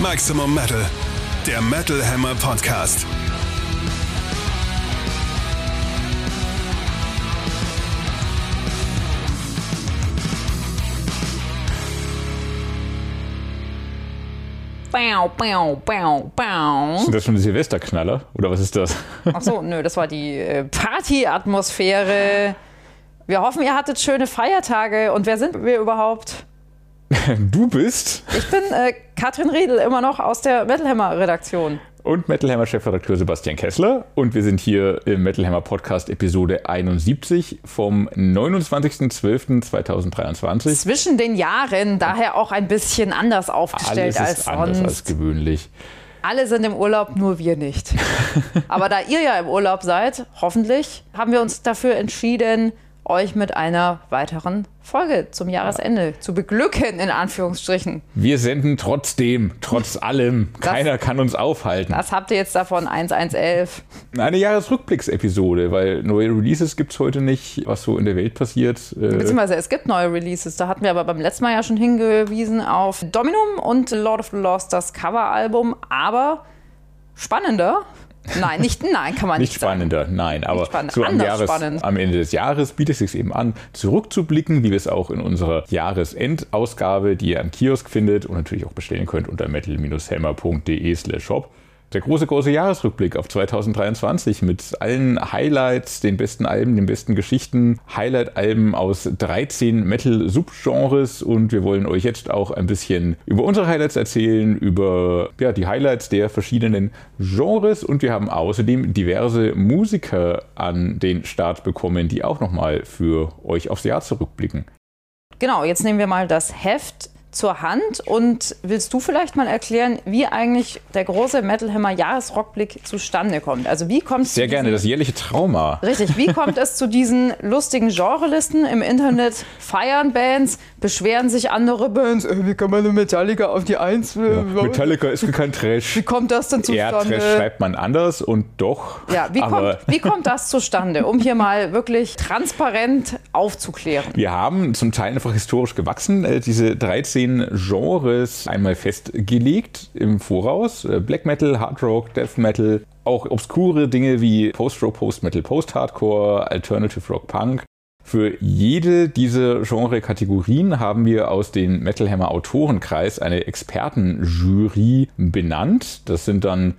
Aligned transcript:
Maximum 0.00 0.54
Metal, 0.54 0.84
der 1.46 1.62
Metal 1.62 2.06
Hammer 2.06 2.34
Podcast. 2.34 3.06
Bau, 14.92 15.30
bau, 15.34 15.82
bau, 15.82 16.30
bau. 16.36 16.98
Sind 16.98 17.14
das 17.14 17.24
schon 17.24 17.38
Silvesterknaller? 17.38 18.22
Oder 18.34 18.50
was 18.50 18.60
ist 18.60 18.76
das? 18.76 18.94
Ach 19.32 19.40
so, 19.40 19.62
nö, 19.62 19.82
das 19.82 19.96
war 19.96 20.06
die 20.06 20.36
äh, 20.36 20.64
Party-Atmosphäre. 20.64 22.54
Wir 23.26 23.40
hoffen, 23.40 23.62
ihr 23.62 23.74
hattet 23.74 23.98
schöne 23.98 24.26
Feiertage. 24.26 25.14
Und 25.14 25.24
wer 25.24 25.38
sind 25.38 25.64
wir 25.64 25.80
überhaupt? 25.80 26.44
Du 27.38 27.68
bist 27.68 28.24
Ich 28.36 28.50
bin 28.50 28.62
äh, 28.72 28.92
Katrin 29.16 29.48
Riedel, 29.50 29.78
immer 29.78 30.00
noch 30.02 30.20
aus 30.20 30.40
der 30.42 30.64
Metal 30.66 30.86
Hammer 30.88 31.18
Redaktion. 31.18 31.80
und 32.02 32.28
Metal 32.28 32.50
Hammer 32.50 32.66
Chefredakteur 32.66 33.16
Sebastian 33.16 33.56
Kessler. 33.56 34.04
Und 34.14 34.34
wir 34.34 34.42
sind 34.42 34.60
hier 34.60 35.00
im 35.06 35.22
Metal 35.22 35.46
Hammer 35.46 35.62
Podcast 35.62 36.10
Episode 36.10 36.68
71 36.68 37.60
vom 37.64 38.08
29.12.2023. 38.10 40.74
Zwischen 40.74 41.16
den 41.18 41.34
Jahren 41.34 41.98
daher 41.98 42.36
auch 42.36 42.52
ein 42.52 42.68
bisschen 42.68 43.12
anders 43.14 43.48
aufgestellt 43.50 44.16
Alles 44.16 44.28
als 44.30 44.38
ist 44.40 44.48
anders 44.48 44.76
sonst. 44.78 44.88
als 44.88 45.04
gewöhnlich. 45.04 45.68
Alle 46.22 46.46
sind 46.46 46.64
im 46.64 46.74
Urlaub, 46.74 47.14
nur 47.16 47.38
wir 47.38 47.56
nicht. 47.56 47.94
Aber 48.68 48.88
da 48.88 49.00
ihr 49.08 49.22
ja 49.22 49.38
im 49.38 49.48
Urlaub 49.48 49.82
seid, 49.82 50.26
hoffentlich, 50.40 51.04
haben 51.16 51.32
wir 51.32 51.40
uns 51.40 51.62
dafür 51.62 51.94
entschieden, 51.96 52.72
euch 53.08 53.34
mit 53.34 53.56
einer 53.56 54.00
weiteren 54.10 54.66
Folge 54.82 55.28
zum 55.30 55.48
Jahresende 55.48 56.14
zu 56.20 56.34
beglücken, 56.34 57.00
in 57.00 57.10
Anführungsstrichen. 57.10 58.02
Wir 58.14 58.38
senden 58.38 58.76
trotzdem, 58.76 59.52
trotz 59.60 59.96
allem. 59.96 60.48
Keiner 60.60 60.98
kann 60.98 61.18
uns 61.18 61.34
aufhalten. 61.34 61.92
Was 61.92 62.12
habt 62.12 62.30
ihr 62.30 62.36
jetzt 62.36 62.54
davon? 62.54 62.86
1111. 62.86 63.82
Eine 64.18 64.36
Jahresrückblicksepisode, 64.36 65.70
weil 65.72 66.02
neue 66.02 66.28
Releases 66.28 66.76
gibt 66.76 66.92
es 66.92 66.98
heute 66.98 67.20
nicht, 67.20 67.62
was 67.66 67.82
so 67.82 67.98
in 67.98 68.04
der 68.04 68.16
Welt 68.16 68.34
passiert. 68.34 68.78
Äh, 68.96 69.08
Beziehungsweise 69.16 69.56
es 69.56 69.68
gibt 69.68 69.86
neue 69.86 70.12
Releases. 70.12 70.56
Da 70.56 70.68
hatten 70.68 70.82
wir 70.82 70.90
aber 70.90 71.04
beim 71.04 71.20
letzten 71.20 71.44
Mal 71.44 71.52
ja 71.52 71.62
schon 71.62 71.76
hingewiesen 71.76 72.60
auf 72.60 73.04
Dominum 73.10 73.58
und 73.60 73.90
Lord 73.90 74.20
of 74.20 74.28
the 74.28 74.36
Lost, 74.36 74.72
das 74.72 74.92
Coveralbum. 74.92 75.76
Aber 75.88 76.44
spannender. 77.14 77.82
Nein, 78.40 78.60
nicht, 78.60 78.82
nein, 78.82 79.14
kann 79.14 79.28
man 79.28 79.40
nicht, 79.40 79.50
Nicht 79.50 79.60
spannender, 79.60 80.06
nein, 80.08 80.44
aber 80.44 80.68
so 80.90 81.04
am, 81.04 81.20
Jahres, 81.20 81.50
am 81.50 81.96
Ende 81.96 82.18
des 82.18 82.32
Jahres 82.32 82.72
bietet 82.72 82.94
es 82.94 82.98
sich 82.98 83.18
eben 83.18 83.32
an, 83.32 83.54
zurückzublicken, 83.72 84.62
wie 84.62 84.70
wir 84.70 84.76
es 84.76 84.88
auch 84.88 85.10
in 85.10 85.20
unserer 85.20 85.64
Jahresendausgabe, 85.68 87.16
die 87.16 87.30
ihr 87.30 87.40
am 87.40 87.50
Kiosk 87.50 87.88
findet 87.90 88.26
und 88.26 88.36
natürlich 88.36 88.66
auch 88.66 88.72
bestellen 88.72 89.06
könnt 89.06 89.28
unter 89.28 89.48
metal-hammer.de 89.48 90.94
slash 90.94 91.24
shop. 91.24 91.50
Der 91.92 92.00
große, 92.00 92.26
große 92.26 92.50
Jahresrückblick 92.50 93.16
auf 93.16 93.28
2023 93.28 94.42
mit 94.42 94.74
allen 94.80 95.32
Highlights, 95.32 96.00
den 96.00 96.16
besten 96.16 96.44
Alben, 96.44 96.74
den 96.74 96.86
besten 96.86 97.14
Geschichten, 97.14 97.78
Highlight-Alben 97.94 98.74
aus 98.74 99.08
13 99.16 99.84
Metal-Subgenres 99.84 101.22
und 101.22 101.52
wir 101.52 101.62
wollen 101.62 101.86
euch 101.86 102.02
jetzt 102.02 102.28
auch 102.28 102.50
ein 102.50 102.66
bisschen 102.66 103.16
über 103.24 103.44
unsere 103.44 103.68
Highlights 103.68 103.94
erzählen, 103.94 104.56
über 104.56 105.30
ja, 105.38 105.52
die 105.52 105.68
Highlights 105.68 106.08
der 106.08 106.28
verschiedenen 106.28 106.90
Genres 107.20 107.84
und 107.84 108.02
wir 108.02 108.12
haben 108.12 108.30
außerdem 108.30 108.92
diverse 108.92 109.54
Musiker 109.54 110.42
an 110.56 110.98
den 110.98 111.24
Start 111.24 111.62
bekommen, 111.62 112.08
die 112.08 112.24
auch 112.24 112.40
nochmal 112.40 112.84
für 112.84 113.32
euch 113.44 113.70
aufs 113.70 113.84
Jahr 113.84 114.00
zurückblicken. 114.00 114.64
Genau, 115.38 115.62
jetzt 115.62 115.84
nehmen 115.84 116.00
wir 116.00 116.06
mal 116.08 116.26
das 116.26 116.64
Heft 116.64 117.10
zur 117.36 117.60
Hand 117.62 118.00
und 118.06 118.56
willst 118.62 118.92
du 118.92 119.00
vielleicht 119.00 119.36
mal 119.36 119.46
erklären, 119.46 119.98
wie 120.04 120.26
eigentlich 120.26 120.80
der 120.94 121.04
große 121.04 121.42
Metal 121.42 121.72
Hammer 121.72 121.90
Jahresrockblick 121.90 122.80
zustande 122.86 123.40
kommt? 123.40 123.66
Also 123.66 123.88
wie 123.88 124.00
kommt 124.00 124.26
es 124.26 124.34
Sehr 124.34 124.46
zu 124.46 124.50
gerne, 124.50 124.68
diesen- 124.70 124.74
das 124.76 124.84
jährliche 124.84 125.14
Trauma. 125.14 125.74
Richtig, 125.82 126.16
wie 126.16 126.28
kommt 126.28 126.56
es 126.58 126.76
zu 126.76 126.88
diesen 126.88 127.32
lustigen 127.42 127.88
Genrelisten 127.88 128.64
im 128.64 128.82
Internet? 128.82 129.44
Feiern 129.58 130.12
Bands, 130.12 130.58
beschweren 130.80 131.28
sich 131.28 131.50
andere 131.50 131.90
Bands, 131.90 132.24
äh, 132.24 132.46
wie 132.46 132.54
kann 132.54 132.70
man 132.70 132.80
eine 132.80 132.92
Metallica 132.92 133.46
auf 133.46 133.64
die 133.64 133.76
Eins? 133.76 134.16
äh, 134.16 134.20
Metallica 134.20 135.08
ist 135.08 135.30
kein 135.32 135.52
Trash. 135.52 135.96
Wie 135.96 136.02
kommt 136.02 136.30
das 136.30 136.48
denn 136.48 136.62
Ja, 136.68 136.90
zustande? 136.92 137.18
Trash 137.18 137.36
schreibt 137.36 137.60
man 137.60 137.74
anders 137.74 138.22
und 138.22 138.46
doch. 138.56 139.00
Ja, 139.12 139.28
wie 139.32 139.40
kommt, 139.40 139.78
wie 139.86 139.98
kommt 139.98 140.26
das 140.26 140.48
zustande, 140.48 141.04
um 141.06 141.18
hier 141.20 141.34
mal 141.34 141.72
wirklich 141.72 142.16
transparent 142.16 143.18
aufzuklären? 143.32 144.06
Wir 144.14 144.30
haben 144.30 144.74
zum 144.74 144.92
Teil 144.92 145.12
einfach 145.12 145.32
historisch 145.32 145.74
gewachsen, 145.74 146.24
äh, 146.24 146.40
diese 146.40 146.76
13 146.76 147.25
Genres 147.52 148.48
einmal 148.48 148.74
festgelegt 148.74 149.90
im 149.94 150.20
Voraus. 150.20 150.84
Äh, 150.84 151.00
Black 151.00 151.26
Metal, 151.26 151.58
Hard 151.58 151.82
Rock, 151.82 152.14
Death 152.14 152.38
Metal, 152.38 152.82
auch 153.04 153.30
obskure 153.30 153.88
Dinge 153.88 154.20
wie 154.20 154.50
Post-Rock, 154.50 154.94
Post-Metal, 154.94 155.42
Post-Hardcore, 155.42 156.50
Alternative 156.50 157.12
Rock, 157.12 157.26
Punk. 157.26 157.64
Für 158.02 158.40
jede 158.40 159.08
dieser 159.08 159.62
Genre-Kategorien 159.62 160.78
haben 160.78 161.04
wir 161.06 161.30
aus 161.30 161.50
dem 161.50 161.80
Metal 161.80 162.08
Hammer 162.08 162.30
Autorenkreis 162.30 163.18
eine 163.18 163.48
Expertenjury 163.48 165.08
benannt. 165.16 166.08
Das 166.08 166.24
sind 166.24 166.44
dann 166.44 166.74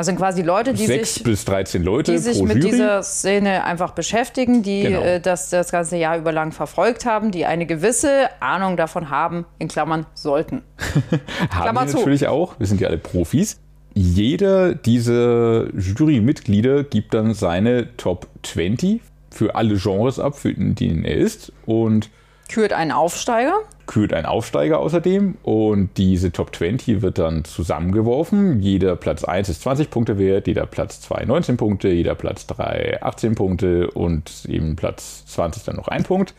Das 0.00 0.06
sind 0.06 0.16
quasi 0.16 0.40
Leute, 0.40 0.72
die 0.72 0.86
sechs 0.86 1.16
sich, 1.16 1.22
bis 1.24 1.44
13 1.44 1.82
Leute 1.82 2.12
die 2.12 2.16
sich 2.18 2.42
mit 2.42 2.56
Jury. 2.56 2.70
dieser 2.70 3.02
Szene 3.02 3.64
einfach 3.64 3.90
beschäftigen, 3.90 4.62
die 4.62 4.84
Genau. 4.84 5.02
äh, 5.02 5.20
das 5.20 5.50
das 5.50 5.70
ganze 5.70 5.98
Jahr 5.98 6.16
über 6.16 6.32
lang 6.32 6.52
verfolgt 6.52 7.04
haben, 7.04 7.30
die 7.32 7.44
eine 7.44 7.66
gewisse 7.66 8.30
Ahnung 8.40 8.78
davon 8.78 9.10
haben, 9.10 9.44
in 9.58 9.68
Klammern 9.68 10.06
sollten. 10.14 10.62
haben 11.50 11.62
Klammer 11.62 11.82
wir 11.82 11.88
zu. 11.88 11.98
natürlich 11.98 12.28
auch. 12.28 12.58
Wir 12.58 12.66
sind 12.66 12.80
ja 12.80 12.88
alle 12.88 12.96
Profis. 12.96 13.58
Jeder 13.92 14.74
dieser 14.74 15.66
Jurymitglieder 15.78 16.84
gibt 16.84 17.12
dann 17.12 17.34
seine 17.34 17.94
Top 17.98 18.26
20 18.42 19.02
für 19.30 19.54
alle 19.54 19.76
Genres 19.76 20.18
ab, 20.18 20.34
für 20.34 20.54
denen 20.54 21.04
er 21.04 21.16
ist 21.16 21.52
und 21.66 22.08
Kürt 22.48 22.72
einen 22.72 22.90
Aufsteiger. 22.92 23.52
Kürt 23.90 24.12
einen 24.12 24.24
Aufsteiger 24.24 24.78
außerdem 24.78 25.34
und 25.42 25.90
diese 25.96 26.30
Top 26.30 26.54
20 26.54 27.02
wird 27.02 27.18
dann 27.18 27.44
zusammengeworfen. 27.44 28.60
Jeder 28.60 28.94
Platz 28.94 29.24
1 29.24 29.48
ist 29.48 29.62
20 29.62 29.90
Punkte 29.90 30.16
wert, 30.16 30.46
jeder 30.46 30.64
Platz 30.66 31.00
2 31.00 31.24
19 31.24 31.56
Punkte, 31.56 31.88
jeder 31.88 32.14
Platz 32.14 32.46
3 32.46 33.02
18 33.02 33.34
Punkte 33.34 33.90
und 33.90 34.44
eben 34.48 34.76
Platz 34.76 35.26
20 35.26 35.64
dann 35.64 35.74
noch 35.74 35.88
ein 35.88 36.04
Punkt. 36.04 36.34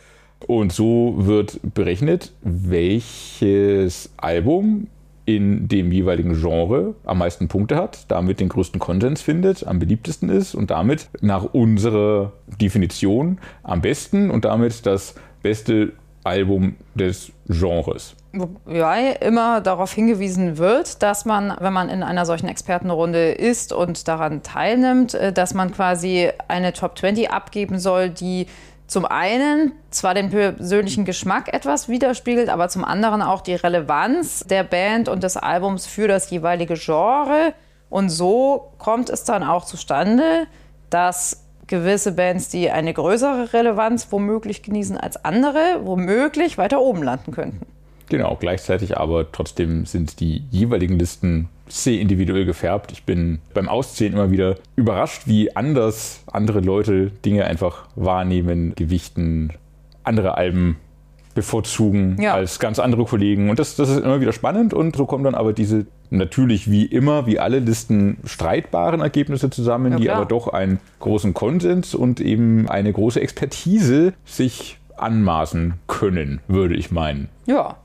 Und 0.47 0.71
so 0.71 1.15
wird 1.17 1.59
berechnet, 1.73 2.31
welches 2.41 4.11
Album 4.15 4.87
in 5.25 5.67
dem 5.67 5.91
jeweiligen 5.91 6.39
Genre 6.39 6.95
am 7.03 7.17
meisten 7.17 7.49
Punkte 7.49 7.75
hat, 7.75 8.09
damit 8.09 8.39
den 8.39 8.47
größten 8.47 8.79
Konsens 8.79 9.21
findet, 9.21 9.67
am 9.67 9.77
beliebtesten 9.77 10.29
ist 10.29 10.55
und 10.55 10.71
damit 10.71 11.09
nach 11.19 11.43
unserer 11.43 12.31
Definition 12.61 13.39
am 13.61 13.81
besten 13.81 14.31
und 14.31 14.45
damit 14.45 14.85
das 14.85 15.15
beste 15.43 15.91
Album 16.23 16.75
des 16.95 17.31
Genres. 17.47 18.15
Wobei 18.33 19.17
immer 19.19 19.59
darauf 19.59 19.91
hingewiesen 19.91 20.57
wird, 20.57 21.03
dass 21.03 21.25
man, 21.25 21.55
wenn 21.59 21.73
man 21.73 21.89
in 21.89 22.01
einer 22.01 22.25
solchen 22.25 22.47
Expertenrunde 22.47 23.31
ist 23.31 23.73
und 23.73 24.07
daran 24.07 24.41
teilnimmt, 24.41 25.13
äh, 25.13 25.33
dass 25.33 25.53
man 25.53 25.71
quasi 25.71 26.29
eine 26.47 26.73
Top 26.73 26.97
20 26.97 27.31
abgeben 27.31 27.79
soll, 27.79 28.09
die 28.09 28.47
zum 28.87 29.05
einen 29.05 29.71
zwar 29.89 30.13
den 30.13 30.29
persönlichen 30.29 31.05
Geschmack 31.05 31.53
etwas 31.53 31.87
widerspiegelt, 31.87 32.49
aber 32.49 32.67
zum 32.67 32.83
anderen 32.83 33.21
auch 33.21 33.39
die 33.41 33.55
Relevanz 33.55 34.45
der 34.49 34.63
Band 34.63 35.07
und 35.07 35.23
des 35.23 35.37
Albums 35.37 35.87
für 35.87 36.09
das 36.09 36.29
jeweilige 36.29 36.73
Genre. 36.73 37.53
Und 37.89 38.09
so 38.09 38.73
kommt 38.77 39.09
es 39.09 39.23
dann 39.23 39.43
auch 39.43 39.63
zustande, 39.63 40.45
dass 40.89 41.45
gewisse 41.71 42.11
Bands, 42.11 42.49
die 42.49 42.69
eine 42.69 42.93
größere 42.93 43.53
Relevanz 43.53 44.07
womöglich 44.11 44.61
genießen 44.61 44.97
als 44.97 45.25
andere, 45.25 45.79
womöglich 45.83 46.59
weiter 46.59 46.79
oben 46.81 47.01
landen 47.01 47.31
könnten. 47.31 47.65
Genau, 48.09 48.37
gleichzeitig 48.39 48.97
aber 48.97 49.31
trotzdem 49.31 49.85
sind 49.85 50.19
die 50.19 50.43
jeweiligen 50.51 50.99
Listen 50.99 51.47
sehr 51.69 51.99
individuell 52.01 52.45
gefärbt. 52.45 52.91
Ich 52.91 53.05
bin 53.05 53.39
beim 53.53 53.69
Auszählen 53.69 54.13
immer 54.13 54.29
wieder 54.31 54.57
überrascht, 54.75 55.23
wie 55.27 55.55
anders 55.55 56.21
andere 56.27 56.59
Leute 56.59 57.11
Dinge 57.23 57.45
einfach 57.45 57.85
wahrnehmen, 57.95 58.73
gewichten, 58.75 59.53
andere 60.03 60.35
Alben 60.35 60.75
bevorzugen 61.35 62.17
Ja. 62.21 62.33
als 62.33 62.59
ganz 62.59 62.79
andere 62.79 63.05
Kollegen. 63.05 63.49
Und 63.49 63.59
das, 63.59 63.77
das 63.77 63.89
ist 63.89 64.03
immer 64.03 64.19
wieder 64.19 64.33
spannend 64.33 64.73
und 64.73 64.97
so 64.97 65.05
kommen 65.05 65.23
dann 65.23 65.35
aber 65.35 65.53
diese 65.53 65.85
natürlich 66.11 66.69
wie 66.69 66.85
immer, 66.85 67.25
wie 67.25 67.39
alle 67.39 67.59
Listen 67.59 68.17
streitbaren 68.25 69.01
Ergebnisse 69.01 69.49
zusammen, 69.49 69.93
Ja, 69.93 69.97
die 69.97 70.09
aber 70.09 70.25
doch 70.25 70.47
einen 70.47 70.79
großen 70.99 71.33
Konsens 71.33 71.95
und 71.95 72.19
eben 72.19 72.69
eine 72.69 72.93
große 72.93 73.19
Expertise 73.19 74.13
sich 74.25 74.77
anmaßen 74.97 75.73
können, 75.87 76.41
würde 76.47 76.75
ich 76.75 76.91
meinen. 76.91 77.29
Ja. 77.45 77.77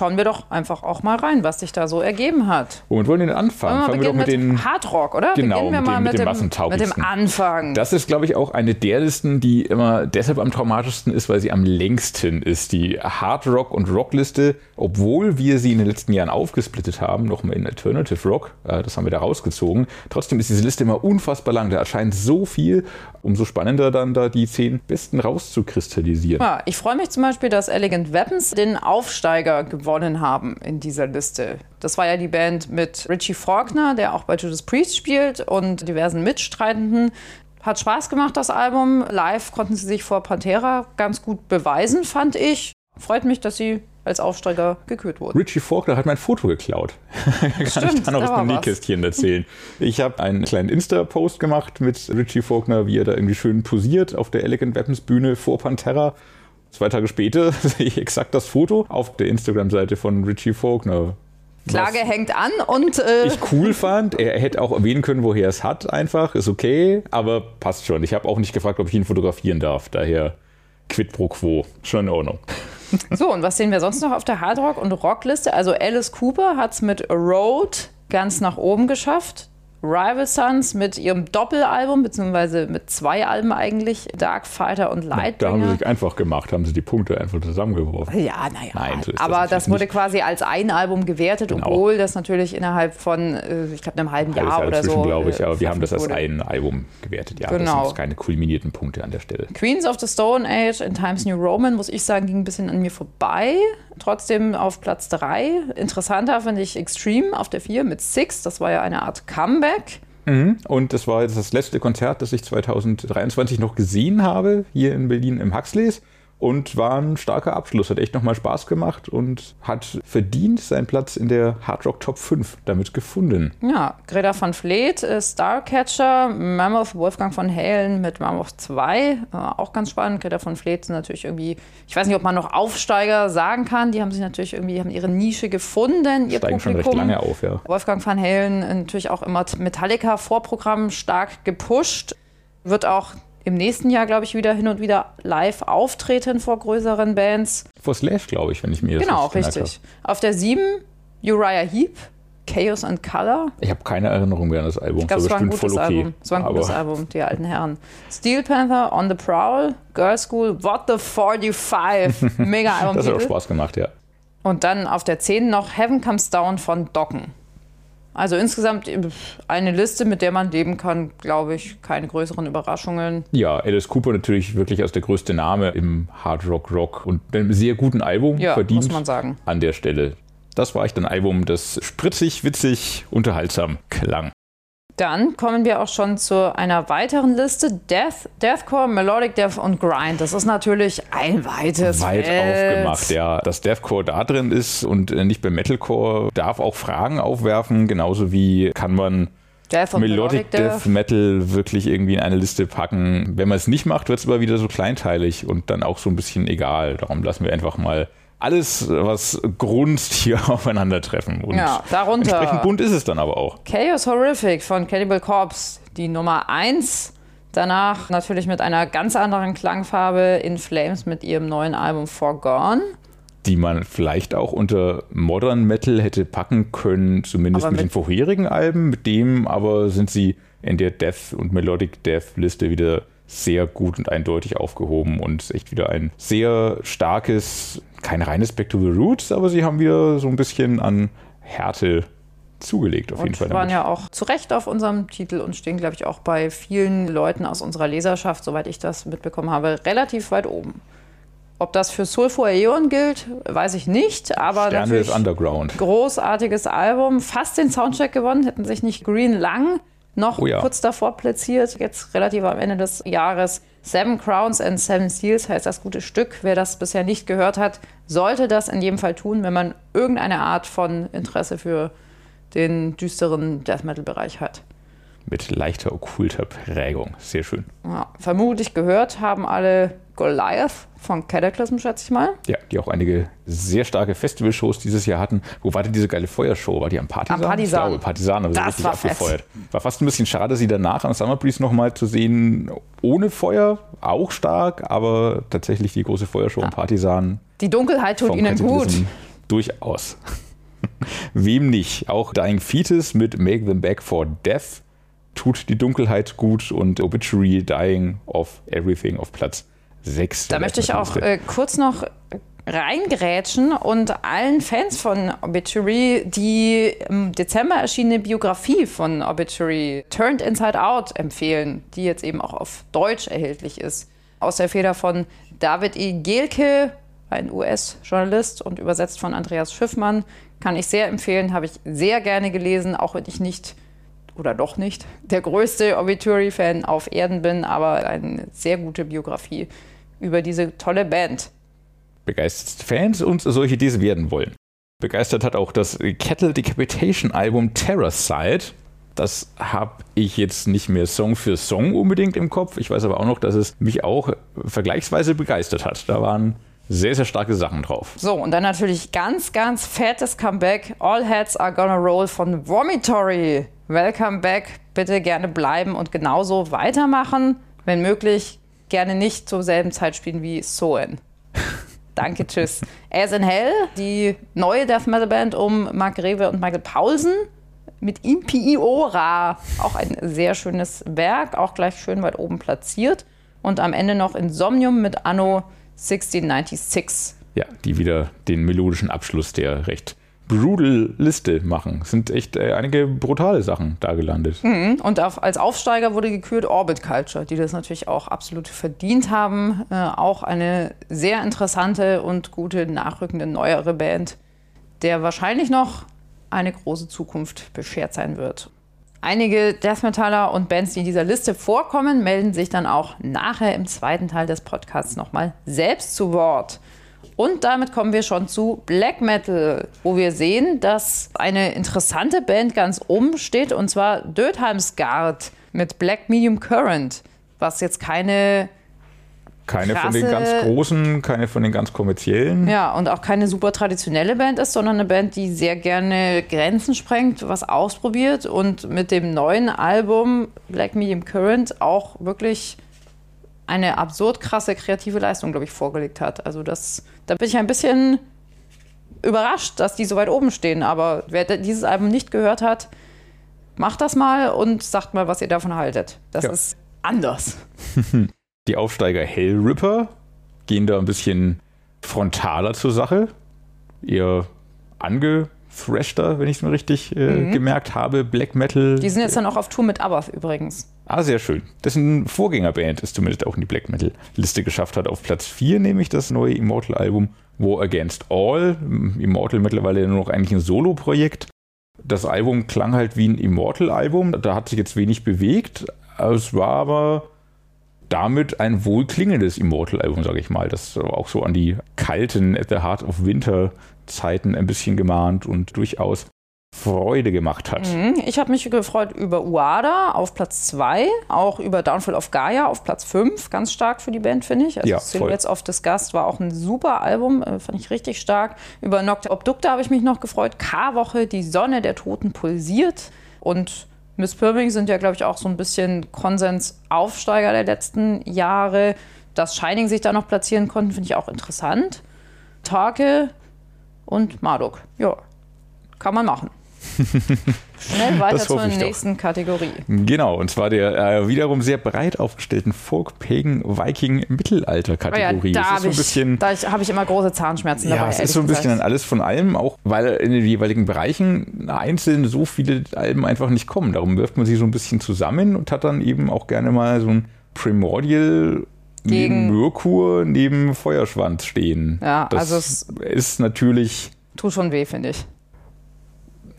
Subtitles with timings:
[0.00, 2.84] Schauen wir doch einfach auch mal rein, was sich da so ergeben hat.
[2.88, 3.84] Womit wollen wir denn anfangen?
[3.84, 5.34] Fangen wir doch mit, mit den Hardrock, oder?
[5.36, 7.74] Genau, Beginnen wir mit, mal dem, mit, mit, dem, mit dem Anfang.
[7.74, 11.40] Das ist, glaube ich, auch eine der Listen, die immer deshalb am traumatischsten ist, weil
[11.40, 12.72] sie am längsten ist.
[12.72, 17.66] Die Hardrock- und Rockliste, obwohl wir sie in den letzten Jahren aufgesplittet haben, nochmal in
[17.66, 19.86] Alternative Rock, äh, das haben wir da rausgezogen.
[20.08, 21.68] Trotzdem ist diese Liste immer unfassbar lang.
[21.68, 22.86] Da erscheint so viel,
[23.20, 26.40] umso spannender dann da die zehn besten rauszukristallisieren.
[26.40, 29.89] Ja, ich freue mich zum Beispiel, dass Elegant Weapons den Aufsteiger gewonnen
[30.20, 31.58] haben in dieser Liste.
[31.80, 35.88] Das war ja die Band mit Richie Faulkner, der auch bei Judas Priest spielt und
[35.88, 37.10] diversen Mitstreitenden.
[37.62, 39.04] Hat Spaß gemacht, das Album.
[39.10, 42.72] Live konnten sie sich vor Pantera ganz gut beweisen, fand ich.
[42.98, 45.38] Freut mich, dass sie als Aufsteiger gekürt wurden.
[45.38, 46.94] Richie Faulkner hat mein Foto geklaut.
[47.40, 48.46] Kann Stimmt, ich dann aus dem.
[48.46, 49.44] Nähkästchen erzählen.
[49.78, 54.14] Ich habe einen kleinen Insta-Post gemacht mit Richie Faulkner, wie er da irgendwie schön posiert
[54.14, 56.14] auf der Elegant Weapons Bühne vor Pantera.
[56.70, 61.16] Zwei Tage später sehe ich exakt das Foto auf der Instagram-Seite von Richie Faulkner.
[61.68, 64.18] Klage hängt an und äh, ich cool fand.
[64.18, 66.34] Er hätte auch erwähnen können, woher er es hat, einfach.
[66.34, 68.02] Ist okay, aber passt schon.
[68.02, 69.88] Ich habe auch nicht gefragt, ob ich ihn fotografieren darf.
[69.88, 70.34] Daher
[70.88, 71.66] quid pro quo.
[71.82, 72.38] Schon in Ordnung.
[73.10, 75.54] So, und was sehen wir sonst noch auf der Hardrock- und Rockliste?
[75.54, 79.49] Also Alice Cooper hat es mit Road ganz nach oben geschafft.
[79.82, 85.20] Rival Sons mit ihrem Doppelalbum, beziehungsweise mit zwei Alben eigentlich, Dark Fighter und Da haben
[85.20, 85.70] sie Lightbringer.
[85.72, 88.18] sich einfach gemacht, haben sie die Punkte einfach zusammengeworfen.
[88.22, 88.70] Ja, naja.
[88.74, 89.92] Nein, so das aber natürlich das wurde nicht.
[89.92, 91.66] quasi als ein Album gewertet, Genau.
[91.66, 95.00] obwohl das natürlich innerhalb von, äh, ich glaube, einem halben Jahr Jahr oder so.
[95.02, 96.14] glaube ich, äh, aber wir haben das als wurde.
[96.14, 97.40] ein Album gewertet.
[97.40, 97.64] Ja, Genau.
[97.64, 99.46] das sind jetzt keine kulminierten Punkte an der Stelle.
[99.54, 102.68] Queens of the Stone Age in Times New Roman, muss ich sagen, ging ein bisschen
[102.68, 103.54] an mir vorbei.
[103.98, 105.50] Trotzdem auf Platz 3.
[105.76, 108.42] Interessanter finde ich Extreme auf der 4 mit Six.
[108.42, 109.69] Das war ja eine Art Comeback.
[110.68, 115.08] Und das war jetzt das letzte Konzert, das ich 2023 noch gesehen habe, hier in
[115.08, 116.02] Berlin im Huxleys.
[116.40, 121.16] Und war ein starker Abschluss, hat echt nochmal Spaß gemacht und hat verdient seinen Platz
[121.16, 123.52] in der Hard Rock Top 5 damit gefunden.
[123.60, 129.90] Ja, Greta van Vleet, Starcatcher, Mammoth, Wolfgang von Halen mit Mammoth 2, äh, auch ganz
[129.90, 130.22] spannend.
[130.22, 133.92] Greta van Vleet sind natürlich irgendwie, ich weiß nicht, ob man noch Aufsteiger sagen kann,
[133.92, 136.98] die haben sich natürlich irgendwie, haben ihre Nische gefunden, ihr Steigen schon Publikum.
[136.98, 137.60] recht lange auf, ja.
[137.66, 142.16] Wolfgang van Halen natürlich auch immer Metallica-Vorprogramm stark gepusht.
[142.64, 143.12] Wird auch
[143.44, 147.64] im nächsten Jahr, glaube ich, wieder hin und wieder live auftreten vor größeren Bands.
[147.80, 149.80] Vor Slash, glaube ich, wenn ich mir das Genau, richtig richtig.
[150.02, 150.60] Auf der 7
[151.22, 151.96] Uriah Heep,
[152.46, 153.28] Chaos and Color.
[153.28, 153.52] habe.
[153.60, 155.00] Ich habe keine Erinnerung mehr an das Album.
[155.00, 155.80] Ich glaube, es war ein gutes okay.
[155.80, 156.14] Album.
[156.22, 157.78] Es war ein gutes Album, die alten Herren.
[158.10, 162.38] Steel Panther, On the Prowl, Girl School, What the 45.
[162.38, 162.96] Mega Album.
[162.96, 163.88] Das hat auch Spaß gemacht, ja.
[164.42, 167.32] Und dann auf der 10 noch Heaven Comes Down von Docken.
[168.12, 168.90] Also insgesamt
[169.48, 171.80] eine Liste, mit der man leben kann, glaube ich.
[171.82, 173.24] Keine größeren Überraschungen.
[173.30, 177.52] Ja, Alice Cooper natürlich wirklich als der größte Name im Hard Rock Rock und einem
[177.52, 178.82] sehr guten Album Ja, verdient.
[178.84, 179.36] muss man sagen.
[179.46, 180.16] An der Stelle.
[180.56, 184.32] Das war echt ein Album, das spritzig, witzig, unterhaltsam klang.
[185.00, 187.80] Dann kommen wir auch schon zu einer weiteren Liste.
[187.88, 190.20] Death, Deathcore, Melodic Death und Grind.
[190.20, 192.74] Das ist natürlich ein weites Weit Feld.
[192.74, 193.38] aufgemacht, ja.
[193.38, 197.88] Dass Deathcore da drin ist und äh, nicht bei Metalcore, darf auch Fragen aufwerfen.
[197.88, 199.28] Genauso wie kann man
[199.72, 203.32] Death und Melodic Death Metal wirklich irgendwie in eine Liste packen.
[203.36, 206.10] Wenn man es nicht macht, wird es aber wieder so kleinteilig und dann auch so
[206.10, 206.98] ein bisschen egal.
[206.98, 208.08] Darum lassen wir einfach mal
[208.40, 211.42] alles, was grunzt, hier aufeinandertreffen.
[211.44, 213.62] Und Ja, darunter- Entsprechend bunt ist es dann aber auch.
[213.64, 217.12] Chaos Horrific von Cannibal Corpse, die Nummer 1.
[217.52, 222.80] Danach natürlich mit einer ganz anderen Klangfarbe In Flames mit ihrem neuen Album Forgone.
[223.46, 227.92] Die man vielleicht auch unter Modern Metal hätte packen können, zumindest Aber mit, den mit-
[227.92, 228.90] vorherigen Alben.
[228.90, 234.10] Mit dem aber sind sie in der Death- und Melodic Death-Liste wieder sehr gut und
[234.10, 239.48] eindeutig aufgehoben und echt wieder ein sehr starkes, kein reines Back to the Roots, aber
[239.48, 241.10] sie haben wieder so ein bisschen an
[241.40, 242.04] Härte
[242.58, 243.50] zugelegt auf jeden Und Fall.
[243.50, 243.72] waren damit.
[243.72, 247.46] ja auch zu Recht auf unserem Titel und stehen, glaube ich, auch bei vielen Leuten
[247.46, 250.80] aus unserer Leserschaft, soweit ich das mitbekommen habe, relativ weit oben.
[251.60, 255.76] Ob das für Sulfur Aeon gilt, weiß ich nicht, aber Sterne natürlich Underground.
[255.78, 259.78] großartiges Album, fast den Soundcheck gewonnen, hätten sich nicht Green Lang
[260.14, 260.60] noch Oh ja.
[260.60, 263.62] kurz davor platziert, jetzt relativ am Ende des Jahres.
[263.82, 266.38] Seven Crowns and Seven Seals heißt das gute Stück.
[266.42, 270.40] Wer das bisher nicht gehört hat, sollte das in jedem Fall tun, wenn man irgendeine
[270.40, 271.90] Art von Interesse für
[272.54, 274.62] den düsteren Death Metal-Bereich hat.
[275.26, 277.14] Mit leichter okkulter Prägung.
[277.18, 277.64] Sehr schön.
[277.84, 282.30] Ja, vermutlich gehört haben alle Goliath von Cataclysm, schätze ich mal.
[282.46, 285.40] Ja, die auch einige sehr starke Festivalshows dieses Jahr hatten.
[285.62, 286.80] Wo war denn diese geile Feuershow?
[286.80, 287.40] War die am Partisan?
[287.42, 287.82] Am Partisan.
[287.84, 289.10] Ich glaube, Partisan sie Das richtig war fett.
[289.12, 289.44] abgefeuert.
[289.70, 292.70] War fast ein bisschen schade, sie danach am Summer Breeze nochmal zu sehen.
[293.02, 297.40] Ohne Feuer, auch stark, aber tatsächlich die große Feuershow am Partisan.
[297.60, 298.88] Die Dunkelheit tut ihnen gut.
[299.48, 300.16] Durchaus.
[301.34, 302.08] Wem nicht?
[302.08, 304.82] Auch Dying Fetus mit Make Them Back for Death
[305.34, 309.66] tut die Dunkelheit gut und Obituary Dying of Everything auf Platz
[310.02, 310.48] 6.
[310.48, 312.04] Da möchte ich auch äh, kurz noch
[312.66, 320.80] reingrätschen und allen Fans von Obituary die im Dezember erschienene Biografie von Obituary Turned Inside
[320.80, 324.08] Out empfehlen, die jetzt eben auch auf Deutsch erhältlich ist.
[324.38, 325.26] Aus der Feder von
[325.58, 326.12] David E.
[326.12, 326.92] Gelke,
[327.28, 330.24] ein US-Journalist und übersetzt von Andreas Schiffmann.
[330.60, 333.74] Kann ich sehr empfehlen, habe ich sehr gerne gelesen, auch wenn ich nicht
[334.36, 339.68] oder doch nicht der größte Obituary-Fan auf Erden bin, aber eine sehr gute Biografie
[340.20, 341.50] über diese tolle Band.
[342.24, 344.54] Begeisterte Fans und solche, die es werden wollen.
[345.00, 348.64] Begeistert hat auch das Kettle Decapitation Album Terror Side.
[349.14, 352.76] Das habe ich jetzt nicht mehr Song für Song unbedingt im Kopf.
[352.76, 354.30] Ich weiß aber auch noch, dass es mich auch
[354.64, 356.08] vergleichsweise begeistert hat.
[356.08, 356.56] Da waren
[356.88, 358.14] sehr, sehr starke Sachen drauf.
[358.16, 360.94] So, und dann natürlich ganz, ganz fettes Comeback.
[360.98, 363.66] All Heads Are Gonna Roll von Vomitory.
[363.88, 364.80] Welcome back.
[364.94, 367.56] Bitte gerne bleiben und genauso weitermachen.
[367.84, 368.59] Wenn möglich,
[368.90, 371.18] gerne nicht zur selben Zeit spielen wie Soen.
[372.14, 372.82] Danke, tschüss.
[373.10, 377.32] As in Hell, die neue Death Metal Band um Mark Rewe und Michael Paulsen
[378.00, 379.58] mit Impiora.
[379.78, 383.24] Auch ein sehr schönes Werk, auch gleich schön weit oben platziert.
[383.62, 385.64] Und am Ende noch Insomnium mit Anno
[385.96, 387.34] 1696.
[387.54, 390.16] Ja, die wieder den melodischen Abschluss der recht
[390.50, 392.00] brutal Liste machen.
[392.02, 394.62] Es sind echt äh, einige brutale Sachen da gelandet.
[394.62, 395.00] Mhm.
[395.02, 399.86] Und auf, als Aufsteiger wurde gekürt Orbit Culture, die das natürlich auch absolut verdient haben.
[399.90, 404.36] Äh, auch eine sehr interessante und gute, nachrückende, neuere Band,
[405.02, 406.04] der wahrscheinlich noch
[406.50, 408.70] eine große Zukunft beschert sein wird.
[409.22, 413.74] Einige Death Metaller und Bands, die in dieser Liste vorkommen, melden sich dann auch nachher
[413.74, 416.80] im zweiten Teil des Podcasts nochmal selbst zu Wort.
[417.40, 422.74] Und damit kommen wir schon zu Black Metal, wo wir sehen, dass eine interessante Band
[422.74, 427.22] ganz oben steht, und zwar Dödheimsgard mit Black Medium Current,
[427.58, 428.68] was jetzt keine
[429.66, 432.68] keine krasse, von den ganz großen, keine von den ganz kommerziellen.
[432.68, 436.94] Ja, und auch keine super traditionelle Band ist, sondern eine Band, die sehr gerne Grenzen
[436.94, 442.76] sprengt, was ausprobiert und mit dem neuen Album Black Medium Current auch wirklich
[443.70, 446.44] eine absurd krasse kreative Leistung, glaube ich, vorgelegt hat.
[446.44, 448.18] Also das, da bin ich ein bisschen
[449.24, 450.82] überrascht, dass die so weit oben stehen.
[450.82, 452.88] Aber wer dieses Album nicht gehört hat,
[453.76, 456.18] macht das mal und sagt mal, was ihr davon haltet.
[456.32, 456.50] Das ja.
[456.50, 457.58] ist anders.
[458.68, 460.08] Die Aufsteiger Hellripper
[460.66, 461.60] gehen da ein bisschen
[462.02, 463.28] frontaler zur Sache.
[464.04, 464.46] Eher
[464.98, 467.52] angethrashter, wenn ich es mir richtig äh, mhm.
[467.52, 468.24] gemerkt habe.
[468.24, 468.98] Black Metal.
[468.98, 470.92] Die sind jetzt dann auch auf Tour mit Abath übrigens.
[471.12, 471.62] Ah, sehr schön.
[471.82, 475.08] Dessen Vorgängerband ist zumindest auch in die Black Metal-Liste geschafft hat.
[475.08, 478.76] Auf Platz 4 nämlich das neue Immortal-Album War Against All.
[479.18, 481.48] Immortal mittlerweile nur noch eigentlich ein Solo-Projekt.
[482.04, 484.40] Das Album klang halt wie ein Immortal-Album.
[484.40, 485.84] Da hat sich jetzt wenig bewegt.
[486.16, 487.24] Es war aber
[488.08, 492.82] damit ein wohlklingendes Immortal-Album, sage ich mal, das auch so an die kalten At the
[492.82, 493.72] Heart of Winter
[494.06, 496.26] Zeiten ein bisschen gemahnt und durchaus
[496.80, 497.86] Freude gemacht hat.
[497.88, 498.14] Mhm.
[498.24, 502.84] Ich habe mich gefreut über Uada auf Platz 2, auch über Downfall of Gaia auf
[502.84, 504.78] Platz 5, ganz stark für die Band, finde ich.
[504.78, 508.56] Also ja, Silhouettes of Disgust war auch ein super Album, äh, fand ich richtig stark.
[508.80, 510.58] Über Nocta Obducta habe ich mich noch gefreut.
[510.58, 513.10] K-Woche, die Sonne der Toten pulsiert
[513.40, 513.86] und
[514.16, 518.94] Miss Pirming sind ja, glaube ich, auch so ein bisschen Konsensaufsteiger der letzten Jahre.
[519.34, 522.02] Dass Shining sich da noch platzieren konnten, finde ich auch interessant.
[522.62, 523.30] Tage
[524.04, 524.82] und Marduk.
[524.98, 525.16] Ja,
[525.98, 526.50] kann man machen.
[527.78, 529.20] Schnell weiter zur nächsten doch.
[529.20, 529.70] Kategorie.
[529.86, 535.52] Genau, und zwar der äh, wiederum sehr breit aufgestellten Folk, Pagan, Viking, Mittelalter-Kategorie.
[535.52, 538.10] Ja, da habe ich, hab ich immer große Zahnschmerzen ja, dabei.
[538.10, 538.82] Es ist so ein bisschen gesagt.
[538.82, 543.66] alles von allem, auch weil in den jeweiligen Bereichen einzeln so viele Alben einfach nicht
[543.66, 543.92] kommen.
[543.92, 547.00] Darum wirft man sie so ein bisschen zusammen und hat dann eben auch gerne mal
[547.00, 548.66] so ein Primordial
[549.04, 551.98] neben Merkur, neben Feuerschwanz stehen.
[552.02, 554.10] Ja, das also es ist natürlich.
[554.36, 555.26] Tut schon weh, finde ich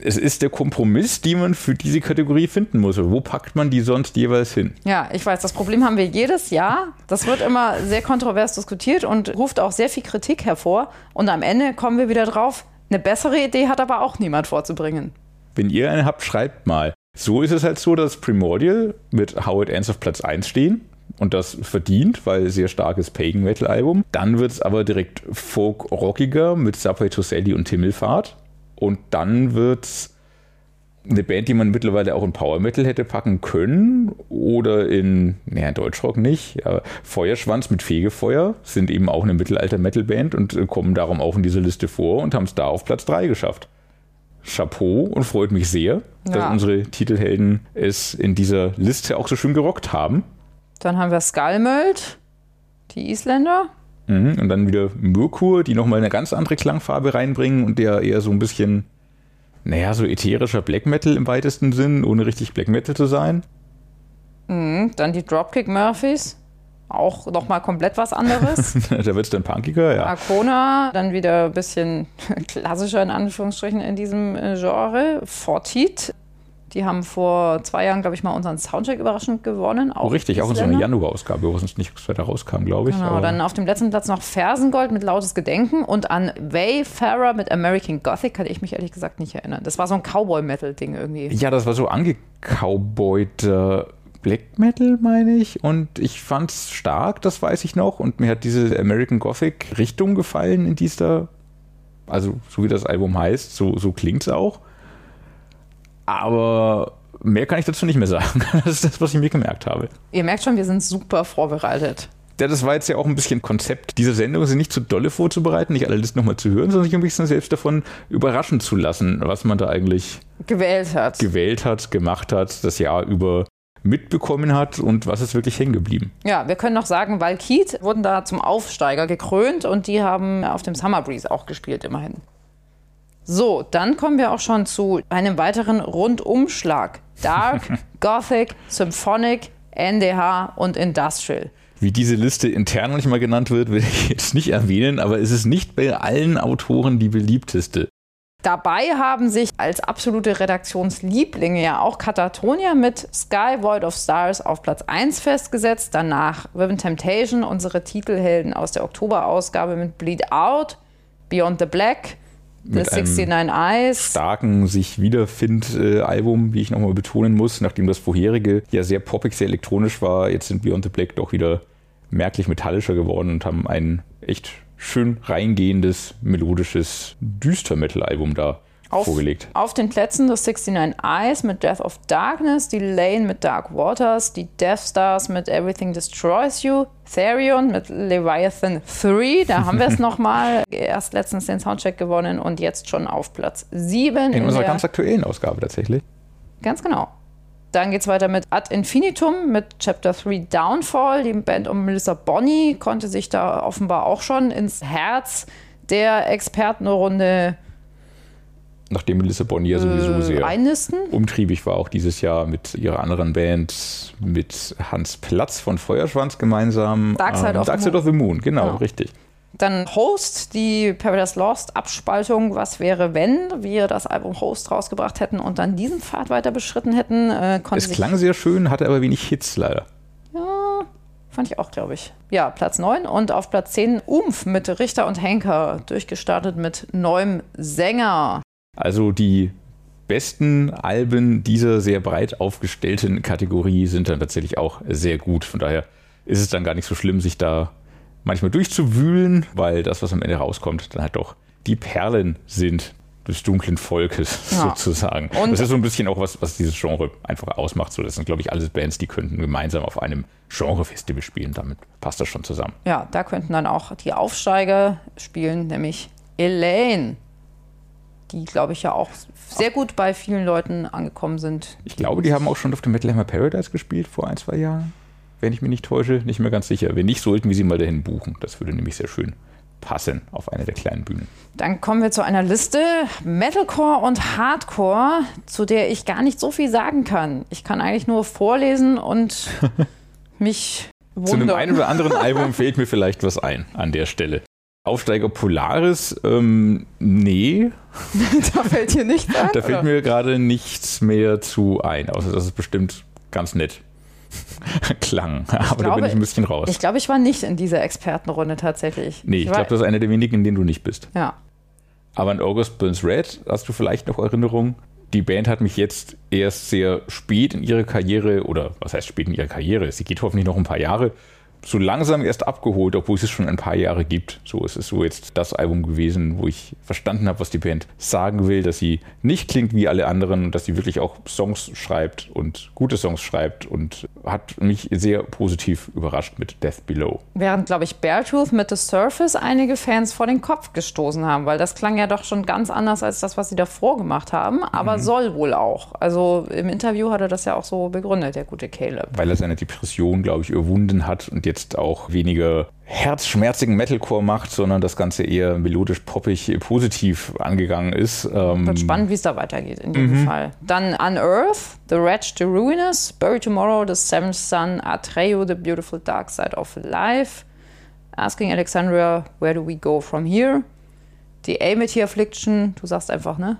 [0.03, 2.97] es ist der Kompromiss, den man für diese Kategorie finden muss.
[2.97, 4.73] Wo packt man die sonst jeweils hin?
[4.83, 6.89] Ja, ich weiß, das Problem haben wir jedes Jahr.
[7.07, 10.91] Das wird immer sehr kontrovers diskutiert und ruft auch sehr viel Kritik hervor.
[11.13, 15.11] Und am Ende kommen wir wieder drauf, eine bessere Idee hat aber auch niemand vorzubringen.
[15.55, 16.93] Wenn ihr eine habt, schreibt mal.
[17.17, 20.81] So ist es halt so, dass Primordial mit How It Ends auf Platz 1 stehen.
[21.17, 24.03] Und das verdient, weil sehr starkes Pagan Metal Album.
[24.11, 28.37] Dann wird es aber direkt folk rockiger mit Subway to Sally und Himmelfahrt.
[28.81, 30.15] Und dann wird es
[31.07, 35.71] eine Band, die man mittlerweile auch in Power Metal hätte packen können oder in, naja,
[35.71, 41.21] Deutschrock nicht, aber Feuerschwanz mit Fegefeuer sind eben auch eine Mittelalter-Metal-Band und äh, kommen darum
[41.21, 43.67] auch in dieser Liste vor und haben es da auf Platz 3 geschafft.
[44.43, 46.33] Chapeau und freut mich sehr, ja.
[46.33, 50.23] dass unsere Titelhelden es in dieser Liste auch so schön gerockt haben.
[50.79, 52.17] Dann haben wir Skalmöld,
[52.95, 53.69] die Isländer.
[54.07, 58.21] Mhm, und dann wieder Murkur, die nochmal eine ganz andere Klangfarbe reinbringen und der eher
[58.21, 58.85] so ein bisschen
[59.63, 63.43] naja, so ätherischer Black Metal im weitesten Sinn, ohne richtig Black Metal zu sein.
[64.47, 66.37] Mhm, dann die Dropkick Murphys.
[66.89, 68.73] Auch nochmal komplett was anderes.
[68.89, 70.05] da wird es dann punkiger, ja.
[70.07, 72.07] Arcona, dann wieder ein bisschen
[72.47, 75.21] klassischer in Anführungsstrichen in diesem äh, Genre.
[75.23, 76.13] Fortit,
[76.73, 79.91] die haben vor zwei Jahren, glaube ich, mal unseren Soundcheck überraschend gewonnen.
[79.91, 82.95] Auch oh, richtig, auch in so einer Januar-Ausgabe, wo es nicht weiter rauskam, glaube ich.
[82.95, 87.33] Genau, aber dann auf dem letzten Platz noch Fersengold mit Lautes Gedenken und an Wayfarer
[87.33, 89.61] mit American Gothic kann ich mich ehrlich gesagt nicht erinnern.
[89.63, 91.27] Das war so ein Cowboy-Metal-Ding irgendwie.
[91.27, 93.87] Ja, das war so angecowboyter
[94.21, 95.63] Black Metal, meine ich.
[95.63, 97.99] Und ich fand es stark, das weiß ich noch.
[97.99, 101.27] Und mir hat diese American Gothic-Richtung gefallen, in dieser,
[102.07, 104.59] also so wie das Album heißt, so, so klingt es auch.
[106.05, 106.93] Aber
[107.23, 108.43] mehr kann ich dazu nicht mehr sagen.
[108.65, 109.89] Das ist das, was ich mir gemerkt habe.
[110.11, 112.09] Ihr merkt schon, wir sind super vorbereitet.
[112.39, 115.11] Ja, das war jetzt ja auch ein bisschen Konzept dieser Sendung, sie nicht zu dolle
[115.11, 118.75] vorzubereiten, nicht alle Listen nochmal zu hören, sondern sich ein bisschen selbst davon überraschen zu
[118.75, 121.19] lassen, was man da eigentlich gewählt hat.
[121.19, 123.45] Gewählt hat, gemacht hat, das Jahr über
[123.83, 126.11] mitbekommen hat und was ist wirklich hängen geblieben.
[126.23, 130.63] Ja, wir können noch sagen, Valkid wurden da zum Aufsteiger gekrönt und die haben auf
[130.63, 132.15] dem Summer Breeze auch gespielt, immerhin.
[133.23, 137.01] So, dann kommen wir auch schon zu einem weiteren Rundumschlag.
[137.21, 137.61] Dark,
[137.99, 141.51] Gothic, Symphonic, NDH und Industrial.
[141.79, 145.45] Wie diese Liste intern manchmal genannt wird, will ich jetzt nicht erwähnen, aber es ist
[145.45, 147.89] nicht bei allen Autoren die beliebteste.
[148.43, 154.63] Dabei haben sich als absolute Redaktionslieblinge ja auch Katatonia mit Sky Void of Stars auf
[154.63, 155.93] Platz 1 festgesetzt.
[155.93, 160.79] Danach Riven Temptation, unsere Titelhelden aus der Oktoberausgabe mit Bleed Out,
[161.29, 162.17] Beyond the Black,
[162.63, 164.11] mit 69 Eyes.
[164.11, 169.47] starken sich wiederfind-Album, wie ich nochmal betonen muss, nachdem das vorherige ja sehr poppig, sehr
[169.47, 170.29] elektronisch war.
[170.29, 171.61] Jetzt sind Beyond the Black doch wieder
[172.09, 178.59] merklich metallischer geworden und haben ein echt schön reingehendes, melodisches Düster-Metal-Album da
[178.91, 179.47] auf, vorgelegt.
[179.53, 184.33] Auf den Plätzen das 69 Eyes mit Death of Darkness, die Lane mit Dark Waters,
[184.33, 189.99] die Death Stars mit Everything Destroys You, Therion mit Leviathan 3, da haben wir es
[189.99, 194.17] nochmal, erst letztens den Soundcheck gewonnen und jetzt schon auf Platz 7.
[194.17, 196.03] In, in unserer ganz aktuellen Ausgabe tatsächlich.
[196.61, 197.07] Ganz genau.
[197.71, 201.23] Dann geht es weiter mit Ad Infinitum mit Chapter 3 Downfall.
[201.23, 205.45] Die Band um Melissa Bonny konnte sich da offenbar auch schon ins Herz
[205.89, 207.57] der Expertenrunde
[208.91, 210.99] nachdem Melissa Bonny ja sowieso äh, sehr einnisten?
[211.11, 217.15] umtriebig war, auch dieses Jahr mit ihrer anderen Band, mit Hans Platz von Feuerschwanz gemeinsam.
[217.17, 218.75] Dark Side, ähm, of, Dark Side of, the Moon, genau, ja.
[218.75, 219.09] richtig.
[219.53, 225.39] Dann Host, die Paradise Lost Abspaltung, was wäre, wenn wir das Album Host rausgebracht hätten
[225.39, 227.29] und dann diesen Pfad weiter beschritten hätten.
[227.29, 229.85] Äh, es klang sehr schön, hatte aber wenig Hits leider.
[230.33, 230.85] Ja,
[231.29, 232.13] fand ich auch, glaube ich.
[232.29, 237.43] Ja, Platz 9 und auf Platz 10 Umf mit Richter und Henker, durchgestartet mit neuem
[237.57, 238.41] Sänger.
[238.75, 239.51] Also die
[240.07, 245.45] besten Alben dieser sehr breit aufgestellten Kategorie sind dann tatsächlich auch sehr gut.
[245.45, 245.85] Von daher
[246.25, 247.71] ist es dann gar nicht so schlimm, sich da
[248.23, 251.35] manchmal durchzuwühlen, weil das, was am Ende rauskommt, dann halt doch
[251.67, 252.93] die Perlen sind
[253.27, 254.69] des dunklen Volkes ja.
[254.69, 255.29] sozusagen.
[255.41, 257.93] Und das ist so ein bisschen auch was, was dieses Genre einfach ausmacht.
[257.93, 261.53] So, das sind, glaube ich, alles Bands, die könnten gemeinsam auf einem Genrefestival spielen.
[261.53, 262.73] Damit passt das schon zusammen.
[262.85, 267.15] Ja, da könnten dann auch die Aufsteiger spielen, nämlich Elaine
[268.31, 269.09] die, glaube ich, ja auch
[269.49, 271.77] sehr gut bei vielen Leuten angekommen sind.
[271.83, 274.57] Ich glaube, die haben auch schon auf dem Metal Hammer Paradise gespielt vor ein, zwei
[274.57, 274.93] Jahren.
[275.39, 276.95] Wenn ich mich nicht täusche, nicht mehr ganz sicher.
[276.95, 278.37] Wenn nicht, sollten wir sie mal dahin buchen.
[278.41, 279.33] Das würde nämlich sehr schön
[279.81, 281.27] passen auf eine der kleinen Bühnen.
[281.55, 282.79] Dann kommen wir zu einer Liste
[283.23, 287.45] Metalcore und Hardcore, zu der ich gar nicht so viel sagen kann.
[287.49, 289.49] Ich kann eigentlich nur vorlesen und
[290.39, 291.47] mich wundern.
[291.47, 294.43] Zu einem einen oder anderen Album fehlt mir vielleicht was ein an der Stelle.
[294.83, 297.71] Aufsteiger Polaris, ähm, nee.
[298.55, 299.49] da fällt dir nichts ein?
[299.53, 299.83] Da fällt oder?
[299.83, 303.81] mir gerade nichts mehr zu ein, außer dass es bestimmt ganz nett
[304.99, 305.45] klang.
[305.49, 306.67] Aber glaube, da bin ich ein bisschen raus.
[306.71, 309.21] Ich glaube, ich war nicht in dieser Expertenrunde tatsächlich.
[309.23, 311.09] Nee, ich, ich glaube, das ist einer der wenigen, in denen du nicht bist.
[311.13, 311.35] Ja.
[312.15, 314.75] Aber in August Burns Red hast du vielleicht noch Erinnerungen?
[315.13, 319.27] Die Band hat mich jetzt erst sehr spät in ihrer Karriere, oder was heißt spät
[319.27, 319.91] in ihrer Karriere?
[319.91, 321.11] Sie geht hoffentlich noch ein paar Jahre
[321.65, 324.39] so langsam erst abgeholt, obwohl es es schon ein paar Jahre gibt.
[324.45, 327.87] So ist es so jetzt das Album gewesen, wo ich verstanden habe, was die Band
[327.97, 331.71] sagen will, dass sie nicht klingt wie alle anderen und dass sie wirklich auch Songs
[331.73, 337.19] schreibt und gute Songs schreibt und hat mich sehr positiv überrascht mit Death Below.
[337.33, 341.57] Während, glaube ich, Beartooth mit The Surface einige Fans vor den Kopf gestoßen haben, weil
[341.57, 344.97] das klang ja doch schon ganz anders als das, was sie davor gemacht haben, aber
[344.97, 345.01] mhm.
[345.01, 345.93] soll wohl auch.
[345.99, 349.09] Also im Interview hat er das ja auch so begründet, der gute Caleb.
[349.15, 354.51] Weil er seine Depression, glaube ich, überwunden hat und jetzt auch weniger herzschmerzigen Metalcore macht,
[354.51, 358.25] sondern das Ganze eher melodisch poppig positiv angegangen ist.
[358.25, 360.25] Ähm Wird spannend, wie es da weitergeht in jedem mhm.
[360.25, 360.51] Fall.
[360.61, 366.29] Dann Unearth, The Wretch, The Ruinous, Bury Tomorrow, The Seventh Son, Atreyu, The Beautiful Dark
[366.29, 367.45] Side of Life,
[368.15, 370.63] Asking Alexandria, Where Do We Go From Here,
[371.45, 373.57] The Amity Affliction, du sagst einfach, ne?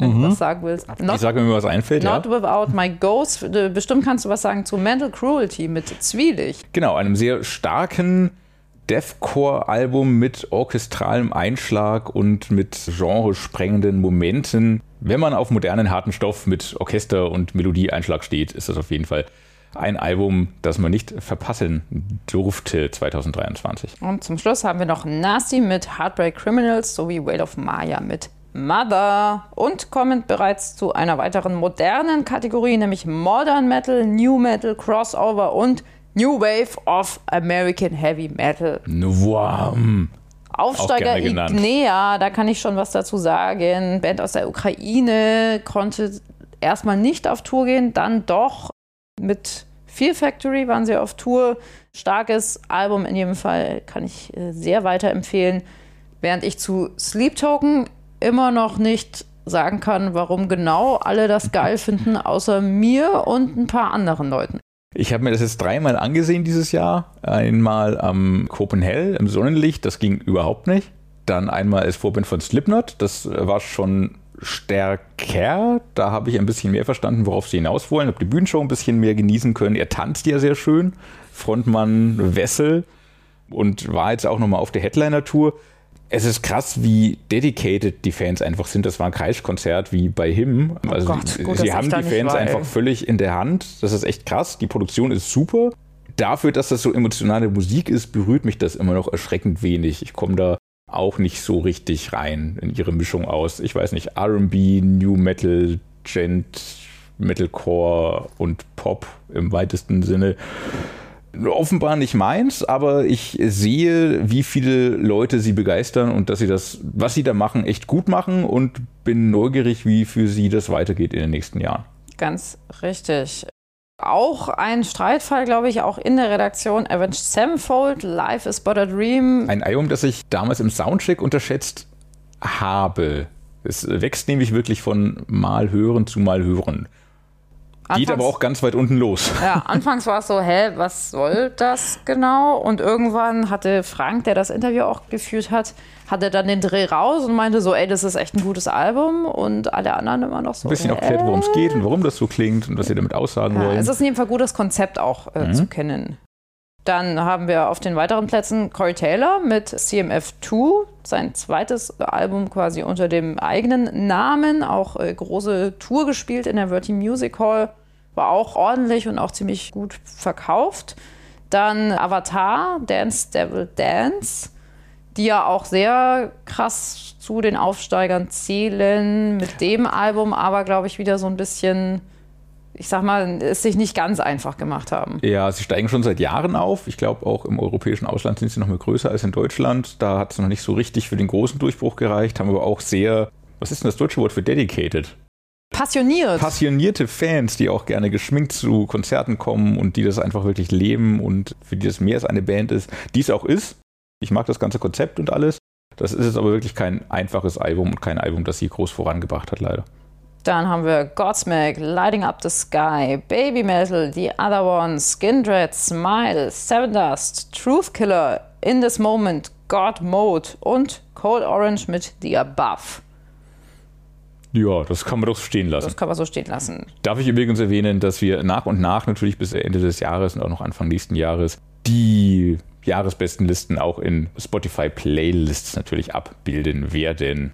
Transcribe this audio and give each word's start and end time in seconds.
Wenn 0.00 0.16
mhm. 0.16 0.22
du 0.22 0.28
was 0.30 0.38
sagen 0.38 0.62
willst. 0.62 0.88
Not, 0.88 1.16
ich 1.16 1.20
sage 1.20 1.40
mir, 1.40 1.52
was 1.52 1.64
einfällt. 1.64 2.02
Not 2.02 2.26
ja. 2.26 2.30
Without 2.30 2.74
My 2.74 2.88
Ghost. 2.88 3.50
Bestimmt 3.74 4.04
kannst 4.04 4.24
du 4.24 4.28
was 4.28 4.42
sagen 4.42 4.64
zu 4.64 4.76
Mental 4.76 5.10
Cruelty 5.10 5.68
mit 5.68 5.88
Zwielicht. 6.02 6.72
Genau, 6.72 6.96
einem 6.96 7.16
sehr 7.16 7.44
starken 7.44 8.30
Deathcore-Album 8.90 10.18
mit 10.18 10.48
orchestralem 10.50 11.32
Einschlag 11.32 12.12
und 12.14 12.50
mit 12.50 12.90
genresprengenden 12.98 14.00
Momenten. 14.00 14.82
Wenn 15.00 15.20
man 15.20 15.32
auf 15.32 15.50
modernen 15.50 15.90
harten 15.90 16.12
Stoff 16.12 16.46
mit 16.46 16.74
Orchester 16.78 17.30
und 17.30 17.54
Melodieeinschlag 17.54 18.24
steht, 18.24 18.52
ist 18.52 18.68
das 18.68 18.76
auf 18.76 18.90
jeden 18.90 19.04
Fall 19.04 19.26
ein 19.74 19.96
Album, 19.96 20.48
das 20.62 20.78
man 20.78 20.90
nicht 20.90 21.14
verpassen 21.18 21.82
durfte 22.26 22.90
2023. 22.90 24.02
Und 24.02 24.24
zum 24.24 24.38
Schluss 24.38 24.64
haben 24.64 24.80
wir 24.80 24.86
noch 24.86 25.04
Nasty 25.04 25.60
mit 25.60 25.98
Heartbreak 25.98 26.34
Criminals 26.34 26.94
sowie 26.94 27.24
Whale 27.24 27.42
of 27.42 27.56
Maya 27.56 28.00
mit 28.00 28.30
Mother 28.52 29.44
und 29.54 29.90
kommen 29.90 30.24
bereits 30.26 30.76
zu 30.76 30.92
einer 30.92 31.18
weiteren 31.18 31.54
modernen 31.54 32.24
Kategorie, 32.24 32.76
nämlich 32.76 33.06
Modern 33.06 33.68
Metal, 33.68 34.04
New 34.04 34.38
Metal, 34.38 34.74
Crossover 34.74 35.54
und 35.54 35.84
New 36.14 36.40
Wave 36.40 36.76
of 36.86 37.20
American 37.26 37.92
Heavy 37.92 38.28
Metal. 38.28 38.80
Wow. 38.86 39.76
Aufsteiger 40.52 41.16
Ignea, 41.16 42.18
da 42.18 42.30
kann 42.30 42.48
ich 42.48 42.60
schon 42.60 42.76
was 42.76 42.90
dazu 42.90 43.16
sagen. 43.16 44.00
Band 44.00 44.20
aus 44.20 44.32
der 44.32 44.48
Ukraine 44.48 45.60
konnte 45.64 46.20
erstmal 46.60 46.96
nicht 46.96 47.28
auf 47.28 47.42
Tour 47.42 47.66
gehen, 47.66 47.94
dann 47.94 48.26
doch 48.26 48.70
mit 49.20 49.66
Fear 49.86 50.14
Factory 50.14 50.68
waren 50.68 50.86
sie 50.86 50.96
auf 50.96 51.14
Tour. 51.14 51.56
Starkes 51.94 52.60
Album 52.68 53.06
in 53.06 53.16
jedem 53.16 53.34
Fall, 53.34 53.82
kann 53.86 54.04
ich 54.04 54.36
äh, 54.36 54.52
sehr 54.52 54.84
weiterempfehlen. 54.84 55.62
Während 56.20 56.44
ich 56.44 56.58
zu 56.58 56.90
Sleep 56.98 57.36
Token 57.36 57.88
immer 58.20 58.50
noch 58.50 58.78
nicht 58.78 59.24
sagen 59.46 59.80
kann, 59.80 60.14
warum 60.14 60.48
genau 60.48 60.96
alle 60.96 61.28
das 61.28 61.52
geil 61.52 61.78
finden, 61.78 62.16
außer 62.16 62.60
mir 62.60 63.26
und 63.26 63.56
ein 63.56 63.66
paar 63.66 63.92
anderen 63.92 64.30
Leuten. 64.30 64.60
Ich 64.94 65.12
habe 65.12 65.22
mir 65.22 65.30
das 65.30 65.40
jetzt 65.40 65.58
dreimal 65.58 65.96
angesehen 65.96 66.42
dieses 66.42 66.72
Jahr. 66.72 67.14
Einmal 67.22 68.00
am 68.00 68.46
Copenhagen 68.48 69.14
im 69.16 69.28
Sonnenlicht, 69.28 69.84
das 69.84 70.00
ging 70.00 70.18
überhaupt 70.18 70.66
nicht. 70.66 70.90
Dann 71.26 71.48
einmal 71.48 71.84
als 71.84 71.96
Vorbild 71.96 72.26
von 72.26 72.40
Slipknot, 72.40 72.96
das 72.98 73.28
war 73.30 73.60
schon 73.60 74.16
stärker. 74.42 75.80
Da 75.94 76.10
habe 76.10 76.30
ich 76.30 76.38
ein 76.38 76.46
bisschen 76.46 76.72
mehr 76.72 76.84
verstanden, 76.84 77.26
worauf 77.26 77.48
sie 77.48 77.58
hinaus 77.58 77.90
wollen. 77.90 78.08
Habe 78.08 78.18
die 78.18 78.24
Bühnenshow 78.24 78.60
ein 78.60 78.68
bisschen 78.68 78.98
mehr 78.98 79.14
genießen 79.14 79.54
können. 79.54 79.76
Er 79.76 79.88
tanzt 79.88 80.26
ja 80.26 80.38
sehr 80.38 80.56
schön. 80.56 80.94
Frontmann 81.32 82.34
Wessel 82.34 82.84
und 83.50 83.92
war 83.92 84.12
jetzt 84.12 84.26
auch 84.26 84.38
nochmal 84.38 84.60
auf 84.60 84.70
der 84.72 84.82
Headliner-Tour 84.82 85.54
es 86.12 86.24
ist 86.24 86.42
krass, 86.42 86.82
wie 86.82 87.18
dedicated 87.30 88.04
die 88.04 88.10
Fans 88.10 88.42
einfach 88.42 88.66
sind. 88.66 88.84
Das 88.84 88.98
war 88.98 89.06
ein 89.06 89.12
Kreischkonzert 89.12 89.92
wie 89.92 90.08
bei 90.08 90.32
Him. 90.32 90.76
Oh 90.84 90.90
also 90.90 91.06
Gott, 91.06 91.38
gut, 91.42 91.58
sie 91.58 91.72
haben 91.72 91.88
die 91.88 92.02
Fans 92.02 92.32
war, 92.32 92.38
einfach 92.38 92.64
völlig 92.64 93.06
in 93.06 93.16
der 93.16 93.34
Hand. 93.34 93.64
Das 93.80 93.92
ist 93.92 94.02
echt 94.02 94.26
krass. 94.26 94.58
Die 94.58 94.66
Produktion 94.66 95.12
ist 95.12 95.30
super. 95.30 95.70
Dafür, 96.16 96.50
dass 96.50 96.68
das 96.68 96.82
so 96.82 96.92
emotionale 96.92 97.48
Musik 97.48 97.88
ist, 97.88 98.08
berührt 98.08 98.44
mich 98.44 98.58
das 98.58 98.74
immer 98.74 98.92
noch 98.92 99.10
erschreckend 99.10 99.62
wenig. 99.62 100.02
Ich 100.02 100.12
komme 100.12 100.34
da 100.34 100.58
auch 100.88 101.18
nicht 101.18 101.40
so 101.40 101.60
richtig 101.60 102.12
rein 102.12 102.58
in 102.60 102.74
ihre 102.74 102.92
Mischung 102.92 103.24
aus. 103.24 103.60
Ich 103.60 103.76
weiß 103.76 103.92
nicht, 103.92 104.18
RB, 104.18 104.82
New 104.82 105.14
Metal, 105.14 105.78
Gent, 106.02 106.60
Metalcore 107.18 108.28
und 108.36 108.64
Pop 108.74 109.06
im 109.32 109.52
weitesten 109.52 110.02
Sinne 110.02 110.34
offenbar 111.44 111.96
nicht 111.96 112.14
meins, 112.14 112.64
aber 112.64 113.04
ich 113.04 113.38
sehe, 113.40 114.28
wie 114.30 114.42
viele 114.42 114.88
Leute 114.88 115.40
sie 115.40 115.52
begeistern 115.52 116.10
und 116.10 116.28
dass 116.28 116.40
sie 116.40 116.46
das, 116.46 116.78
was 116.82 117.14
sie 117.14 117.22
da 117.22 117.34
machen, 117.34 117.64
echt 117.64 117.86
gut 117.86 118.08
machen 118.08 118.44
und 118.44 118.80
bin 119.04 119.30
neugierig, 119.30 119.86
wie 119.86 120.04
für 120.04 120.26
sie 120.26 120.48
das 120.48 120.70
weitergeht 120.70 121.14
in 121.14 121.20
den 121.20 121.30
nächsten 121.30 121.60
Jahren. 121.60 121.84
Ganz 122.16 122.58
richtig. 122.82 123.46
Auch 124.02 124.48
ein 124.48 124.82
Streitfall, 124.82 125.44
glaube 125.44 125.68
ich, 125.68 125.82
auch 125.82 125.98
in 125.98 126.16
der 126.16 126.30
Redaktion 126.30 126.86
Avenged 126.86 127.14
Sevenfold, 127.14 128.02
Life 128.02 128.48
is 128.48 128.60
but 128.60 128.78
a 128.78 128.86
Dream. 128.86 129.44
Ein 129.48 129.62
Album, 129.62 129.88
das 129.88 130.02
ich 130.04 130.28
damals 130.30 130.60
im 130.60 130.70
Soundcheck 130.70 131.20
unterschätzt 131.20 131.86
habe. 132.40 133.26
Es 133.62 133.86
wächst 133.88 134.26
nämlich 134.28 134.54
wirklich 134.54 134.80
von 134.80 135.22
mal 135.26 135.70
hören 135.70 136.06
zu 136.06 136.18
mal 136.18 136.42
hören. 136.42 136.88
Anfangs, 137.90 138.06
Geht 138.06 138.10
aber 138.12 138.24
auch 138.24 138.38
ganz 138.38 138.62
weit 138.62 138.76
unten 138.76 138.96
los. 138.96 139.32
Ja, 139.42 139.64
anfangs 139.66 140.06
war 140.06 140.20
es 140.20 140.28
so, 140.28 140.40
hä, 140.40 140.70
was 140.76 141.10
soll 141.10 141.50
das 141.56 141.98
genau? 142.04 142.56
Und 142.56 142.80
irgendwann 142.80 143.50
hatte 143.50 143.82
Frank, 143.82 144.24
der 144.24 144.36
das 144.36 144.48
Interview 144.48 144.84
auch 144.84 145.08
geführt 145.10 145.50
hat, 145.50 145.74
hatte 146.08 146.30
dann 146.30 146.46
den 146.46 146.60
Dreh 146.60 146.84
raus 146.84 147.24
und 147.24 147.34
meinte 147.34 147.60
so, 147.60 147.74
ey, 147.74 147.88
das 147.88 148.04
ist 148.04 148.14
echt 148.14 148.34
ein 148.36 148.44
gutes 148.44 148.68
Album 148.68 149.24
und 149.24 149.74
alle 149.74 149.94
anderen 149.94 150.22
immer 150.22 150.40
noch 150.40 150.54
so. 150.54 150.68
Ein 150.68 150.70
bisschen 150.70 150.90
erklärt, 150.90 151.22
worum 151.24 151.40
es 151.40 151.50
geht 151.52 151.74
und 151.74 151.82
warum 151.82 152.04
das 152.04 152.16
so 152.16 152.28
klingt 152.28 152.68
und 152.68 152.78
was 152.78 152.86
sie 152.86 152.94
damit 152.94 153.12
aussagen 153.12 153.56
ja, 153.56 153.66
wollen. 153.66 153.78
Es 153.78 153.88
ist 153.88 153.98
in 153.98 154.04
jedem 154.04 154.16
Fall 154.16 154.26
gut, 154.26 154.40
das 154.40 154.54
Konzept 154.54 155.00
auch 155.00 155.34
äh, 155.34 155.46
mhm. 155.46 155.54
zu 155.54 155.66
kennen. 155.66 156.16
Dann 156.84 157.20
haben 157.20 157.48
wir 157.48 157.68
auf 157.68 157.80
den 157.80 157.96
weiteren 157.96 158.26
Plätzen 158.26 158.72
Corey 158.72 158.94
Taylor 158.94 159.40
mit 159.40 159.68
CMF2, 159.68 160.86
sein 161.02 161.34
zweites 161.34 162.00
Album 162.00 162.50
quasi 162.50 162.82
unter 162.82 163.08
dem 163.08 163.38
eigenen 163.38 164.06
Namen, 164.06 164.62
auch 164.62 164.96
äh, 164.96 165.12
große 165.12 165.74
Tour 165.78 166.06
gespielt 166.06 166.46
in 166.46 166.56
der 166.56 166.68
Verti 166.68 166.92
Music 166.92 167.38
Hall 167.38 167.70
war 168.14 168.30
auch 168.30 168.56
ordentlich 168.56 169.08
und 169.08 169.18
auch 169.18 169.30
ziemlich 169.30 169.72
gut 169.72 169.98
verkauft. 170.04 170.96
Dann 171.48 171.92
Avatar, 171.92 172.80
Dance 172.86 173.30
Devil 173.32 173.68
Dance, 173.74 174.50
die 175.16 175.24
ja 175.24 175.44
auch 175.44 175.64
sehr 175.64 176.32
krass 176.44 177.16
zu 177.18 177.40
den 177.40 177.56
Aufsteigern 177.56 178.30
zählen. 178.30 179.36
Mit 179.36 179.60
dem 179.60 179.86
Album 179.86 180.32
aber, 180.32 180.64
glaube 180.64 180.86
ich, 180.86 180.98
wieder 180.98 181.18
so 181.18 181.26
ein 181.26 181.36
bisschen, 181.36 182.00
ich 182.74 182.88
sag 182.88 183.02
mal, 183.02 183.42
es 183.42 183.62
sich 183.62 183.76
nicht 183.76 183.96
ganz 183.96 184.20
einfach 184.20 184.56
gemacht 184.56 184.92
haben. 184.92 185.18
Ja, 185.22 185.50
sie 185.50 185.64
steigen 185.64 185.88
schon 185.88 186.04
seit 186.04 186.20
Jahren 186.20 186.54
auf. 186.54 186.86
Ich 186.86 186.96
glaube, 186.96 187.26
auch 187.26 187.44
im 187.44 187.58
europäischen 187.58 188.06
Ausland 188.06 188.38
sind 188.38 188.50
sie 188.50 188.60
noch 188.60 188.68
mal 188.68 188.78
größer 188.78 189.10
als 189.10 189.24
in 189.24 189.32
Deutschland. 189.32 190.00
Da 190.00 190.18
hat 190.18 190.32
es 190.32 190.38
noch 190.38 190.48
nicht 190.48 190.62
so 190.62 190.74
richtig 190.74 191.08
für 191.08 191.16
den 191.16 191.26
großen 191.26 191.58
Durchbruch 191.58 191.96
gereicht, 191.96 192.38
haben 192.38 192.48
aber 192.48 192.62
auch 192.62 192.80
sehr, 192.80 193.30
was 193.58 193.72
ist 193.72 193.82
denn 193.82 193.88
das 193.88 193.96
deutsche 193.96 194.20
Wort 194.20 194.32
für 194.32 194.42
dedicated? 194.42 195.16
Passioniert. 195.70 196.40
Passionierte 196.40 197.08
Fans, 197.08 197.56
die 197.56 197.68
auch 197.68 197.86
gerne 197.86 198.10
geschminkt 198.10 198.52
zu 198.52 198.86
Konzerten 198.86 199.38
kommen 199.38 199.78
und 199.78 199.96
die 199.96 200.04
das 200.04 200.18
einfach 200.18 200.44
wirklich 200.44 200.70
leben 200.70 201.20
und 201.20 201.56
für 201.64 201.76
die 201.76 201.86
das 201.86 202.00
mehr 202.00 202.16
als 202.16 202.24
eine 202.24 202.42
Band 202.42 202.72
ist, 202.72 202.90
die 203.14 203.20
es 203.20 203.30
auch 203.30 203.44
ist. 203.44 203.76
Ich 204.22 204.30
mag 204.30 204.46
das 204.46 204.58
ganze 204.58 204.78
Konzept 204.78 205.18
und 205.18 205.32
alles. 205.32 205.58
Das 205.96 206.12
ist 206.12 206.26
jetzt 206.26 206.36
aber 206.36 206.52
wirklich 206.52 206.74
kein 206.74 207.08
einfaches 207.10 207.56
Album 207.56 207.90
und 207.90 208.02
kein 208.02 208.18
Album, 208.18 208.44
das 208.44 208.58
sie 208.58 208.68
groß 208.68 208.90
vorangebracht 208.90 209.52
hat, 209.52 209.60
leider. 209.60 209.84
Dann 210.44 210.68
haben 210.68 210.84
wir 210.84 211.04
Godsmack, 211.04 211.76
Lighting 211.78 212.24
Up 212.24 212.42
the 212.42 212.48
Sky, 212.48 213.22
Baby 213.28 213.62
Metal, 213.62 214.10
The 214.12 214.30
Other 214.38 214.64
One, 214.64 214.98
Skin 214.98 215.42
Dread, 215.42 215.74
Smile, 215.74 216.50
Seven 216.50 216.92
Dust, 216.92 217.52
Truth 217.52 217.92
Killer, 217.92 218.40
In 218.62 218.80
This 218.80 218.98
Moment, 218.98 219.50
God 219.68 220.00
Mode 220.00 220.48
und 220.60 221.02
Cold 221.14 221.44
Orange 221.44 221.88
mit 221.88 222.14
The 222.22 222.38
Above. 222.38 223.02
Ja, 224.52 224.82
das 224.84 225.04
kann 225.04 225.20
man 225.20 225.28
doch 225.28 225.38
stehen 225.38 225.68
lassen. 225.68 225.86
Das 225.86 225.96
kann 225.96 226.08
man 226.08 226.16
so 226.16 226.24
stehen 226.24 226.46
lassen. 226.46 226.86
Darf 227.02 227.20
ich 227.20 227.28
übrigens 227.28 227.60
erwähnen, 227.60 228.00
dass 228.00 228.20
wir 228.20 228.42
nach 228.42 228.66
und 228.66 228.80
nach 228.80 229.06
natürlich 229.06 229.38
bis 229.38 229.52
Ende 229.52 229.78
des 229.78 230.00
Jahres 230.00 230.34
und 230.34 230.42
auch 230.42 230.48
noch 230.48 230.60
Anfang 230.60 230.88
nächsten 230.88 231.14
Jahres 231.14 231.58
die 231.86 232.58
Jahresbestenlisten 232.84 233.78
auch 233.78 233.98
in 233.98 234.28
Spotify 234.36 234.88
Playlists 234.88 235.76
natürlich 235.76 236.14
abbilden 236.14 236.92
werden. 236.92 237.52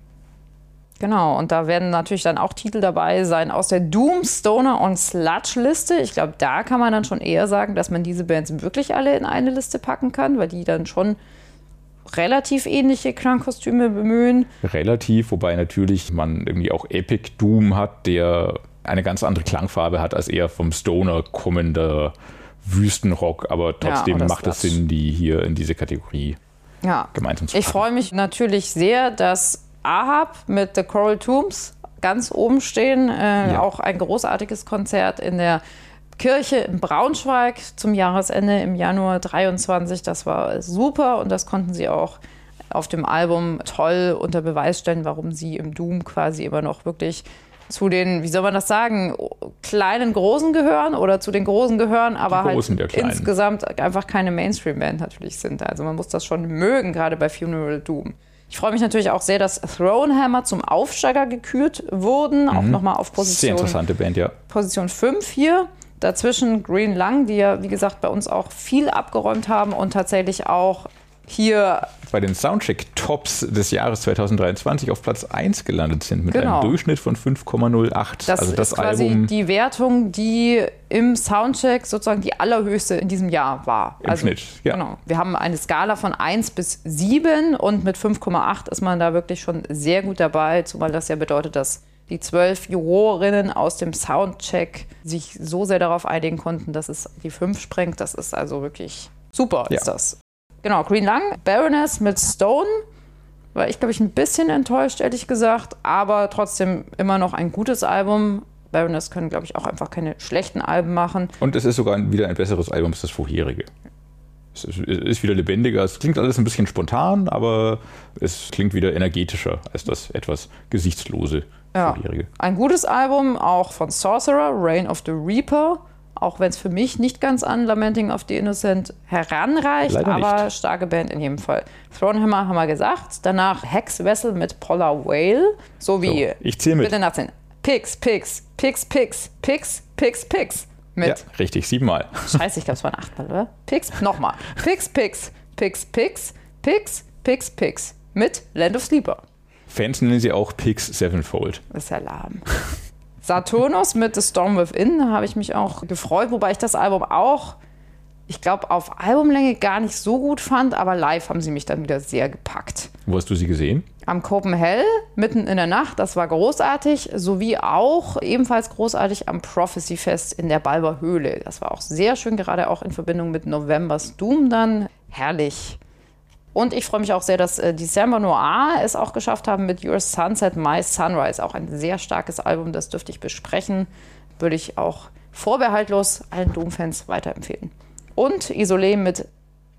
Genau, 0.98 1.38
und 1.38 1.52
da 1.52 1.66
werden 1.66 1.90
natürlich 1.90 2.22
dann 2.22 2.38
auch 2.38 2.54
Titel 2.54 2.80
dabei 2.80 3.24
sein 3.24 3.50
aus 3.50 3.68
der 3.68 3.80
Doom, 3.80 4.24
Stoner 4.24 4.80
und 4.80 4.98
Sludge-Liste. 4.98 5.96
Ich 5.96 6.14
glaube, 6.14 6.34
da 6.38 6.62
kann 6.62 6.80
man 6.80 6.92
dann 6.92 7.04
schon 7.04 7.20
eher 7.20 7.48
sagen, 7.48 7.74
dass 7.74 7.90
man 7.90 8.02
diese 8.02 8.24
Bands 8.24 8.62
wirklich 8.62 8.94
alle 8.94 9.14
in 9.16 9.26
eine 9.26 9.50
Liste 9.50 9.78
packen 9.78 10.12
kann, 10.12 10.38
weil 10.38 10.48
die 10.48 10.64
dann 10.64 10.86
schon 10.86 11.16
relativ 12.14 12.66
ähnliche 12.66 13.12
Klangkostüme 13.12 13.90
bemühen. 13.90 14.46
Relativ, 14.62 15.30
wobei 15.30 15.56
natürlich 15.56 16.12
man 16.12 16.46
irgendwie 16.46 16.70
auch 16.72 16.86
Epic 16.90 17.32
Doom 17.38 17.76
hat, 17.76 18.06
der 18.06 18.54
eine 18.84 19.02
ganz 19.02 19.22
andere 19.24 19.44
Klangfarbe 19.44 20.00
hat 20.00 20.14
als 20.14 20.28
eher 20.28 20.48
vom 20.48 20.70
Stoner 20.72 21.22
kommender 21.22 22.12
Wüstenrock, 22.64 23.46
aber 23.50 23.78
trotzdem 23.78 24.18
Ja, 24.18 24.26
macht 24.26 24.46
es. 24.46 24.60
Sinn, 24.62 24.88
die 24.88 25.10
hier 25.10 25.42
in 25.42 25.54
diese 25.54 25.74
Kategorie 25.74 26.36
Ja. 26.82 27.08
gemeinsam 27.14 27.48
zu 27.48 27.56
Ich 27.56 27.64
packen. 27.66 27.78
freue 27.78 27.92
mich 27.92 28.12
natürlich 28.12 28.70
sehr, 28.70 29.10
dass 29.10 29.64
Ahab 29.82 30.36
mit 30.48 30.74
The 30.74 30.82
Coral 30.82 31.16
Tombs 31.18 31.76
ganz 32.00 32.30
oben 32.32 32.60
stehen. 32.60 33.08
Äh, 33.08 33.52
Ja. 33.54 33.60
Auch 33.60 33.80
ein 33.80 33.98
großartiges 33.98 34.64
Konzert 34.66 35.20
in 35.20 35.38
der 35.38 35.62
Kirche 36.18 36.56
in 36.56 36.80
Braunschweig 36.80 37.56
zum 37.76 37.94
Jahresende 37.94 38.60
im 38.60 38.74
Januar 38.74 39.20
23. 39.20 40.02
Das 40.02 40.26
war 40.26 40.62
super 40.62 41.18
und 41.18 41.30
das 41.30 41.46
konnten 41.46 41.74
sie 41.74 41.88
auch 41.88 42.18
auf 42.70 42.88
dem 42.88 43.04
Album 43.04 43.60
toll 43.64 44.16
unter 44.18 44.42
Beweis 44.42 44.78
stellen, 44.78 45.04
warum 45.04 45.32
sie 45.32 45.56
im 45.56 45.74
Doom 45.74 46.04
quasi 46.04 46.44
immer 46.44 46.62
noch 46.62 46.84
wirklich 46.84 47.24
zu 47.68 47.88
den, 47.88 48.22
wie 48.22 48.28
soll 48.28 48.42
man 48.42 48.54
das 48.54 48.68
sagen, 48.68 49.16
kleinen 49.62 50.12
Großen 50.12 50.52
gehören 50.52 50.94
oder 50.94 51.20
zu 51.20 51.30
den 51.30 51.44
Großen 51.44 51.78
gehören, 51.78 52.16
aber 52.16 52.48
Die 52.48 52.54
Großen 52.54 52.78
halt 52.78 52.94
insgesamt 52.94 53.80
einfach 53.80 54.06
keine 54.06 54.30
Mainstream-Band 54.30 55.00
natürlich 55.00 55.38
sind. 55.38 55.62
Also 55.68 55.82
man 55.82 55.96
muss 55.96 56.08
das 56.08 56.24
schon 56.24 56.46
mögen, 56.46 56.92
gerade 56.92 57.16
bei 57.16 57.28
Funeral 57.28 57.80
Doom. 57.80 58.14
Ich 58.48 58.58
freue 58.58 58.70
mich 58.70 58.80
natürlich 58.80 59.10
auch 59.10 59.22
sehr, 59.22 59.40
dass 59.40 59.60
Thronehammer 59.60 60.44
zum 60.44 60.62
Aufsteiger 60.62 61.26
gekürt 61.26 61.82
wurden, 61.90 62.48
auch 62.48 62.62
nochmal 62.62 62.94
auf 62.94 63.08
Sehr 63.08 63.14
Position, 63.14 63.50
interessante 63.52 63.94
Band, 63.94 64.16
ja. 64.16 64.30
Position 64.48 64.88
5 64.88 65.26
hier. 65.28 65.66
Dazwischen 66.00 66.62
Green 66.62 66.94
Lung, 66.94 67.26
die 67.26 67.36
ja, 67.36 67.62
wie 67.62 67.68
gesagt, 67.68 68.00
bei 68.00 68.08
uns 68.08 68.28
auch 68.28 68.52
viel 68.52 68.88
abgeräumt 68.90 69.48
haben 69.48 69.72
und 69.72 69.92
tatsächlich 69.92 70.46
auch 70.46 70.86
hier 71.28 71.80
Bei 72.12 72.20
den 72.20 72.36
Soundcheck-Tops 72.36 73.48
des 73.50 73.72
Jahres 73.72 74.02
2023 74.02 74.92
auf 74.92 75.02
Platz 75.02 75.24
1 75.24 75.64
gelandet 75.64 76.04
sind 76.04 76.24
mit 76.24 76.34
Genau. 76.34 76.60
einem 76.60 76.68
Durchschnitt 76.68 77.00
von 77.00 77.16
5,08. 77.16 78.26
Das, 78.28 78.38
also 78.40 78.52
das 78.52 78.68
ist 78.68 78.74
quasi 78.78 79.08
Album 79.08 79.26
die 79.26 79.48
Wertung, 79.48 80.12
die 80.12 80.62
im 80.88 81.16
Soundcheck 81.16 81.84
sozusagen 81.84 82.20
die 82.20 82.38
allerhöchste 82.38 82.94
in 82.94 83.08
diesem 83.08 83.28
Jahr 83.28 83.66
war. 83.66 83.98
Im 84.04 84.16
Schnitt, 84.16 84.40
ja. 84.62 84.74
Genau. 84.74 84.98
Wir 85.04 85.18
haben 85.18 85.34
eine 85.34 85.56
Skala 85.56 85.96
von 85.96 86.12
1 86.14 86.50
bis 86.52 86.80
7 86.84 87.56
und 87.56 87.82
mit 87.82 87.96
5,8 87.98 88.70
ist 88.70 88.82
man 88.82 89.00
da 89.00 89.12
wirklich 89.12 89.40
schon 89.40 89.64
sehr 89.68 90.02
gut 90.02 90.20
dabei, 90.20 90.62
zumal 90.62 90.92
das 90.92 91.08
ja 91.08 91.16
bedeutet, 91.16 91.56
dass 91.56 91.82
die 92.08 92.20
zwölf 92.20 92.68
Jurorinnen 92.68 93.50
aus 93.50 93.76
dem 93.78 93.92
Soundcheck 93.92 94.86
sich 95.02 95.36
so 95.40 95.64
sehr 95.64 95.78
darauf 95.78 96.06
einigen 96.06 96.36
konnten, 96.38 96.72
dass 96.72 96.88
es 96.88 97.08
die 97.22 97.30
5 97.30 97.58
sprengt. 97.60 98.00
Das 98.00 98.14
ist 98.14 98.34
also 98.34 98.62
wirklich 98.62 99.10
super, 99.32 99.66
Ja. 99.70 99.76
ist 99.78 99.88
das. 99.88 100.20
Genau, 100.62 100.82
Green 100.84 101.04
Lung, 101.04 101.22
Baroness 101.44 102.00
mit 102.00 102.18
Stone. 102.18 102.68
War 103.54 103.68
ich, 103.68 103.78
glaube 103.78 103.90
ich, 103.92 104.00
ein 104.00 104.10
bisschen 104.10 104.50
enttäuscht, 104.50 105.00
ehrlich 105.00 105.26
gesagt, 105.26 105.76
aber 105.82 106.28
trotzdem 106.30 106.84
immer 106.98 107.18
noch 107.18 107.32
ein 107.32 107.52
gutes 107.52 107.82
Album. 107.82 108.42
Baroness 108.72 109.10
können, 109.10 109.30
glaube 109.30 109.44
ich, 109.46 109.56
auch 109.56 109.64
einfach 109.64 109.90
keine 109.90 110.14
schlechten 110.18 110.60
Alben 110.60 110.92
machen. 110.92 111.28
Und 111.40 111.56
es 111.56 111.64
ist 111.64 111.76
sogar 111.76 111.96
wieder 112.12 112.28
ein 112.28 112.34
besseres 112.34 112.70
Album 112.70 112.92
als 112.92 113.00
das 113.00 113.10
vorherige. 113.10 113.64
Es 114.54 114.64
ist 114.64 115.22
wieder 115.22 115.34
lebendiger. 115.34 115.84
Es 115.84 115.98
klingt 115.98 116.18
alles 116.18 116.38
ein 116.38 116.44
bisschen 116.44 116.66
spontan, 116.66 117.28
aber 117.28 117.78
es 118.20 118.48
klingt 118.52 118.74
wieder 118.74 118.94
energetischer 118.94 119.60
als 119.72 119.84
das 119.84 120.10
etwas 120.10 120.48
gesichtslose 120.70 121.44
Ja. 121.76 121.94
Ein 122.38 122.54
gutes 122.56 122.84
Album, 122.84 123.36
auch 123.36 123.72
von 123.72 123.90
Sorcerer, 123.90 124.50
Reign 124.54 124.86
of 124.86 125.02
the 125.04 125.12
Reaper. 125.12 125.78
Auch 126.18 126.40
wenn 126.40 126.48
es 126.48 126.56
für 126.56 126.70
mich 126.70 126.98
nicht 126.98 127.20
ganz 127.20 127.42
an 127.42 127.66
Lamenting 127.66 128.10
of 128.10 128.24
the 128.26 128.38
Innocent 128.38 128.94
heranreicht, 129.04 129.92
Leider 129.92 130.14
aber 130.14 130.44
nicht. 130.44 130.56
starke 130.56 130.86
Band 130.86 131.10
in 131.10 131.20
jedem 131.20 131.36
Fall. 131.36 131.62
Thronehammer 131.98 132.48
haben 132.48 132.54
wir 132.54 132.66
gesagt. 132.66 133.18
Danach 133.26 133.62
Hex 133.70 134.02
Vessel 134.02 134.32
mit 134.32 134.58
Polar 134.58 135.04
Whale. 135.04 135.58
So 135.78 136.00
wie. 136.00 136.24
So, 136.28 136.32
ich 136.40 136.58
zähle 136.58 136.76
mit. 136.76 136.86
Bitte 136.86 136.98
nachzählen. 136.98 137.32
Pix, 137.62 137.96
Pix, 137.98 138.46
Pix, 138.56 138.86
Pix, 138.86 139.30
Pix, 139.42 139.82
Pix, 139.96 140.24
Pix. 140.24 140.68
Mit. 140.94 141.08
Ja, 141.08 141.14
richtig, 141.38 141.68
siebenmal. 141.68 142.06
Scheiße, 142.28 142.60
ich 142.60 142.64
glaube, 142.64 142.78
es 142.78 142.84
waren 142.84 142.94
achtmal, 142.94 143.26
oder? 143.26 143.48
Pix, 143.66 144.00
nochmal. 144.00 144.34
Pix, 144.64 144.88
Pix, 144.88 145.30
Pix, 145.56 145.84
Pix, 145.84 146.32
Pix, 146.62 147.04
Pix, 147.24 147.50
Pix. 147.50 147.94
Mit 148.14 148.42
Land 148.54 148.76
of 148.76 148.84
Sleeper. 148.84 149.18
Fans 149.66 150.02
nennen 150.02 150.20
sie 150.20 150.32
auch 150.32 150.56
Pix 150.56 150.86
Sevenfold. 150.86 151.60
Das 151.72 151.84
ist 151.84 151.90
ja 151.90 151.98
lahm. 151.98 152.40
Saturnus 153.20 153.96
mit 153.96 154.14
The 154.14 154.22
Storm 154.22 154.56
Within 154.56 154.98
da 154.98 155.08
habe 155.08 155.24
ich 155.24 155.34
mich 155.34 155.54
auch 155.54 155.86
gefreut, 155.86 156.30
wobei 156.30 156.52
ich 156.52 156.58
das 156.58 156.76
Album 156.76 157.02
auch, 157.02 157.56
ich 158.28 158.40
glaube, 158.40 158.70
auf 158.70 159.00
Albumlänge 159.00 159.56
gar 159.56 159.80
nicht 159.80 159.96
so 159.96 160.20
gut 160.20 160.40
fand, 160.40 160.74
aber 160.74 160.94
live 160.94 161.28
haben 161.28 161.40
sie 161.40 161.50
mich 161.50 161.64
dann 161.64 161.82
wieder 161.82 161.98
sehr 161.98 162.28
gepackt. 162.28 162.90
Wo 163.04 163.16
hast 163.16 163.28
du 163.28 163.34
sie 163.34 163.48
gesehen? 163.48 163.82
Am 164.06 164.22
Copenhagen, 164.22 164.84
mitten 165.16 165.48
in 165.48 165.56
der 165.56 165.66
Nacht, 165.66 165.98
das 165.98 166.14
war 166.14 166.28
großartig, 166.28 167.10
sowie 167.16 167.58
auch 167.58 168.22
ebenfalls 168.22 168.70
großartig 168.70 169.28
am 169.28 169.40
Prophecy 169.40 169.96
Fest 169.96 170.32
in 170.34 170.48
der 170.48 170.60
Balber 170.60 171.00
Höhle. 171.00 171.40
Das 171.44 171.60
war 171.60 171.72
auch 171.72 171.80
sehr 171.80 172.14
schön, 172.14 172.36
gerade 172.36 172.70
auch 172.70 172.82
in 172.82 172.92
Verbindung 172.92 173.32
mit 173.32 173.46
November's 173.46 174.16
Doom 174.16 174.50
dann. 174.50 174.88
Herrlich. 175.08 175.80
Und 176.56 176.72
ich 176.72 176.86
freue 176.86 177.00
mich 177.00 177.12
auch 177.12 177.20
sehr, 177.20 177.36
dass 177.36 177.58
äh, 177.58 177.74
December 177.74 178.18
Noir 178.18 178.80
es 178.82 178.96
auch 178.96 179.12
geschafft 179.12 179.46
haben 179.46 179.66
mit 179.66 179.84
Your 179.84 180.00
Sunset, 180.00 180.56
My 180.56 180.82
Sunrise. 180.82 181.44
Auch 181.44 181.52
ein 181.52 181.68
sehr 181.68 181.98
starkes 181.98 182.40
Album, 182.40 182.72
das 182.72 182.88
dürfte 182.88 183.12
ich 183.12 183.20
besprechen. 183.20 183.86
Würde 184.38 184.56
ich 184.56 184.72
vorbehaltlos 185.32 186.22
allen 186.30 186.54
Doom-Fans 186.54 187.08
weiterempfehlen. 187.08 187.72
Und 188.14 188.44
Isolé 188.44 188.96
mit 188.96 189.28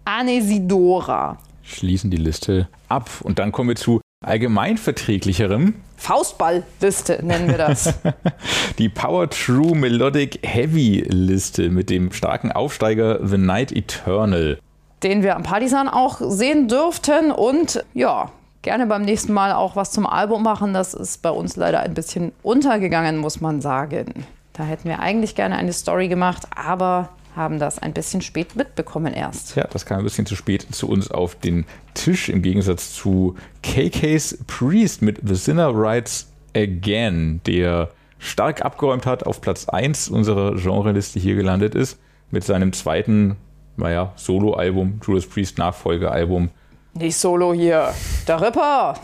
Anesidora. 0.06 1.40
Schließen 1.64 2.12
die 2.12 2.18
Liste 2.18 2.68
ab. 2.90 3.10
Und 3.24 3.40
dann 3.40 3.52
kommen 3.52 3.70
wir 3.70 3.76
zu 3.76 4.00
allgemeinverträglicherem. 4.24 5.74
Faustballliste 5.96 7.26
nennen 7.26 7.48
wir 7.48 7.58
das. 7.58 7.96
Die 8.78 8.90
Power 8.90 9.28
True 9.32 9.76
Melodic 9.76 10.42
Heavy 10.44 11.04
Liste 11.10 11.72
mit 11.72 11.90
dem 11.90 12.12
starken 12.12 12.52
Aufsteiger 12.52 13.26
The 13.28 13.40
Night 13.40 13.72
Eternal. 13.72 14.60
Den 15.04 15.24
wir 15.24 15.36
am 15.36 15.44
Partisan 15.44 15.88
auch 15.88 16.20
sehen 16.22 16.68
dürften. 16.68 17.32
Und 17.32 17.84
ja, 17.94 18.32
gerne 18.62 18.88
beim 18.88 19.04
nächsten 19.04 19.34
Mal 19.34 19.54
auch 19.54 19.76
was 19.76 19.92
zum 19.92 20.06
Album 20.06 20.44
machen. 20.44 20.74
Das 20.74 20.94
ist 20.94 21.22
bei 21.22 21.30
uns 21.30 21.56
leider 21.56 21.82
ein 21.82 21.94
bisschen 21.94 22.32
untergegangen, 22.44 23.18
muss 23.18 23.42
man 23.42 23.62
sagen. 23.62 24.26
Da 24.54 24.64
hätten 24.64 24.90
wir 24.90 25.00
eigentlich 25.00 25.36
gerne 25.36 25.56
eine 25.56 25.74
Story 25.74 26.08
gemacht, 26.08 26.48
aber 26.56 27.10
haben 27.36 27.60
das 27.60 27.80
ein 27.80 27.94
bisschen 27.94 28.22
spät 28.22 28.56
mitbekommen 28.56 29.14
erst. 29.14 29.56
Ja, 29.56 29.68
das 29.68 29.86
kam 29.86 30.00
ein 30.00 30.04
bisschen 30.04 30.26
zu 30.26 30.36
spät 30.36 30.66
zu 30.72 30.90
uns 30.90 31.12
auf 31.12 31.36
den 31.36 31.66
Tisch 31.94 32.30
im 32.30 32.42
Gegensatz 32.42 32.94
zu 32.94 33.36
KK's 33.62 34.40
Priest 34.48 35.04
mit 35.04 35.22
The 35.24 35.36
Sinner 35.36 35.70
Rides 35.70 36.28
Again, 36.56 37.40
der 37.46 37.90
stark 38.18 38.66
abgeräumt 38.66 39.06
hat, 39.06 39.28
auf 39.28 39.42
Platz 39.42 39.70
1 39.70 40.10
unserer 40.10 40.56
Genreliste 40.56 41.20
hier 41.20 41.36
gelandet 41.36 41.76
ist, 41.76 42.00
mit 42.32 42.44
seinem 42.44 42.74
zweiten, 42.74 43.38
naja, 43.78 44.12
Solo-Album, 44.16 45.00
Judas 45.06 45.26
Priest 45.26 45.58
Nachfolgealbum. 45.58 46.50
Nicht 46.94 47.18
solo 47.18 47.54
hier. 47.54 47.94
Der 48.28 48.42
Ripper. 48.42 48.96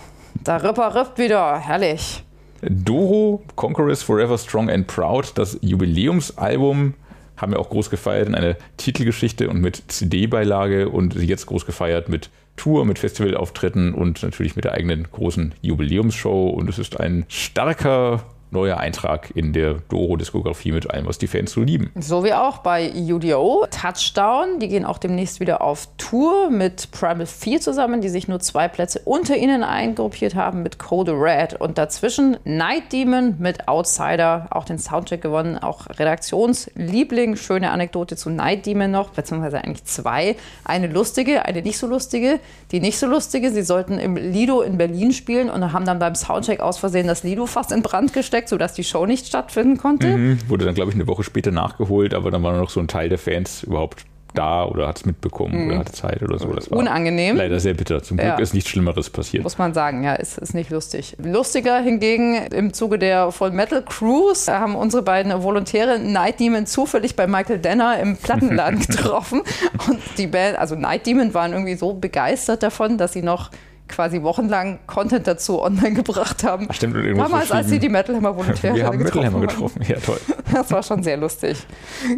Der 0.46 0.64
Ripper 0.64 0.96
rippt 0.96 1.18
wieder. 1.20 1.60
Herrlich. 1.60 2.24
Doro, 2.62 3.44
Conquerors 3.56 4.04
Forever 4.04 4.38
Strong 4.38 4.70
and 4.70 4.88
Proud, 4.88 5.34
das 5.36 5.58
Jubiläumsalbum, 5.62 6.94
haben 7.38 7.52
wir 7.52 7.60
auch 7.60 7.70
groß 7.70 7.90
gefeiert 7.90 8.28
in 8.28 8.36
einer 8.36 8.56
Titelgeschichte 8.78 9.50
und 9.50 9.62
mit 9.62 9.84
CD-Beilage 9.92 10.90
und 10.90 11.16
jetzt 11.16 11.46
groß 11.46 11.66
gefeiert 11.66 12.10
mit 12.10 12.30
Tour, 12.56 12.86
mit 12.86 13.00
Festivalauftritten 13.00 13.94
und 13.94 14.24
natürlich 14.24 14.56
mit 14.56 14.66
der 14.66 14.74
eigenen 14.74 15.08
großen 15.12 15.54
Jubiläumsshow. 15.62 16.50
Und 16.50 16.70
es 16.70 16.80
ist 16.80 17.00
ein 17.00 17.26
starker 17.28 18.24
neuer 18.54 18.78
Eintrag 18.78 19.32
in 19.36 19.52
der 19.52 19.76
Doro-Diskografie 19.90 20.72
mit 20.72 20.90
allem, 20.90 21.06
was 21.06 21.18
die 21.18 21.28
Fans 21.28 21.52
so 21.52 21.62
lieben. 21.62 21.92
So 22.00 22.24
wie 22.24 22.34
auch 22.34 22.60
bei 22.60 22.94
UDO. 22.94 23.68
Touchdown, 23.70 24.60
die 24.60 24.70
gehen 24.70 24.86
auch 24.86 24.98
demnächst 24.98 25.42
wieder 25.42 25.62
auf 25.62 25.90
Tour 25.98 26.50
mit 26.50 26.92
Primal 26.92 27.26
4 27.26 27.60
zusammen, 27.60 28.00
die 28.00 28.10
sich 28.10 28.30
nur 28.30 28.40
zwei 28.40 28.70
Plätze 28.70 29.02
unter 29.04 29.36
ihnen 29.36 29.64
eingruppiert 29.64 30.36
haben 30.36 30.64
mit 30.64 30.80
Code 30.80 31.14
Red. 31.14 31.60
Und 31.60 31.78
dazwischen 31.78 32.38
Night 32.46 32.94
Demon 32.94 33.36
mit 33.40 33.68
Outsider, 33.68 34.48
auch 34.52 34.64
den 34.64 34.80
Soundcheck 34.80 35.22
gewonnen, 35.22 35.58
auch 35.58 35.88
Redaktionsliebling. 35.90 37.36
Schöne 37.36 37.72
Anekdote 37.72 38.16
zu 38.16 38.30
Night 38.30 38.66
Demon 38.66 38.92
noch, 38.92 39.10
beziehungsweise 39.10 39.58
eigentlich 39.58 39.84
zwei. 39.86 40.36
Eine 40.64 40.88
lustige, 40.88 41.46
eine 41.46 41.62
nicht 41.62 41.78
so 41.78 41.88
lustige. 41.88 42.40
Die 42.72 42.80
nicht 42.80 42.98
so 42.98 43.08
lustige, 43.08 43.52
sie 43.52 43.64
sollten 43.64 43.98
im 43.98 44.16
Lido 44.16 44.62
in 44.62 44.78
Berlin 44.78 45.12
spielen 45.12 45.50
und 45.50 45.74
haben 45.74 45.86
dann 45.86 46.00
beim 46.00 46.16
Soundcheck 46.16 46.60
aus 46.60 46.78
Versehen 46.78 47.08
das 47.08 47.24
Lido 47.24 47.46
fast 47.48 47.72
in 47.72 47.82
Brand 47.82 48.14
gesteckt, 48.14 48.43
sodass 48.50 48.74
die 48.74 48.84
Show 48.84 49.06
nicht 49.06 49.28
stattfinden 49.28 49.78
konnte. 49.78 50.08
Mhm. 50.18 50.40
Wurde 50.48 50.66
dann, 50.66 50.76
glaube 50.76 50.90
ich, 50.92 50.96
eine 50.96 51.08
Woche 51.08 51.24
später 51.24 51.52
nachgeholt, 51.52 52.14
aber 52.14 52.32
dann 52.32 52.44
war 52.44 52.52
nur 52.52 52.62
noch 52.62 52.70
so 52.70 52.80
ein 52.80 52.88
Teil 52.88 53.10
der 53.10 53.18
Fans 53.20 53.64
überhaupt 53.64 54.06
da 54.36 54.66
oder 54.66 54.88
hat 54.88 54.98
es 54.98 55.06
mitbekommen 55.06 55.68
oder 55.68 55.78
hatte 55.78 55.92
Zeit 55.92 56.24
oder 56.24 56.40
so. 56.40 56.48
Das 56.54 56.72
war 56.72 56.80
Unangenehm. 56.80 57.36
leider 57.38 57.60
sehr 57.60 57.76
bitter. 57.76 58.02
Zum 58.02 58.18
Glück 58.18 58.30
Ja. 58.30 58.40
ist 58.40 58.56
nichts 58.56 58.68
Schlimmeres 58.72 59.12
passiert. 59.12 59.44
Muss 59.44 59.60
man 59.60 59.76
sagen, 59.76 60.04
ja, 60.04 60.14
ist, 60.16 60.40
ist 60.40 60.56
nicht 60.56 60.72
lustig. 60.72 61.16
Lustiger 61.24 61.80
hingegen, 61.82 62.34
im 62.48 62.74
Zuge 62.74 62.98
der 62.98 63.32
Full 63.32 63.52
Metal 63.52 63.84
Cruise 63.84 64.52
haben 64.52 64.74
unsere 64.76 65.04
beiden 65.04 65.44
Volontäre 65.44 66.00
Night 66.00 66.40
Demon 66.40 66.66
zufällig 66.66 67.16
bei 67.16 67.28
Michael 67.28 67.60
Denner 67.60 68.00
im 68.00 68.18
Plattenladen 68.18 68.80
getroffen. 68.88 69.44
Und 69.88 70.00
die 70.18 70.26
Band, 70.26 70.58
also 70.58 70.74
Night 70.74 71.06
Demon 71.06 71.36
waren 71.36 71.52
irgendwie 71.54 71.76
so 71.76 71.94
begeistert 71.94 72.64
davon, 72.64 72.98
dass 72.98 73.14
sie 73.14 73.22
noch 73.22 73.52
quasi 73.88 74.22
wochenlang 74.22 74.80
Content 74.88 75.28
dazu 75.28 75.62
online 75.62 75.94
gebracht 75.94 76.44
haben. 76.44 76.68
Ach, 76.70 76.74
stimmt, 76.74 76.96
und 76.96 77.18
Damals, 77.18 77.52
als 77.52 77.68
sie 77.68 77.80
die 77.80 77.90
verschrieben. 77.90 77.94
Metal 77.94 78.16
Hammer 78.16 78.36
Volontäre 78.36 78.76
Wir 78.76 78.86
haben 78.86 78.98
Metal 78.98 79.24
getroffen 79.24 79.42
getroffen. 79.42 79.82
Ja, 79.88 79.98
toll. 79.98 80.20
Das 80.54 80.70
war 80.70 80.84
schon 80.84 81.02
sehr 81.02 81.18
lustig. 81.18 81.66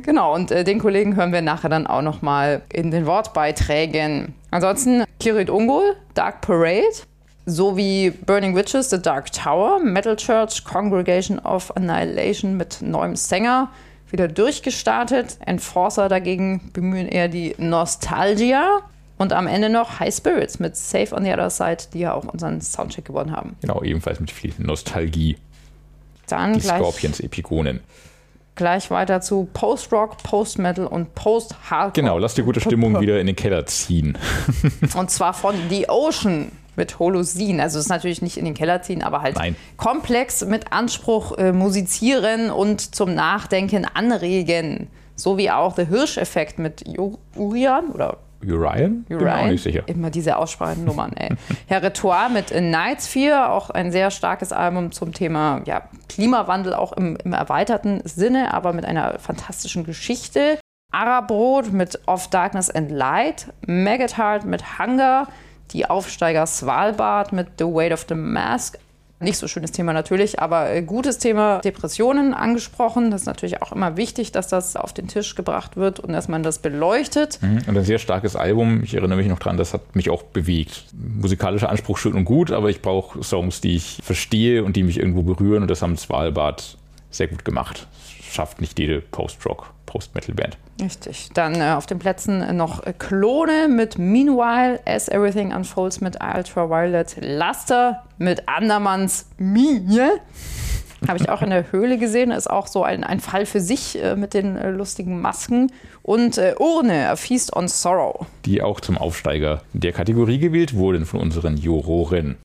Genau, 0.03 0.35
und 0.35 0.51
äh, 0.51 0.65
den 0.65 0.79
Kollegen 0.79 1.15
hören 1.15 1.31
wir 1.31 1.41
nachher 1.41 1.69
dann 1.69 1.87
auch 1.87 2.01
nochmal 2.01 2.63
in 2.71 2.91
den 2.91 3.05
Wortbeiträgen. 3.05 4.33
Ansonsten 4.51 5.05
Kirit 5.21 5.49
Ungol, 5.49 5.95
Dark 6.15 6.41
Parade, 6.41 6.83
sowie 7.45 8.11
Burning 8.11 8.55
Witches, 8.55 8.89
The 8.89 9.01
Dark 9.01 9.31
Tower, 9.31 9.79
Metal 9.79 10.15
Church, 10.17 10.63
Congregation 10.65 11.39
of 11.39 11.75
Annihilation 11.77 12.57
mit 12.57 12.81
neuem 12.81 13.15
Sänger, 13.15 13.69
wieder 14.11 14.27
durchgestartet. 14.27 15.37
Enforcer 15.45 16.09
dagegen 16.09 16.71
bemühen 16.73 17.07
eher 17.07 17.27
die 17.27 17.55
Nostalgia. 17.57 18.81
Und 19.17 19.31
am 19.33 19.47
Ende 19.47 19.69
noch 19.69 19.99
High 19.99 20.13
Spirits 20.13 20.59
mit 20.59 20.75
Safe 20.75 21.15
on 21.15 21.23
the 21.23 21.31
Other 21.31 21.49
Side, 21.49 21.77
die 21.93 21.99
ja 21.99 22.13
auch 22.13 22.25
unseren 22.25 22.59
Soundcheck 22.61 23.05
gewonnen 23.05 23.31
haben. 23.35 23.55
Genau, 23.61 23.81
ebenfalls 23.81 24.19
mit 24.19 24.29
viel 24.31 24.53
Nostalgie. 24.57 25.37
Dann 26.27 26.53
Die 26.53 26.59
gleich 26.59 26.79
Scorpions 26.81 27.19
Epigonen. 27.21 27.79
gleich 28.55 28.89
weiter 28.91 29.21
zu 29.21 29.47
Post-Rock, 29.53 30.17
Post-Metal 30.23 30.85
und 30.87 31.13
Post-Hardcore. 31.15 31.91
Genau, 31.93 32.17
lass 32.17 32.33
die 32.33 32.43
gute 32.43 32.59
Stimmung 32.59 32.99
wieder 32.99 33.19
in 33.21 33.27
den 33.27 33.35
Keller 33.35 33.65
ziehen. 33.65 34.17
Und 34.97 35.11
zwar 35.11 35.33
von 35.33 35.55
The 35.69 35.87
Ocean 35.89 36.51
mit 36.75 36.99
Holosin. 36.99 37.61
Also 37.61 37.79
es 37.79 37.85
ist 37.85 37.89
natürlich 37.89 38.21
nicht 38.21 38.37
in 38.37 38.43
den 38.45 38.53
Keller 38.53 38.81
ziehen, 38.81 39.01
aber 39.01 39.21
halt 39.21 39.35
Nein. 39.37 39.55
komplex 39.77 40.43
mit 40.43 40.73
Anspruch 40.73 41.37
äh, 41.37 41.53
musizieren 41.53 42.49
und 42.51 42.95
zum 42.95 43.13
Nachdenken 43.13 43.85
anregen. 43.85 44.87
So 45.15 45.37
wie 45.37 45.51
auch 45.51 45.75
The 45.77 45.85
Hirsch-Effekt 45.85 46.59
mit 46.59 46.83
Urian 47.35 47.85
oder 47.91 48.17
Urian? 48.43 49.03
Bin 49.03 49.17
mir 49.17 49.31
auch 49.31 49.37
Urian. 49.37 49.51
nicht 49.51 49.63
sicher. 49.63 49.83
Immer 49.87 50.09
diese 50.09 50.37
Aussprachenummern, 50.37 51.13
ey. 51.13 51.29
Herretoire 51.67 52.29
mit 52.29 52.53
A 52.53 52.61
Night 52.61 53.01
Sphere, 53.01 53.49
auch 53.49 53.69
ein 53.69 53.91
sehr 53.91 54.11
starkes 54.11 54.51
Album 54.51 54.91
zum 54.91 55.13
Thema 55.13 55.61
ja, 55.65 55.83
Klimawandel, 56.09 56.73
auch 56.73 56.93
im, 56.93 57.17
im 57.23 57.33
erweiterten 57.33 58.01
Sinne, 58.03 58.53
aber 58.53 58.73
mit 58.73 58.85
einer 58.85 59.19
fantastischen 59.19 59.83
Geschichte. 59.83 60.59
Arabrot 60.91 61.73
mit 61.73 61.99
Of 62.07 62.29
Darkness 62.29 62.69
and 62.69 62.89
Light, 62.89 63.47
Maggot 63.67 64.17
Heart 64.17 64.45
mit 64.45 64.79
Hunger, 64.79 65.27
die 65.71 65.89
Aufsteiger 65.89 66.45
Svalbard 66.45 67.33
mit 67.33 67.47
The 67.57 67.65
Weight 67.65 67.91
of 67.91 68.05
the 68.07 68.15
Mask. 68.15 68.77
Nicht 69.21 69.37
so 69.37 69.47
schönes 69.47 69.71
Thema 69.71 69.93
natürlich, 69.93 70.39
aber 70.41 70.69
äh, 70.73 70.81
gutes 70.81 71.19
Thema 71.19 71.59
Depressionen 71.59 72.33
angesprochen. 72.33 73.11
Das 73.11 73.21
ist 73.21 73.27
natürlich 73.27 73.61
auch 73.61 73.71
immer 73.71 73.95
wichtig, 73.95 74.33
dass 74.33 74.49
das 74.49 74.75
auf 74.75 74.91
den 74.91 75.07
Tisch 75.07 75.35
gebracht 75.35 75.77
wird 75.77 76.01
und 76.01 76.11
dass 76.11 76.27
man 76.27 76.43
das 76.43 76.59
beleuchtet. 76.59 77.39
Mhm. 77.41 77.61
Und 77.65 77.77
ein 77.77 77.85
sehr 77.85 77.99
starkes 77.99 78.35
Album. 78.35 78.83
Ich 78.83 78.93
erinnere 78.93 79.17
mich 79.17 79.27
noch 79.27 79.39
dran, 79.39 79.55
das 79.55 79.73
hat 79.73 79.95
mich 79.95 80.09
auch 80.09 80.23
bewegt. 80.23 80.85
Musikalischer 80.93 81.69
Anspruch 81.69 81.97
schön 81.97 82.13
und 82.13 82.25
gut, 82.25 82.51
aber 82.51 82.69
ich 82.69 82.81
brauche 82.81 83.23
Songs, 83.23 83.61
die 83.61 83.77
ich 83.77 83.99
verstehe 84.03 84.65
und 84.65 84.75
die 84.75 84.83
mich 84.83 84.99
irgendwo 84.99 85.23
berühren. 85.23 85.61
Und 85.61 85.71
das 85.71 85.81
haben 85.81 85.95
Svalbard 85.95 86.77
sehr 87.09 87.27
gut 87.27 87.45
gemacht. 87.45 87.87
Schafft 88.29 88.59
nicht 88.59 88.77
jede 88.77 88.99
Post-Rock, 88.99 89.71
Post-Metal-Band. 89.85 90.57
Richtig. 90.81 91.29
Dann 91.33 91.55
äh, 91.61 91.73
auf 91.75 91.85
den 91.85 91.99
Plätzen 91.99 92.41
äh, 92.41 92.51
noch 92.51 92.85
äh, 92.85 92.93
Klone 92.97 93.67
mit 93.69 93.97
Meanwhile, 93.97 94.79
As 94.85 95.07
Everything 95.07 95.53
Unfolds 95.53 96.01
mit 96.01 96.17
Ultraviolet, 96.21 97.15
Laster 97.21 98.03
mit 98.17 98.47
Andermanns 98.47 99.27
Mie. 99.37 99.81
Habe 101.07 101.19
ich 101.19 101.29
auch 101.29 101.41
in 101.41 101.49
der 101.49 101.71
Höhle 101.71 101.97
gesehen. 101.97 102.31
Ist 102.31 102.49
auch 102.49 102.67
so 102.67 102.83
ein, 102.83 103.03
ein 103.03 103.19
Fall 103.19 103.45
für 103.45 103.61
sich 103.61 104.01
äh, 104.01 104.15
mit 104.15 104.33
den 104.33 104.57
äh, 104.57 104.71
lustigen 104.71 105.21
Masken. 105.21 105.71
Und 106.01 106.37
äh, 106.37 106.55
Urne, 106.59 107.09
A 107.09 107.15
Feast 107.15 107.55
on 107.55 107.67
Sorrow. 107.67 108.25
Die 108.45 108.61
auch 108.61 108.81
zum 108.81 108.97
Aufsteiger 108.97 109.61
der 109.73 109.93
Kategorie 109.93 110.39
gewählt 110.39 110.75
wurden 110.75 111.05
von 111.05 111.19
unseren 111.19 111.57
Juroren. 111.57 112.37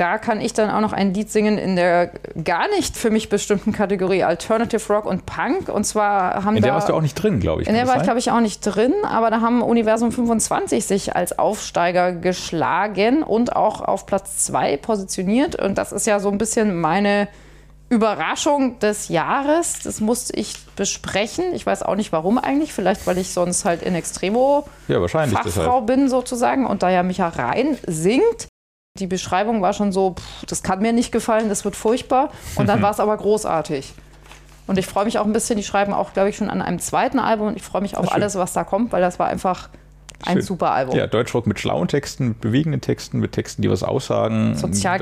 Da 0.00 0.16
kann 0.16 0.40
ich 0.40 0.54
dann 0.54 0.70
auch 0.70 0.80
noch 0.80 0.94
ein 0.94 1.12
Lied 1.12 1.30
singen 1.30 1.58
in 1.58 1.76
der 1.76 2.10
gar 2.42 2.68
nicht 2.68 2.96
für 2.96 3.10
mich 3.10 3.28
bestimmten 3.28 3.72
Kategorie 3.72 4.24
Alternative 4.24 4.90
Rock 4.90 5.04
und 5.04 5.26
Punk. 5.26 5.68
Und 5.68 5.84
zwar 5.84 6.42
haben 6.42 6.56
In 6.56 6.62
da 6.62 6.68
der 6.68 6.74
warst 6.74 6.88
du 6.88 6.94
auch 6.94 7.02
nicht 7.02 7.16
drin, 7.16 7.38
glaube 7.38 7.60
ich. 7.60 7.68
In 7.68 7.74
der 7.74 7.86
war 7.86 7.98
ich, 7.98 8.04
glaube 8.04 8.18
ich, 8.18 8.30
auch 8.30 8.40
nicht 8.40 8.62
drin, 8.62 8.94
aber 9.04 9.28
da 9.28 9.42
haben 9.42 9.60
Universum 9.60 10.10
25 10.10 10.86
sich 10.86 11.14
als 11.14 11.38
Aufsteiger 11.38 12.12
geschlagen 12.12 13.22
und 13.22 13.54
auch 13.54 13.82
auf 13.82 14.06
Platz 14.06 14.38
2 14.46 14.78
positioniert. 14.78 15.56
Und 15.56 15.76
das 15.76 15.92
ist 15.92 16.06
ja 16.06 16.18
so 16.18 16.30
ein 16.30 16.38
bisschen 16.38 16.80
meine 16.80 17.28
Überraschung 17.90 18.78
des 18.78 19.08
Jahres. 19.08 19.80
Das 19.84 20.00
musste 20.00 20.34
ich 20.34 20.54
besprechen. 20.76 21.52
Ich 21.52 21.66
weiß 21.66 21.82
auch 21.82 21.96
nicht 21.96 22.10
warum 22.10 22.38
eigentlich. 22.38 22.72
Vielleicht, 22.72 23.06
weil 23.06 23.18
ich 23.18 23.34
sonst 23.34 23.66
halt 23.66 23.82
in 23.82 23.94
Extremo 23.94 24.66
ja, 24.88 24.98
wahrscheinlich 24.98 25.36
Fachfrau 25.36 25.82
deshalb. 25.82 25.86
bin 25.86 26.08
sozusagen 26.08 26.64
und 26.64 26.82
da 26.82 26.88
ja 26.88 27.02
Micha 27.02 27.28
rein 27.28 27.76
singt. 27.86 28.48
Die 29.00 29.06
Beschreibung 29.06 29.62
war 29.62 29.72
schon 29.72 29.92
so, 29.92 30.14
pff, 30.14 30.46
das 30.46 30.62
kann 30.62 30.80
mir 30.80 30.92
nicht 30.92 31.10
gefallen, 31.10 31.48
das 31.48 31.64
wird 31.64 31.76
furchtbar. 31.76 32.30
Und 32.56 32.68
dann 32.68 32.82
war 32.82 32.90
es 32.90 33.00
aber 33.00 33.16
großartig. 33.16 33.94
Und 34.66 34.78
ich 34.78 34.86
freue 34.86 35.04
mich 35.04 35.18
auch 35.18 35.24
ein 35.24 35.32
bisschen, 35.32 35.56
die 35.56 35.64
schreiben 35.64 35.92
auch, 35.92 36.12
glaube 36.12 36.28
ich, 36.28 36.36
schon 36.36 36.48
an 36.48 36.62
einem 36.62 36.78
zweiten 36.78 37.18
Album 37.18 37.48
und 37.48 37.56
ich 37.56 37.62
freue 37.62 37.82
mich 37.82 37.96
auf 37.96 38.12
alles, 38.12 38.36
was 38.36 38.52
da 38.52 38.62
kommt, 38.62 38.92
weil 38.92 39.00
das 39.00 39.18
war 39.18 39.26
einfach 39.26 39.68
ein 40.24 40.34
Schön. 40.34 40.42
super 40.42 40.70
Album. 40.70 40.96
Ja, 40.96 41.06
Deutschrock 41.06 41.46
mit 41.46 41.58
schlauen 41.58 41.88
Texten, 41.88 42.28
mit 42.28 42.40
bewegenden 42.40 42.80
Texten, 42.80 43.18
mit 43.18 43.32
Texten, 43.32 43.62
die 43.62 43.70
was 43.70 43.82
aussagen. 43.82 44.54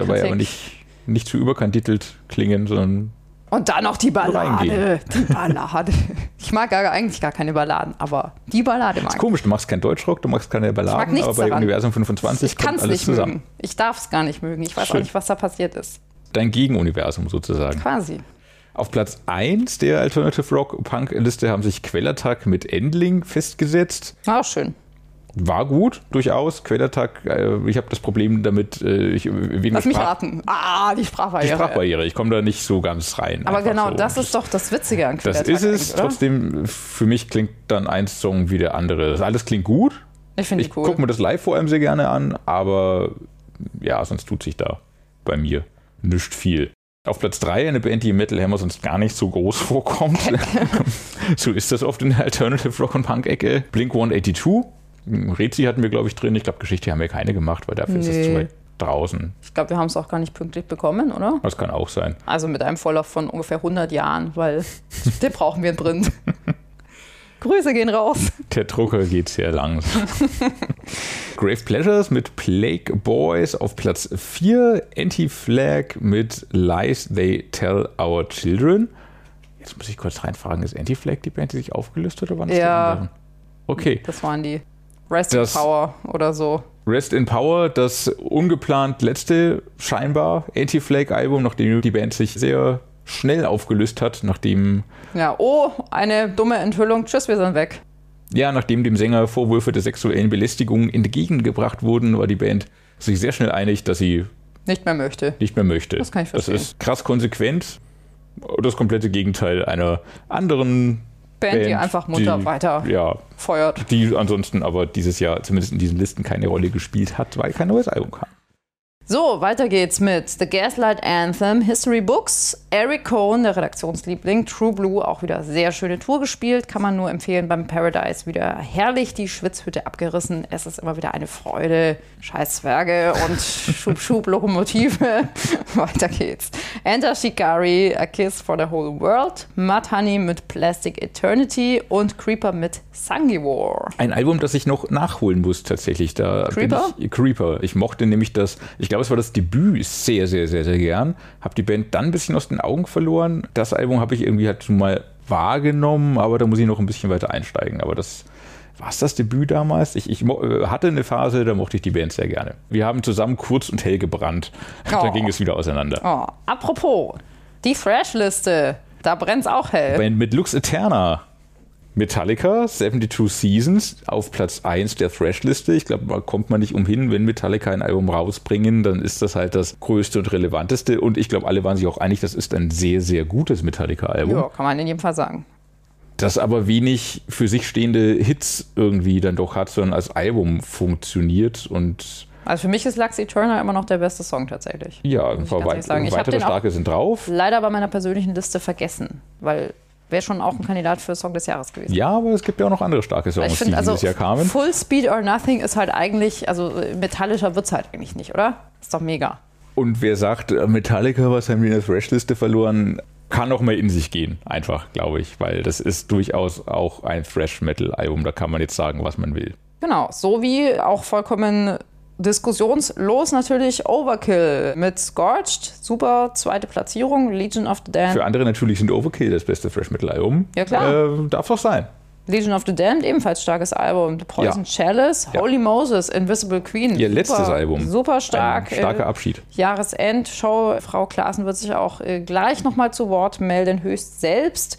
Dabei 0.08 0.24
aber 0.24 0.37
nicht, 0.37 0.84
nicht 1.06 1.28
zu 1.28 1.37
überkantitelt 1.37 2.14
klingen, 2.28 2.66
sondern 2.66 3.11
Und 3.50 3.68
dann 3.68 3.84
noch 3.84 3.96
die 3.96 4.11
Ballade. 4.11 5.00
Die 5.14 5.20
Ballade. 5.32 5.92
Ich 6.38 6.52
mag 6.52 6.70
gar, 6.70 6.90
eigentlich 6.90 7.20
gar 7.20 7.32
keine 7.32 7.52
Balladen, 7.52 7.94
aber 7.98 8.32
die 8.46 8.62
Ballade 8.62 9.00
mag 9.02 9.12
ich. 9.14 9.18
komisch, 9.18 9.42
du 9.42 9.48
machst 9.48 9.68
keinen 9.68 9.80
Deutschrock, 9.80 10.22
du 10.22 10.28
machst 10.28 10.50
keine 10.50 10.72
Balladen, 10.72 11.22
aber 11.22 11.34
bei 11.34 11.46
daran. 11.48 11.62
Universum 11.62 11.92
25 11.92 12.52
Ich 12.52 12.56
kann 12.58 12.66
kommt 12.68 12.76
es 12.78 12.82
alles 12.84 12.92
nicht 12.92 13.04
zusammen. 13.06 13.32
mögen. 13.32 13.42
Ich 13.58 13.76
darf 13.76 13.98
es 13.98 14.11
gar 14.11 14.22
nicht 14.22 14.42
mögen. 14.42 14.62
Ich 14.62 14.76
weiß 14.76 14.88
Schön. 14.88 14.96
auch 14.96 15.00
nicht, 15.00 15.14
was 15.14 15.26
da 15.26 15.34
passiert 15.34 15.74
ist. 15.74 16.00
Dein 16.32 16.50
Gegenuniversum 16.50 17.28
sozusagen. 17.28 17.80
Quasi. 17.80 18.20
Auf 18.74 18.90
Platz 18.90 19.20
1 19.26 19.78
der 19.78 20.00
Alternative 20.00 20.54
Rock 20.54 20.82
Punk 20.84 21.11
Liste 21.11 21.50
haben 21.50 21.62
sich 21.62 21.82
Quellattack 21.82 22.46
mit 22.46 22.70
Endling 22.72 23.24
festgesetzt. 23.24 24.14
Auch 24.26 24.44
schön. 24.44 24.74
War 25.46 25.66
gut, 25.66 26.01
durchaus. 26.11 26.64
Quellattack, 26.64 27.22
äh, 27.27 27.57
ich 27.68 27.77
habe 27.77 27.87
das 27.90 28.01
Problem 28.01 28.42
damit, 28.42 28.81
äh, 28.83 29.09
ich, 29.11 29.27
wegen 29.27 29.74
Lass 29.74 29.85
mich 29.85 29.96
Sprach- 29.96 30.09
raten. 30.09 30.42
Ah, 30.46 30.94
die 30.94 31.03
die 31.03 31.07
Sprachbarriere. 31.07 31.55
Sprachbarriere. 31.57 32.05
Ich 32.07 32.14
komme 32.14 32.31
da 32.31 32.42
nicht 32.42 32.62
so 32.62 32.81
ganz 32.81 33.18
rein. 33.18 33.46
Aber 33.46 33.62
genau, 33.62 33.90
so. 33.90 33.94
das 33.96 34.16
ist 34.16 34.35
doch 34.35 34.48
das 34.48 34.72
Witzige 34.72 35.07
an 35.09 35.16
Das 35.16 35.22
Quellattack 35.44 35.48
ist 35.55 35.62
es. 35.62 35.92
oder? 35.94 36.03
Trotzdem, 36.03 36.66
für 36.66 37.07
mich 37.07 37.29
klingt 37.29 37.51
dann 37.68 37.87
ein 37.87 38.07
Song 38.07 38.51
wie 38.51 38.59
der 38.59 38.74
andere. 38.74 39.11
Das 39.12 39.20
alles 39.20 39.44
klingt 39.44 39.64
gut. 39.64 40.05
Ich 40.37 40.46
finde 40.48 40.64
Ich 40.64 40.77
cool. 40.77 40.85
gucke 40.85 41.01
mir 41.01 41.07
das 41.07 41.18
live 41.18 41.40
vor 41.42 41.57
allem 41.57 41.68
sehr 41.68 41.81
gerne 41.81 42.09
an, 42.09 42.38
aber 42.46 43.11
ja, 43.81 44.05
sonst 44.05 44.27
tut 44.29 44.42
sich 44.42 44.57
da 44.57 44.79
bei 45.24 45.37
mir 45.37 45.64
nicht 46.03 46.35
viel. 46.35 46.70
Auf 47.07 47.18
Platz 47.20 47.40
3 47.40 47.68
eine 47.68 47.81
Band, 47.81 48.03
die 48.03 48.11
im 48.11 48.16
Metal 48.18 48.40
Hammer 48.40 48.59
sonst 48.59 48.83
gar 48.83 48.98
nicht 48.98 49.16
so 49.16 49.31
groß 49.31 49.57
vorkommt. 49.61 50.18
so 51.37 51.53
ist 51.53 51.72
das 51.72 51.83
oft 51.83 52.03
in 52.03 52.11
der 52.11 52.20
Alternative 52.24 52.77
Rock 52.83 52.94
und 52.94 53.03
Punk-Ecke. 53.05 53.64
Blink 53.72 53.92
182. 53.94 54.64
Rezi 55.33 55.62
hatten 55.64 55.83
wir, 55.83 55.88
glaube 55.90 56.09
ich, 56.09 56.14
drin. 56.14 56.35
Ich 56.35 56.42
glaube, 56.42 56.59
Geschichte 56.59 56.90
haben 56.90 57.01
wir 57.01 57.09
keine 57.09 57.35
gemacht, 57.35 57.68
weil 57.68 57.75
dafür 57.75 57.97
ist 58.01 58.09
es 58.09 58.16
Nee. 58.16 58.25
zu 58.25 58.35
weit 58.35 58.49
draußen. 58.79 59.33
Ich 59.42 59.55
glaube, 59.55 59.71
wir 59.71 59.77
haben 59.77 59.87
es 59.87 59.97
auch 59.97 60.09
gar 60.09 60.18
nicht 60.21 60.35
pünktlich 60.35 60.64
bekommen, 60.66 61.11
oder? 61.12 61.40
Das 61.42 61.57
kann 61.57 61.71
auch 61.71 61.88
sein. 61.88 62.14
Also 62.27 62.47
mit 62.49 62.62
einem 62.62 62.77
Vorlauf 62.77 63.07
von 63.07 63.29
ungefähr 63.29 63.57
100 63.59 63.90
Jahren, 63.92 64.33
weil 64.37 64.64
den 65.23 65.33
brauchen 65.33 65.62
wir 65.62 65.71
in 65.71 65.77
Print. 65.77 66.12
Grüße 67.40 67.73
gehen 67.73 67.88
raus. 67.88 68.33
Der 68.57 68.64
Drucker 68.64 69.05
geht 69.05 69.29
sehr 69.29 69.53
langsam. 69.53 70.03
Grave 71.37 71.62
Pleasures 71.64 72.11
mit 72.11 72.35
Plague 72.35 72.97
Boys 72.97 73.55
auf 73.55 73.77
Platz 73.77 74.09
4. 74.14 74.83
Anti-Flag 74.97 76.01
mit 76.01 76.47
Lies 76.51 77.09
They 77.14 77.44
Tell 77.53 77.88
Our 78.01 78.29
Children. 78.29 78.88
Jetzt 79.61 79.77
muss 79.79 79.88
ich 79.88 79.97
kurz 79.97 80.25
reinfragen, 80.25 80.64
ist 80.64 80.77
Anti-Flag 80.77 81.18
die 81.23 81.31
Band, 81.31 81.53
die 81.53 81.59
sich 81.59 81.73
aufgelöst 81.73 82.21
hat 82.23 82.31
oder 82.33 82.40
waren 82.40 82.49
das 82.49 82.59
Ja. 82.59 82.64
die 82.64 82.99
anderen? 83.03 83.11
Okay. 83.68 84.01
Das 84.05 84.23
waren 84.25 84.42
die 84.42 84.61
Rest 85.11 85.35
in 85.35 85.40
Das- 85.40 85.55
Power 85.55 85.94
oder 86.05 86.33
so. 86.33 86.62
Rest 86.87 87.12
in 87.12 87.27
Power, 87.27 87.68
das 87.68 88.09
ungeplant 88.09 89.03
letzte 89.03 89.62
scheinbar 89.79 90.44
Anti-Flag-Album, 90.57 91.42
nachdem 91.42 91.83
die 91.83 91.90
Band 91.90 92.14
sich 92.14 92.33
sehr 92.33 92.81
schnell 93.05 93.44
aufgelöst 93.44 94.01
hat, 94.01 94.21
nachdem 94.23 94.85
Ja, 95.14 95.35
oh, 95.38 95.71
eine 95.90 96.29
dumme 96.31 96.57
Enthüllung. 96.57 97.05
Tschüss, 97.05 97.29
wir 97.29 97.37
sind 97.37 97.55
weg. 97.55 97.81
Ja, 98.33 98.53
nachdem 98.53 98.85
dem 98.85 98.97
Sänger 98.97 99.27
Vorwürfe 99.29 99.73
der 99.73 99.83
sexuellen 99.83 100.29
Belästigung 100.31 100.88
entgegengebracht 100.90 101.83
wurden, 101.83 102.18
war 102.18 102.27
die 102.27 102.37
Band 102.37 102.66
sich 102.99 103.18
sehr 103.21 103.33
schnell 103.33 103.51
einig, 103.53 103.85
dass 103.85 103.99
sie 103.99 104.25
Nicht 104.66 104.85
mehr 104.85 104.94
möchte. 104.94 105.35
nicht 105.40 105.57
mehr 105.57 105.64
möchte. 105.64 105.97
Das 105.97 106.11
kann 106.12 106.23
ich 106.25 106.31
Das 106.33 106.44
verstehen. 106.47 106.55
ist 106.57 106.81
krass 106.81 107.05
konsequent. 107.05 107.81
Das 108.62 108.77
komplette 108.77 109.11
Gegenteil 109.11 109.64
einer 109.64 110.01
anderen 110.29 111.01
Band, 111.40 111.66
die 111.66 111.74
einfach 111.74 112.09
munter 112.09 112.39
die, 112.39 112.45
weiter 112.45 112.84
ja, 112.86 113.16
feuert. 113.36 113.91
Die 113.91 114.14
ansonsten 114.16 114.62
aber 114.62 114.86
dieses 114.86 115.20
Jahr 115.20 115.43
zumindest 115.43 115.72
in 115.72 115.78
diesen 115.78 115.99
Listen 115.99 116.22
keine 116.22 116.49
Rolle 116.49 116.70
gespielt 116.70 117.18
hat, 117.18 117.36
weil 117.39 117.53
kein 117.53 117.68
neues 117.68 117.89
Album 117.89 118.11
kam. 118.11 118.28
So, 119.11 119.41
weiter 119.41 119.70
geht's 119.70 120.01
mit 120.01 120.28
The 120.28 120.47
Gaslight 120.47 121.03
Anthem, 121.03 121.62
History 121.62 122.03
Books, 122.03 122.66
Eric 122.71 123.07
Cohn, 123.07 123.45
der 123.45 123.57
Redaktionsliebling, 123.57 124.45
True 124.45 124.75
Blue, 124.75 125.03
auch 125.03 125.23
wieder 125.23 125.43
sehr 125.43 125.73
schöne 125.73 125.99
Tour 125.99 126.21
gespielt, 126.21 126.69
kann 126.69 126.83
man 126.83 126.97
nur 126.97 127.09
empfehlen, 127.09 127.49
beim 127.49 127.66
Paradise 127.66 128.27
wieder 128.27 128.59
herrlich 128.59 129.14
die 129.14 129.27
Schwitzhütte 129.27 129.87
abgerissen, 129.87 130.47
es 130.51 130.66
ist 130.66 130.79
immer 130.79 130.99
wieder 130.99 131.14
eine 131.14 131.29
Freude, 131.29 131.97
scheiß 132.21 132.57
Zwerge 132.57 133.14
und 133.27 133.41
Schub-Schub-Lokomotive, 133.41 135.29
weiter 135.77 136.09
geht's. 136.09 136.51
Enter 136.85 137.14
Shikari, 137.14 137.95
A 137.97 138.05
Kiss 138.05 138.43
for 138.43 138.59
the 138.59 138.71
Whole 138.71 139.01
World, 139.01 139.49
Mud 139.57 139.91
Honey 139.91 140.19
mit 140.19 140.47
Plastic 140.49 141.03
Eternity 141.03 141.83
und 141.89 142.19
Creeper 142.19 142.53
mit 142.53 142.83
Sanguivore. 142.93 143.89
Ein 143.97 144.12
Album, 144.12 144.41
das 144.41 144.53
ich 144.53 144.66
noch 144.66 144.91
nachholen 144.91 145.41
muss 145.41 145.62
tatsächlich. 145.62 146.12
Da 146.12 146.49
Creeper? 146.53 146.91
Ich, 146.99 147.11
Creeper. 147.11 147.62
Ich 147.62 147.75
mochte 147.75 148.05
nämlich 148.05 148.35
das, 148.35 148.59
ich 148.79 148.91
glaube, 148.91 149.03
es 149.03 149.11
war 149.11 149.16
das 149.16 149.33
Debüt 149.33 149.87
sehr, 149.87 150.27
sehr, 150.27 150.49
sehr, 150.49 150.64
sehr 150.64 150.77
gern. 150.77 151.14
Habe 151.41 151.55
die 151.55 151.62
Band 151.62 151.95
dann 151.95 152.07
ein 152.07 152.11
bisschen 152.11 152.35
aus 152.37 152.49
den 152.49 152.57
Augen 152.64 152.86
verloren. 152.86 153.46
Das 153.54 153.72
Album 153.72 154.00
habe 154.00 154.14
ich 154.14 154.22
irgendwie 154.22 154.46
halt 154.46 154.64
schon 154.64 154.78
mal 154.78 155.04
wahrgenommen, 155.26 156.18
aber 156.18 156.38
da 156.38 156.46
muss 156.46 156.59
ich 156.59 156.66
noch 156.66 156.78
ein 156.78 156.86
bisschen 156.86 157.11
weiter 157.11 157.30
einsteigen. 157.30 157.80
Aber 157.80 157.94
das 157.94 158.24
war 158.78 158.88
es 158.88 158.98
das 158.98 159.14
Debüt 159.14 159.50
damals? 159.50 159.96
Ich, 159.96 160.09
ich 160.09 160.22
äh, 160.22 160.66
hatte 160.66 160.88
eine 160.88 161.04
Phase, 161.04 161.44
da 161.44 161.54
mochte 161.54 161.76
ich 161.76 161.82
die 161.82 161.90
Band 161.90 162.12
sehr 162.12 162.28
gerne. 162.28 162.54
Wir 162.70 162.86
haben 162.86 163.02
zusammen 163.02 163.36
kurz 163.36 163.68
und 163.68 163.84
hell 163.84 163.98
gebrannt. 163.98 164.52
Oh. 164.86 164.90
Da 164.90 165.09
ging 165.11 165.26
es 165.28 165.40
wieder 165.40 165.56
auseinander. 165.56 166.00
Oh, 166.04 166.32
apropos, 166.46 167.14
die 167.64 167.74
Thrash-Liste, 167.74 168.76
da 169.02 169.14
brennt's 169.14 169.46
auch 169.46 169.72
hell. 169.72 169.98
Band 169.98 170.16
mit 170.16 170.32
Lux 170.32 170.54
Eterna. 170.54 171.22
Metallica, 171.99 172.66
72 172.66 173.30
Seasons, 173.30 173.96
auf 174.07 174.30
Platz 174.30 174.61
1 174.62 174.94
der 174.94 175.11
Thrash-Liste. 175.11 175.74
Ich 175.74 175.84
glaube, 175.84 176.07
da 176.07 176.20
kommt 176.20 176.49
man 176.49 176.61
nicht 176.61 176.74
umhin, 176.74 177.11
wenn 177.11 177.24
Metallica 177.24 177.72
ein 177.72 177.82
Album 177.82 178.09
rausbringen, 178.09 178.84
dann 178.84 179.03
ist 179.03 179.20
das 179.20 179.34
halt 179.34 179.57
das 179.57 179.78
größte 179.80 180.20
und 180.20 180.32
relevanteste. 180.32 181.01
Und 181.01 181.18
ich 181.18 181.28
glaube, 181.28 181.46
alle 181.49 181.64
waren 181.64 181.76
sich 181.76 181.86
auch 181.88 181.99
einig, 181.99 182.20
das 182.20 182.34
ist 182.34 182.55
ein 182.55 182.70
sehr, 182.70 183.01
sehr 183.01 183.24
gutes 183.24 183.62
Metallica-Album. 183.64 184.36
Ja, 184.36 184.49
kann 184.49 184.64
man 184.64 184.78
in 184.78 184.86
jedem 184.86 185.01
Fall 185.01 185.14
sagen. 185.14 185.44
Das 186.16 186.38
aber 186.38 186.66
wenig 186.66 187.22
für 187.28 187.49
sich 187.49 187.66
stehende 187.66 188.14
Hits 188.14 188.70
irgendwie 188.76 189.20
dann 189.20 189.36
doch 189.36 189.57
hat, 189.57 189.68
sondern 189.68 189.94
als 189.94 190.11
Album 190.11 190.61
funktioniert 190.61 191.66
und 191.66 192.28
Also 192.44 192.62
für 192.62 192.68
mich 192.68 192.86
ist 192.86 192.96
Lux 192.96 193.18
Eterna 193.18 193.61
immer 193.61 193.72
noch 193.72 193.84
der 193.84 193.99
beste 193.99 194.22
Song 194.22 194.46
tatsächlich. 194.46 195.01
ja, 195.03 195.30
ein 195.30 195.42
ich 195.42 195.51
paar 195.51 195.61
hab 195.61 195.66
weitere 195.66 196.40
starke 196.40 196.70
sind 196.70 196.86
drauf. 196.86 197.28
Leider 197.28 197.61
bei 197.61 197.70
meiner 197.70 197.88
persönlichen 197.88 198.34
Liste 198.34 198.59
vergessen, 198.61 199.20
weil 199.40 199.74
wäre 200.11 200.22
schon 200.22 200.40
auch 200.40 200.59
ein 200.59 200.64
Kandidat 200.64 201.00
für 201.00 201.14
Song 201.14 201.34
des 201.34 201.46
Jahres 201.46 201.72
gewesen. 201.72 201.92
Ja, 201.94 202.11
aber 202.11 202.30
es 202.30 202.42
gibt 202.42 202.61
ja 202.61 202.66
auch 202.66 202.70
noch 202.70 202.82
andere 202.82 203.02
starke 203.02 203.28
ich 203.28 203.34
Songs, 203.34 203.59
die 203.59 203.74
also 203.74 203.92
dieses 203.92 204.02
Jahr 204.02 204.14
kamen. 204.14 204.46
Full 204.46 204.72
Speed 204.72 205.09
or 205.09 205.20
Nothing 205.22 205.61
ist 205.61 205.76
halt 205.76 205.92
eigentlich, 205.92 206.48
also 206.48 206.70
äh, 206.70 206.94
metallischer 206.94 207.54
wird 207.54 207.66
es 207.66 207.72
halt 207.72 207.86
eigentlich 207.92 208.14
nicht, 208.14 208.34
oder? 208.34 208.56
Ist 208.80 208.92
doch 208.94 209.00
mega. 209.00 209.38
Und 209.74 210.02
wer 210.02 210.16
sagt, 210.16 210.52
äh, 210.52 210.66
Metallica, 210.66 211.30
was 211.30 211.48
haben 211.48 211.62
wir 211.62 211.68
in 211.68 211.74
der 211.74 211.84
Thrash-Liste 211.84 212.36
verloren, 212.36 213.00
kann 213.28 213.52
auch 213.52 213.61
mal 213.61 213.74
in 213.74 213.90
sich 213.90 214.11
gehen, 214.11 214.38
einfach, 214.44 214.90
glaube 214.92 215.20
ich, 215.20 215.38
weil 215.38 215.62
das 215.62 215.80
ist 215.80 216.11
durchaus 216.11 216.66
auch 216.66 217.04
ein 217.04 217.24
Thrash-Metal-Album, 217.24 218.24
da 218.24 218.32
kann 218.32 218.50
man 218.50 218.61
jetzt 218.61 218.74
sagen, 218.74 219.04
was 219.04 219.18
man 219.18 219.34
will. 219.34 219.54
Genau, 219.80 220.09
so 220.11 220.42
wie 220.42 220.80
auch 220.80 221.04
vollkommen 221.04 221.78
diskussionslos 222.19 223.33
natürlich 223.33 223.87
Overkill 223.89 224.75
mit 224.77 224.99
Scorched, 224.99 225.73
super 225.81 226.33
zweite 226.35 226.66
Platzierung, 226.66 227.33
Legion 227.33 227.66
of 227.66 227.83
the 227.87 227.93
Damned. 227.93 228.14
Für 228.14 228.25
andere 228.25 228.45
natürlich 228.45 228.79
sind 228.79 228.91
Overkill 228.91 229.31
das 229.31 229.45
beste 229.45 229.71
Thrash-Metal-Album. 229.71 230.47
Ja, 230.57 230.64
klar. 230.64 231.14
Äh, 231.25 231.29
darf 231.29 231.47
doch 231.49 231.59
sein. 231.59 231.87
Legion 232.27 232.53
of 232.53 232.64
the 232.66 232.75
Damned, 232.75 233.05
ebenfalls 233.05 233.43
starkes 233.43 233.73
Album. 233.73 234.19
The 234.19 234.25
Poison 234.27 234.64
Chalice, 234.64 235.29
Ja. 235.33 235.41
Holy 235.41 235.57
Moses, 235.59 236.11
Invisible 236.11 236.61
Queen. 236.61 236.99
Ihr 236.99 237.09
letztes 237.09 237.49
Album. 237.49 237.89
Super 237.89 238.21
stark. 238.21 238.71
Ein 238.71 238.79
starker 238.79 239.05
äh, 239.05 239.07
Abschied. 239.07 239.41
Jahresendshow. 239.53 240.77
Frau 240.81 241.07
Klaassen 241.07 241.47
wird 241.47 241.57
sich 241.57 241.73
auch 241.75 242.01
äh, 242.03 242.21
gleich 242.21 242.64
nochmal 242.64 242.93
zu 242.93 243.09
Wort 243.09 243.41
melden, 243.41 243.83
höchst 243.83 244.21
selbst. 244.21 244.77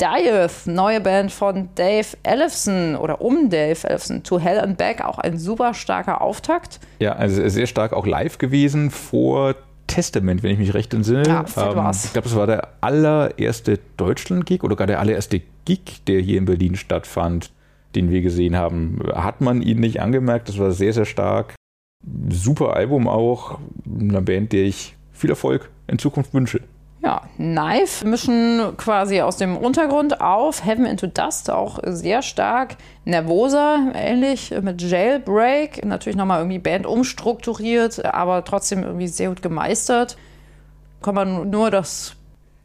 Dieth, 0.00 0.66
neue 0.66 1.00
Band 1.00 1.32
von 1.32 1.70
Dave 1.74 2.06
Ellefson 2.22 2.94
oder 2.94 3.20
um 3.20 3.50
Dave 3.50 3.86
Ellefson, 3.86 4.22
To 4.22 4.38
Hell 4.38 4.60
and 4.60 4.78
Back, 4.78 5.04
auch 5.04 5.18
ein 5.18 5.38
super 5.38 5.74
starker 5.74 6.20
Auftakt. 6.20 6.78
Ja, 7.00 7.12
also 7.12 7.48
sehr 7.48 7.66
stark 7.66 7.92
auch 7.92 8.06
live 8.06 8.38
gewesen 8.38 8.90
vor 8.90 9.56
Testament, 9.88 10.42
wenn 10.42 10.52
ich 10.52 10.58
mich 10.58 10.74
recht 10.74 10.94
entsinne. 10.94 11.24
Ja, 11.26 11.44
fett 11.44 11.74
war's. 11.74 12.04
ich 12.04 12.12
glaube, 12.12 12.28
es 12.28 12.36
war 12.36 12.46
der 12.46 12.68
allererste 12.80 13.80
Deutschland-Gig 13.96 14.62
oder 14.62 14.76
gar 14.76 14.86
der 14.86 15.00
allererste 15.00 15.40
Gig, 15.64 16.04
der 16.06 16.20
hier 16.20 16.38
in 16.38 16.44
Berlin 16.44 16.76
stattfand, 16.76 17.50
den 17.96 18.10
wir 18.10 18.20
gesehen 18.20 18.56
haben. 18.56 19.00
Hat 19.14 19.40
man 19.40 19.62
ihn 19.62 19.80
nicht 19.80 20.00
angemerkt, 20.00 20.48
das 20.48 20.58
war 20.58 20.70
sehr, 20.70 20.92
sehr 20.92 21.06
stark. 21.06 21.54
Super 22.28 22.74
Album 22.76 23.08
auch, 23.08 23.58
einer 23.84 24.20
Band, 24.20 24.52
der 24.52 24.64
ich 24.64 24.96
viel 25.10 25.30
Erfolg 25.30 25.70
in 25.88 25.98
Zukunft 25.98 26.32
wünsche. 26.34 26.60
Ja, 27.00 27.22
Knife 27.36 28.04
mischen 28.06 28.76
quasi 28.76 29.20
aus 29.20 29.36
dem 29.36 29.56
Untergrund 29.56 30.20
auf. 30.20 30.64
Heaven 30.64 30.84
into 30.84 31.06
Dust 31.06 31.50
auch 31.50 31.78
sehr 31.84 32.22
stark. 32.22 32.76
Nervosa 33.04 33.92
ähnlich 33.94 34.52
mit 34.62 34.82
Jailbreak. 34.82 35.84
Natürlich 35.84 36.16
nochmal 36.16 36.40
irgendwie 36.40 36.58
Band 36.58 36.86
umstrukturiert, 36.86 38.04
aber 38.04 38.44
trotzdem 38.44 38.82
irgendwie 38.82 39.06
sehr 39.06 39.28
gut 39.28 39.42
gemeistert. 39.42 40.16
Kann 41.00 41.14
man 41.14 41.50
nur 41.50 41.70
das. 41.70 42.16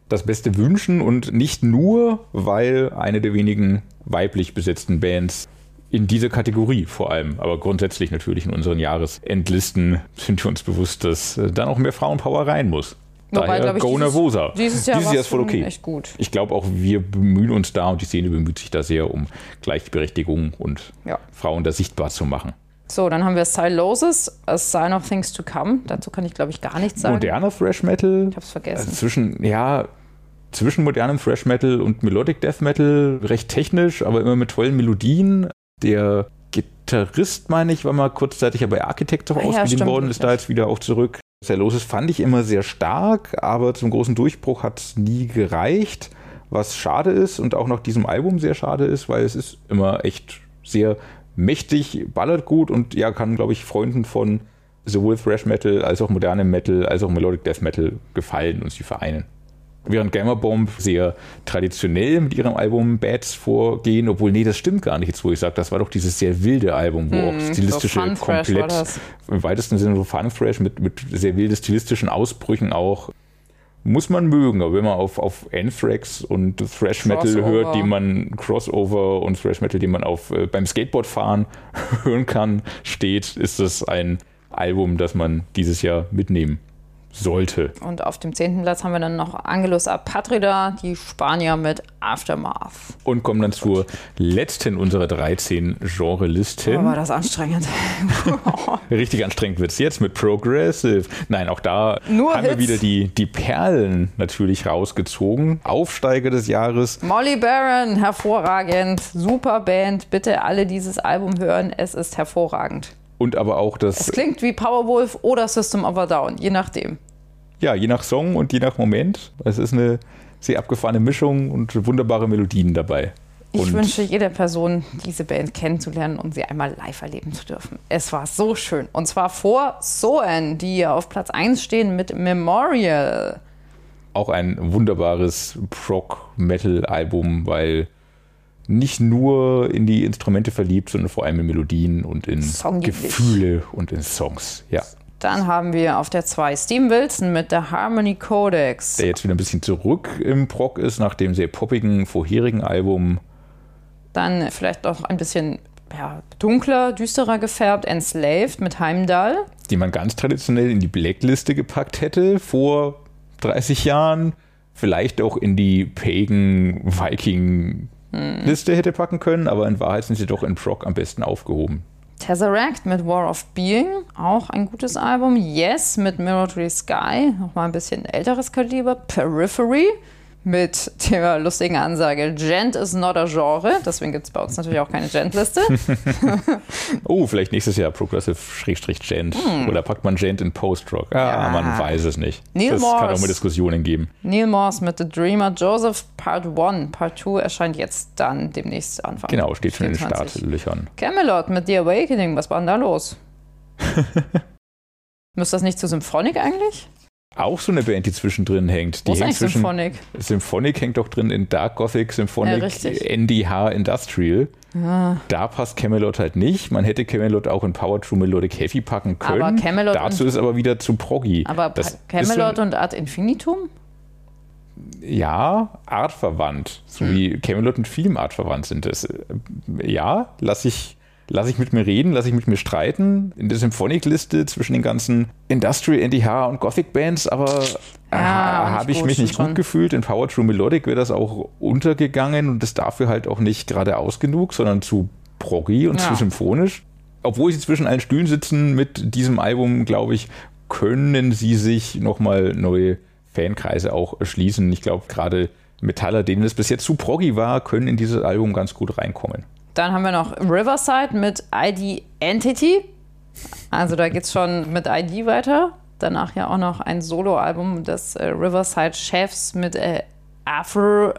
das 0.08 0.24
Beste 0.24 0.56
wünschen 0.56 1.00
und 1.00 1.32
nicht 1.32 1.62
nur, 1.62 2.24
weil 2.32 2.92
eine 2.92 3.20
der 3.20 3.34
wenigen 3.34 3.82
weiblich 4.04 4.52
besetzten 4.52 4.98
Bands 4.98 5.48
in 5.90 6.08
dieser 6.08 6.28
Kategorie 6.28 6.86
vor 6.86 7.12
allem, 7.12 7.38
aber 7.38 7.60
grundsätzlich 7.60 8.10
natürlich 8.10 8.46
in 8.46 8.52
unseren 8.52 8.80
Jahresendlisten 8.80 10.00
sind 10.16 10.42
wir 10.42 10.48
uns 10.48 10.64
bewusst, 10.64 11.04
dass 11.04 11.38
äh, 11.38 11.52
da 11.52 11.66
noch 11.66 11.78
mehr 11.78 11.92
Frauenpower 11.92 12.48
rein 12.48 12.68
muss. 12.68 12.96
Daher 13.34 13.60
glaub 13.60 13.78
Go 13.78 13.88
dieses, 13.88 14.00
Nervosa. 14.00 14.52
Dieses 14.56 14.86
Jahr, 14.86 14.98
dieses 14.98 15.12
Jahr 15.12 15.20
ist 15.20 15.26
voll 15.28 15.40
okay. 15.40 15.62
echt 15.62 15.82
gut. 15.82 16.10
Ich 16.18 16.30
glaube 16.30 16.54
auch, 16.54 16.64
wir 16.68 17.00
bemühen 17.00 17.50
uns 17.50 17.72
da 17.72 17.88
und 17.90 18.00
die 18.00 18.06
Szene 18.06 18.30
bemüht 18.30 18.58
sich 18.58 18.70
da 18.70 18.82
sehr, 18.82 19.12
um 19.12 19.26
Gleichberechtigung 19.62 20.52
und 20.58 20.92
Ja. 21.04 21.18
Frauen 21.32 21.64
da 21.64 21.72
sichtbar 21.72 22.10
zu 22.10 22.24
machen. 22.24 22.52
So, 22.86 23.08
dann 23.08 23.24
haben 23.24 23.34
wir 23.34 23.44
Silosis, 23.44 24.40
A 24.46 24.58
Sign 24.58 24.92
of 24.92 25.08
Things 25.08 25.32
to 25.32 25.42
Come. 25.42 25.80
Dazu 25.86 26.10
kann 26.10 26.24
ich, 26.24 26.34
glaube 26.34 26.50
ich, 26.52 26.60
gar 26.60 26.78
nichts 26.78 27.00
sagen. 27.00 27.14
Moderner 27.14 27.50
Thrash 27.50 27.82
Metal. 27.82 28.28
Ich 28.30 28.36
hab's 28.36 28.52
vergessen. 28.52 28.88
Also 28.88 28.92
zwischen, 28.92 29.42
ja, 29.42 29.88
zwischen 30.52 30.84
modernem 30.84 31.18
Thrash 31.18 31.46
Metal 31.46 31.80
und 31.80 32.02
Melodic 32.02 32.40
Death 32.40 32.60
Metal, 32.60 33.20
recht 33.22 33.48
technisch, 33.48 34.04
aber 34.04 34.20
immer 34.20 34.36
mit 34.36 34.50
tollen 34.50 34.76
Melodien. 34.76 35.48
Der 35.82 36.26
Gitarrist, 36.52 37.50
meine 37.50 37.72
ich, 37.72 37.84
war 37.84 37.92
mal 37.92 38.10
kurzzeitig 38.10 38.60
ja 38.60 38.66
bei 38.66 38.84
Architects 38.84 39.30
auch 39.32 39.36
Ah 39.36 39.42
ja, 39.42 39.62
ausgeliehen 39.62 39.86
worden, 39.86 40.10
ist 40.10 40.22
da 40.22 40.32
jetzt 40.32 40.48
wieder 40.48 40.66
auch 40.66 40.78
zurück. 40.78 41.18
Sehr 41.44 41.58
loses 41.58 41.82
fand 41.82 42.08
ich 42.08 42.20
immer 42.20 42.42
sehr 42.42 42.62
stark, 42.62 43.42
aber 43.42 43.74
zum 43.74 43.90
großen 43.90 44.14
Durchbruch 44.14 44.62
hat 44.62 44.80
es 44.80 44.96
nie 44.96 45.26
gereicht, 45.26 46.08
was 46.48 46.74
schade 46.74 47.10
ist 47.10 47.38
und 47.38 47.54
auch 47.54 47.68
nach 47.68 47.80
diesem 47.80 48.06
Album 48.06 48.38
sehr 48.38 48.54
schade 48.54 48.86
ist, 48.86 49.10
weil 49.10 49.24
es 49.24 49.36
ist 49.36 49.58
immer 49.68 50.06
echt 50.06 50.40
sehr 50.64 50.96
mächtig, 51.36 52.06
ballert 52.14 52.46
gut 52.46 52.70
und 52.70 52.94
ja, 52.94 53.12
kann, 53.12 53.36
glaube 53.36 53.52
ich, 53.52 53.62
Freunden 53.62 54.06
von 54.06 54.40
sowohl 54.86 55.18
Thrash 55.18 55.44
Metal 55.44 55.82
als 55.82 56.00
auch 56.00 56.08
modernem 56.08 56.50
Metal 56.50 56.86
als 56.86 57.02
auch 57.02 57.10
Melodic 57.10 57.44
Death 57.44 57.60
Metal 57.60 57.92
gefallen 58.14 58.62
und 58.62 58.72
sie 58.72 58.82
vereinen. 58.82 59.24
Während 59.86 60.12
Gamerbomb 60.12 60.70
sehr 60.78 61.14
traditionell 61.44 62.20
mit 62.22 62.34
ihrem 62.34 62.56
Album 62.56 62.98
Bats 62.98 63.34
vorgehen, 63.34 64.08
obwohl, 64.08 64.32
nee, 64.32 64.44
das 64.44 64.56
stimmt 64.56 64.80
gar 64.80 64.98
nicht 64.98 65.08
jetzt, 65.08 65.24
wo 65.24 65.32
ich 65.32 65.38
sage, 65.38 65.54
das 65.56 65.72
war 65.72 65.78
doch 65.78 65.90
dieses 65.90 66.18
sehr 66.18 66.42
wilde 66.42 66.74
Album, 66.74 67.12
wo 67.12 67.16
auch 67.16 67.52
stilistische 67.52 68.02
Hm, 68.02 68.16
so 68.16 68.24
komplett 68.24 68.72
im 69.30 69.42
weitesten 69.42 69.76
Sinne 69.76 69.96
so 69.96 70.04
Fun 70.04 70.30
Thrash 70.30 70.58
mit, 70.60 70.80
mit 70.80 71.00
sehr 71.10 71.36
wilde 71.36 71.54
stilistischen 71.54 72.08
Ausbrüchen 72.08 72.72
auch. 72.72 73.10
Muss 73.86 74.08
man 74.08 74.26
mögen, 74.28 74.62
aber 74.62 74.72
wenn 74.72 74.84
man 74.84 74.94
auf, 74.94 75.18
auf 75.18 75.46
Anthrax 75.52 76.22
und 76.22 76.56
Thrash 76.56 77.04
Metal 77.04 77.24
Crossover. 77.24 77.46
hört, 77.50 77.74
die 77.74 77.82
man 77.82 78.30
Crossover 78.36 79.20
und 79.20 79.40
Thrash 79.40 79.60
Metal, 79.60 79.78
die 79.78 79.86
man 79.86 80.02
auf, 80.02 80.30
äh, 80.30 80.46
beim 80.46 80.64
Skateboardfahren 80.64 81.44
hören 82.04 82.24
kann, 82.24 82.62
steht, 82.82 83.36
ist 83.36 83.60
das 83.60 83.82
ein 83.82 84.16
Album, 84.48 84.96
das 84.96 85.14
man 85.14 85.42
dieses 85.54 85.82
Jahr 85.82 86.06
mitnehmen 86.10 86.58
sollte. 87.14 87.72
Und 87.80 88.04
auf 88.04 88.18
dem 88.18 88.34
zehnten 88.34 88.62
Platz 88.62 88.84
haben 88.84 88.92
wir 88.92 88.98
dann 89.00 89.16
noch 89.16 89.34
Angelus 89.44 89.86
Apatrida, 89.88 90.76
die 90.82 90.96
Spanier 90.96 91.56
mit 91.56 91.82
Aftermath. 92.00 92.72
Und 93.04 93.22
kommen 93.22 93.40
dann 93.40 93.52
zur 93.52 93.86
letzten 94.18 94.76
unserer 94.76 95.06
13 95.06 95.76
Genre-Listen. 95.80 96.76
Oh, 96.76 96.84
war 96.84 96.96
das 96.96 97.10
anstrengend. 97.10 97.66
Richtig 98.90 99.24
anstrengend 99.24 99.60
wird 99.60 99.70
es 99.70 99.78
jetzt 99.78 100.00
mit 100.00 100.14
Progressive. 100.14 101.04
Nein, 101.28 101.48
auch 101.48 101.60
da 101.60 102.00
Nur 102.08 102.34
haben 102.34 102.44
wir 102.44 102.50
Hits. 102.50 102.60
wieder 102.62 102.78
die, 102.78 103.08
die 103.08 103.26
Perlen 103.26 104.12
natürlich 104.16 104.66
rausgezogen. 104.66 105.60
Aufsteiger 105.64 106.30
des 106.30 106.46
Jahres. 106.48 107.00
Molly 107.02 107.36
Baron, 107.36 107.96
hervorragend. 107.96 109.00
Super 109.00 109.60
Band. 109.60 110.10
Bitte 110.10 110.42
alle 110.42 110.66
dieses 110.66 110.98
Album 110.98 111.38
hören. 111.38 111.72
Es 111.76 111.94
ist 111.94 112.16
hervorragend. 112.18 112.94
Und 113.18 113.36
aber 113.36 113.58
auch 113.58 113.76
Es 113.82 113.96
das, 113.98 114.12
klingt 114.12 114.42
wie 114.42 114.52
Powerwolf 114.52 115.18
oder 115.22 115.46
System 115.48 115.84
of 115.84 115.96
a 115.96 116.06
Down, 116.06 116.36
je 116.38 116.50
nachdem. 116.50 116.98
ja, 117.60 117.74
je 117.74 117.86
nach 117.86 118.02
Song 118.02 118.36
und 118.36 118.52
je 118.52 118.58
nach 118.60 118.76
Moment. 118.78 119.32
Es 119.44 119.58
ist 119.58 119.72
eine 119.72 119.98
sehr 120.40 120.58
abgefahrene 120.58 121.00
Mischung 121.00 121.50
und 121.50 121.86
wunderbare 121.86 122.28
Melodien 122.28 122.74
dabei. 122.74 123.12
Ich 123.52 123.60
Und- 123.62 123.72
wünsche 123.72 124.02
jeder 124.02 124.30
Person, 124.30 124.84
diese 125.06 125.24
Band 125.24 125.54
kennenzulernen 125.54 126.18
und 126.18 126.34
sie 126.34 126.42
einmal 126.44 126.74
live 126.76 127.00
erleben 127.02 127.32
zu 127.32 127.46
dürfen. 127.46 127.78
Es 127.88 128.12
war 128.12 128.26
so 128.26 128.56
schön. 128.56 128.88
Und 128.92 129.06
zwar 129.06 129.30
vor 129.30 129.76
Soen, 129.80 130.58
die 130.58 130.84
auf 130.84 131.08
Platz 131.08 131.30
1 131.30 131.62
stehen 131.62 131.94
mit 131.94 132.14
Memorial. 132.18 133.38
Auch 134.12 134.28
ein 134.28 134.56
wunderbares 134.72 135.56
Prog-Metal-Album, 135.70 137.46
weil 137.46 137.88
nicht 138.66 139.00
nur 139.00 139.72
in 139.74 139.86
die 139.86 140.04
Instrumente 140.04 140.50
verliebt, 140.50 140.90
sondern 140.90 141.08
vor 141.08 141.24
allem 141.24 141.40
in 141.40 141.46
Melodien 141.46 142.04
und 142.04 142.26
in. 142.26 142.40
Gefühle 142.80 143.62
und 143.72 143.92
in 143.92 144.02
Songs. 144.02 144.64
Ja. 144.70 144.82
Dann 145.18 145.46
haben 145.46 145.72
wir 145.72 145.98
auf 145.98 146.10
der 146.10 146.24
2 146.24 146.56
Steve 146.56 146.90
Wilson 146.90 147.32
mit 147.32 147.50
der 147.50 147.70
Harmony 147.70 148.14
Codex. 148.14 148.96
Der 148.96 149.06
jetzt 149.06 149.24
wieder 149.24 149.34
ein 149.34 149.38
bisschen 149.38 149.62
zurück 149.62 150.08
im 150.22 150.48
Prog 150.48 150.78
ist, 150.78 150.98
nach 150.98 151.14
dem 151.14 151.34
sehr 151.34 151.48
poppigen 151.48 152.04
vorherigen 152.04 152.62
Album. 152.62 153.20
Dann 154.12 154.50
vielleicht 154.50 154.86
auch 154.86 155.02
ein 155.04 155.16
bisschen 155.16 155.60
ja, 155.96 156.22
dunkler, 156.38 156.92
düsterer 156.92 157.38
gefärbt, 157.38 157.84
Enslaved 157.84 158.60
mit 158.60 158.80
Heimdall. 158.80 159.36
die 159.70 159.76
man 159.76 159.92
ganz 159.92 160.16
traditionell 160.16 160.70
in 160.70 160.80
die 160.80 160.88
Blackliste 160.88 161.54
gepackt 161.54 162.00
hätte 162.00 162.38
vor 162.38 163.00
30 163.40 163.84
Jahren, 163.84 164.34
vielleicht 164.74 165.20
auch 165.20 165.36
in 165.36 165.56
die 165.56 165.84
Pagan 165.84 166.80
Viking 166.84 167.88
Liste 168.44 168.74
hätte 168.74 168.92
packen 168.92 169.20
können, 169.20 169.48
aber 169.48 169.66
in 169.66 169.80
Wahrheit 169.80 170.04
sind 170.04 170.16
sie 170.16 170.26
doch 170.26 170.42
in 170.42 170.54
Prog 170.54 170.86
am 170.86 170.94
besten 170.94 171.22
aufgehoben. 171.22 171.82
Tesseract 172.18 172.86
mit 172.86 173.06
War 173.06 173.28
of 173.28 173.44
Being, 173.54 173.86
auch 174.16 174.48
ein 174.50 174.66
gutes 174.66 174.96
Album. 174.96 175.36
Yes 175.36 175.96
mit 175.96 176.18
Military 176.18 176.70
Sky, 176.70 177.32
nochmal 177.38 177.66
ein 177.66 177.72
bisschen 177.72 178.04
älteres 178.04 178.52
Kaliber. 178.52 178.94
Periphery 178.94 179.88
mit 180.46 180.92
der 181.10 181.38
lustigen 181.38 181.76
Ansage, 181.76 182.34
Gent 182.34 182.76
is 182.76 182.92
not 182.92 183.16
a 183.16 183.24
Genre. 183.24 183.80
Deswegen 183.84 184.12
gibt 184.12 184.26
es 184.26 184.30
bei 184.30 184.40
uns 184.40 184.56
natürlich 184.56 184.78
auch 184.80 184.90
keine 184.90 185.08
Gent-Liste. 185.08 185.60
Oh, 187.06 187.26
vielleicht 187.26 187.52
nächstes 187.52 187.76
Jahr 187.76 187.90
Progressive-Gent. 187.90 189.36
Oder 189.68 189.82
packt 189.82 190.04
man 190.04 190.16
Gent 190.16 190.40
in 190.40 190.52
Post-Rock? 190.52 191.14
Ah, 191.14 191.44
Ja. 191.44 191.48
man 191.50 191.78
weiß 191.78 192.04
es 192.04 192.16
nicht. 192.16 192.42
Neil 192.54 192.70
das 192.72 192.80
kann 192.82 192.90
Morris. 192.90 193.18
auch 193.18 193.20
mal 193.22 193.26
Diskussionen 193.26 193.82
geben. 193.82 194.08
Neil 194.22 194.46
Morse 194.46 194.84
mit 194.84 194.98
The 194.98 195.08
Dreamer. 195.08 195.50
Joseph 195.56 196.04
Part 196.16 196.46
1. 196.58 196.90
Part 196.92 197.18
2 197.18 197.40
erscheint 197.40 197.76
jetzt 197.76 198.10
dann 198.16 198.52
demnächst 198.52 199.04
Anfang. 199.04 199.28
Genau, 199.30 199.54
steht 199.54 199.74
schon 199.74 199.86
in 199.86 199.92
den 199.92 199.98
24. 199.98 200.40
Startlöchern. 200.42 200.90
Camelot 200.96 201.48
mit 201.48 201.66
The 201.66 201.78
Awakening. 201.78 202.36
Was 202.36 202.50
war 202.50 202.58
denn 202.58 202.66
da 202.66 202.76
los? 202.76 203.16
Müsste 205.36 205.56
das 205.56 205.62
nicht 205.62 205.78
zu 205.78 205.88
Symphonic 205.88 206.36
eigentlich? 206.36 206.88
Auch 207.36 207.58
so 207.60 207.72
eine 207.72 207.82
Band, 207.82 208.06
die 208.06 208.12
zwischendrin 208.12 208.68
hängt. 208.68 209.06
Die 209.08 209.12
ist 209.12 209.20
hängt 209.20 209.34
zwischen 209.34 209.54
Symphonic? 209.54 209.94
Symphonic 210.18 210.80
hängt 210.80 210.96
doch 210.98 211.08
drin 211.08 211.30
in 211.30 211.48
Dark 211.48 211.76
Gothic, 211.76 212.08
Ja, 212.10 212.14
Symphonic, 212.14 212.62
richtig. 212.62 213.08
NDH 213.10 213.68
Industrial. 213.70 214.48
Ah. 214.76 215.16
Da 215.28 215.48
passt 215.48 215.76
Camelot 215.76 216.18
halt 216.18 216.36
nicht. 216.36 216.70
Man 216.70 216.84
hätte 216.84 217.04
Camelot 217.04 217.48
auch 217.48 217.64
in 217.64 217.72
Power 217.72 218.00
True 218.00 218.18
Melodic 218.18 218.58
Heavy 218.60 218.80
packen 218.80 219.18
können. 219.18 219.42
Aber 219.42 219.60
Camelot 219.60 219.94
Dazu 219.96 220.24
ist 220.24 220.36
aber 220.36 220.54
wieder 220.56 220.78
zu 220.78 220.94
proggy. 220.96 221.44
Aber 221.48 221.70
Das 221.70 221.98
Camelot 222.08 222.56
so, 222.56 222.62
und 222.62 222.74
Ad 222.74 222.96
Infinitum? 222.96 223.68
ja, 225.00 225.70
artverwandt. 225.86 226.82
So 226.86 227.04
Hm. 227.04 227.14
wie 227.14 227.38
Camelot 227.40 227.78
und 227.78 227.88
Film 227.88 228.16
artverwandt 228.16 228.66
sind. 228.66 228.86
Das, 228.86 229.04
äh, 229.04 229.16
ja, 229.82 230.28
lass 230.40 230.64
ich, 230.64 230.96
lass 231.28 231.48
ich 231.48 231.58
mit 231.58 231.72
mir 231.72 231.86
reden, 231.86 232.12
lass 232.12 232.26
ich 232.26 232.32
mit 232.34 232.46
mir 232.46 232.56
streiten. 232.56 233.32
In 233.36 233.48
der 233.48 233.58
Symphonic-Liste 233.58 234.46
zwischen 234.46 234.72
den 234.74 234.82
ganzen 234.82 235.26
Industrial, 235.48 236.00
NDH 236.00 236.46
und 236.46 236.60
Gothic-Bands, 236.60 237.28
aber 237.28 237.62
Ja, 238.12 238.18
habe 238.70 238.92
ich 238.92 239.04
mich 239.04 239.18
nicht 239.18 239.28
stimmt 239.34 239.38
gut 239.38 239.46
schon. 239.46 239.54
gefühlt. 239.54 239.92
In 239.92 240.02
Power 240.02 240.28
True 240.28 240.44
Melodic 240.44 240.86
wäre 240.86 240.96
das 240.96 241.10
auch 241.10 241.48
untergegangen 241.60 242.48
und 242.48 242.62
ist 242.62 242.78
dafür 242.78 243.08
halt 243.08 243.26
auch 243.26 243.40
nicht 243.40 243.66
geradeaus 243.68 244.20
genug, 244.20 244.54
sondern 244.54 244.82
zu 244.82 245.08
proggy 245.38 245.88
und 245.88 246.00
Ja. 246.00 246.08
zu 246.08 246.14
symphonisch. 246.14 246.82
Obwohl 247.22 247.50
sie 247.52 247.58
zwischen 247.58 247.86
allen 247.86 248.00
Stühlen 248.00 248.26
sitzen 248.26 248.74
mit 248.74 249.14
diesem 249.14 249.38
Album, 249.38 249.84
glaube 249.86 250.14
ich, 250.14 250.28
können 250.68 251.32
sie 251.32 251.54
sich 251.56 251.94
nochmal 251.96 252.52
neue 252.54 252.98
Fankreise 253.32 253.92
auch 253.92 254.20
erschließen. 254.20 254.70
Ich 254.72 254.82
glaube, 254.82 255.04
gerade 255.08 255.48
Metaller, 255.80 256.22
denen 256.22 256.42
es 256.44 256.54
bis 256.54 256.68
jetzt 256.68 256.84
zu 256.84 256.94
proggy 256.94 257.34
war, 257.36 257.60
können 257.62 257.88
in 257.88 257.96
dieses 257.96 258.22
Album 258.22 258.52
ganz 258.52 258.74
gut 258.74 258.96
reinkommen. 258.98 259.44
Dann 259.74 259.92
haben 259.92 260.02
wir 260.02 260.12
noch 260.12 260.38
Riverside 260.38 261.16
mit 261.16 261.44
ID 261.54 262.04
Entity. 262.20 262.84
Also 263.70 263.96
da 263.96 264.08
geht's 264.08 264.32
schon 264.32 264.72
mit 264.72 264.86
ID 264.86 265.26
weiter. 265.26 265.72
Danach 265.98 266.34
ja 266.36 266.48
auch 266.48 266.58
noch 266.58 266.80
ein 266.80 267.02
Soloalbum 267.02 267.82
des 267.82 268.16
äh, 268.16 268.26
Riverside 268.26 268.94
Chefs 268.94 269.54
mit 269.54 269.74
äh, 269.74 270.02
Afro 270.44 271.12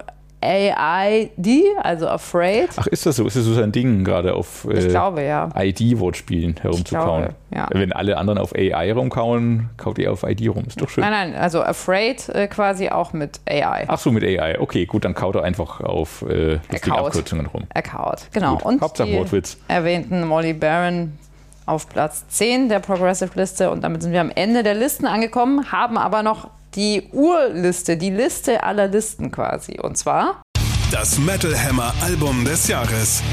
AID, 0.46 1.64
also 1.82 2.08
Afraid. 2.08 2.70
Ach, 2.76 2.88
ist 2.88 3.06
das 3.06 3.16
so? 3.16 3.26
Ist 3.26 3.36
das 3.36 3.44
so 3.44 3.54
sein 3.54 3.72
Ding, 3.72 4.04
gerade 4.04 4.36
auf 4.36 4.68
äh, 4.70 4.92
ja. 4.92 5.50
ID-Wortspielen 5.56 6.58
herumzukauen? 6.62 7.30
ja. 7.54 7.68
Wenn 7.72 7.92
alle 7.92 8.18
anderen 8.18 8.38
auf 8.38 8.54
AI 8.54 8.94
rumkauen, 8.94 9.70
kaut 9.78 9.98
ihr 9.98 10.12
auf 10.12 10.24
ID 10.24 10.50
rum. 10.50 10.66
Ist 10.68 10.80
doch 10.80 10.90
schön. 10.90 11.04
Nein, 11.04 11.32
nein, 11.32 11.42
also 11.42 11.64
Afraid 11.64 12.30
äh, 12.30 12.48
quasi 12.48 12.90
auch 12.90 13.14
mit 13.14 13.40
AI. 13.50 13.86
Ach 13.88 13.98
so, 13.98 14.12
mit 14.12 14.24
AI. 14.24 14.60
Okay, 14.60 14.86
gut, 14.86 15.06
dann 15.06 15.16
kaut 15.16 15.36
er 15.36 15.44
einfach 15.44 15.82
auf 15.82 16.24
äh, 16.30 16.60
kaut. 16.82 17.08
Abkürzungen 17.08 17.48
rum. 17.48 17.64
Erkaut. 17.70 18.28
Genau. 18.32 18.58
Gut. 18.58 18.66
Und 18.66 18.82
Hauptsache 18.82 19.10
die 19.10 19.18
Wortwitz. 19.18 19.58
erwähnten 19.68 20.26
Molly 20.28 20.54
Baron 20.54 21.14
auf 21.66 21.90
Platz 21.90 22.28
10 22.28 22.70
der 22.70 22.80
Progressive-Liste. 22.80 23.72
Und 23.72 23.84
damit 23.84 24.04
sind 24.04 24.12
wir 24.12 24.22
am 24.22 24.32
Ende 24.34 24.64
der 24.64 24.76
Listen 24.76 25.08
angekommen, 25.08 25.72
haben 25.72 25.98
aber 25.98 26.22
noch 26.22 26.50
die 26.76 27.04
Urliste, 27.12 27.98
die 27.98 28.10
Liste 28.10 28.64
aller 28.64 28.88
Listen 28.88 29.32
quasi. 29.32 29.80
Und 29.80 29.98
zwar 29.98 30.42
Das 30.92 31.18
Metal 31.18 31.58
Hammer 31.58 31.94
Album 32.02 32.44
des 32.44 32.68
Jahres. 32.68 33.24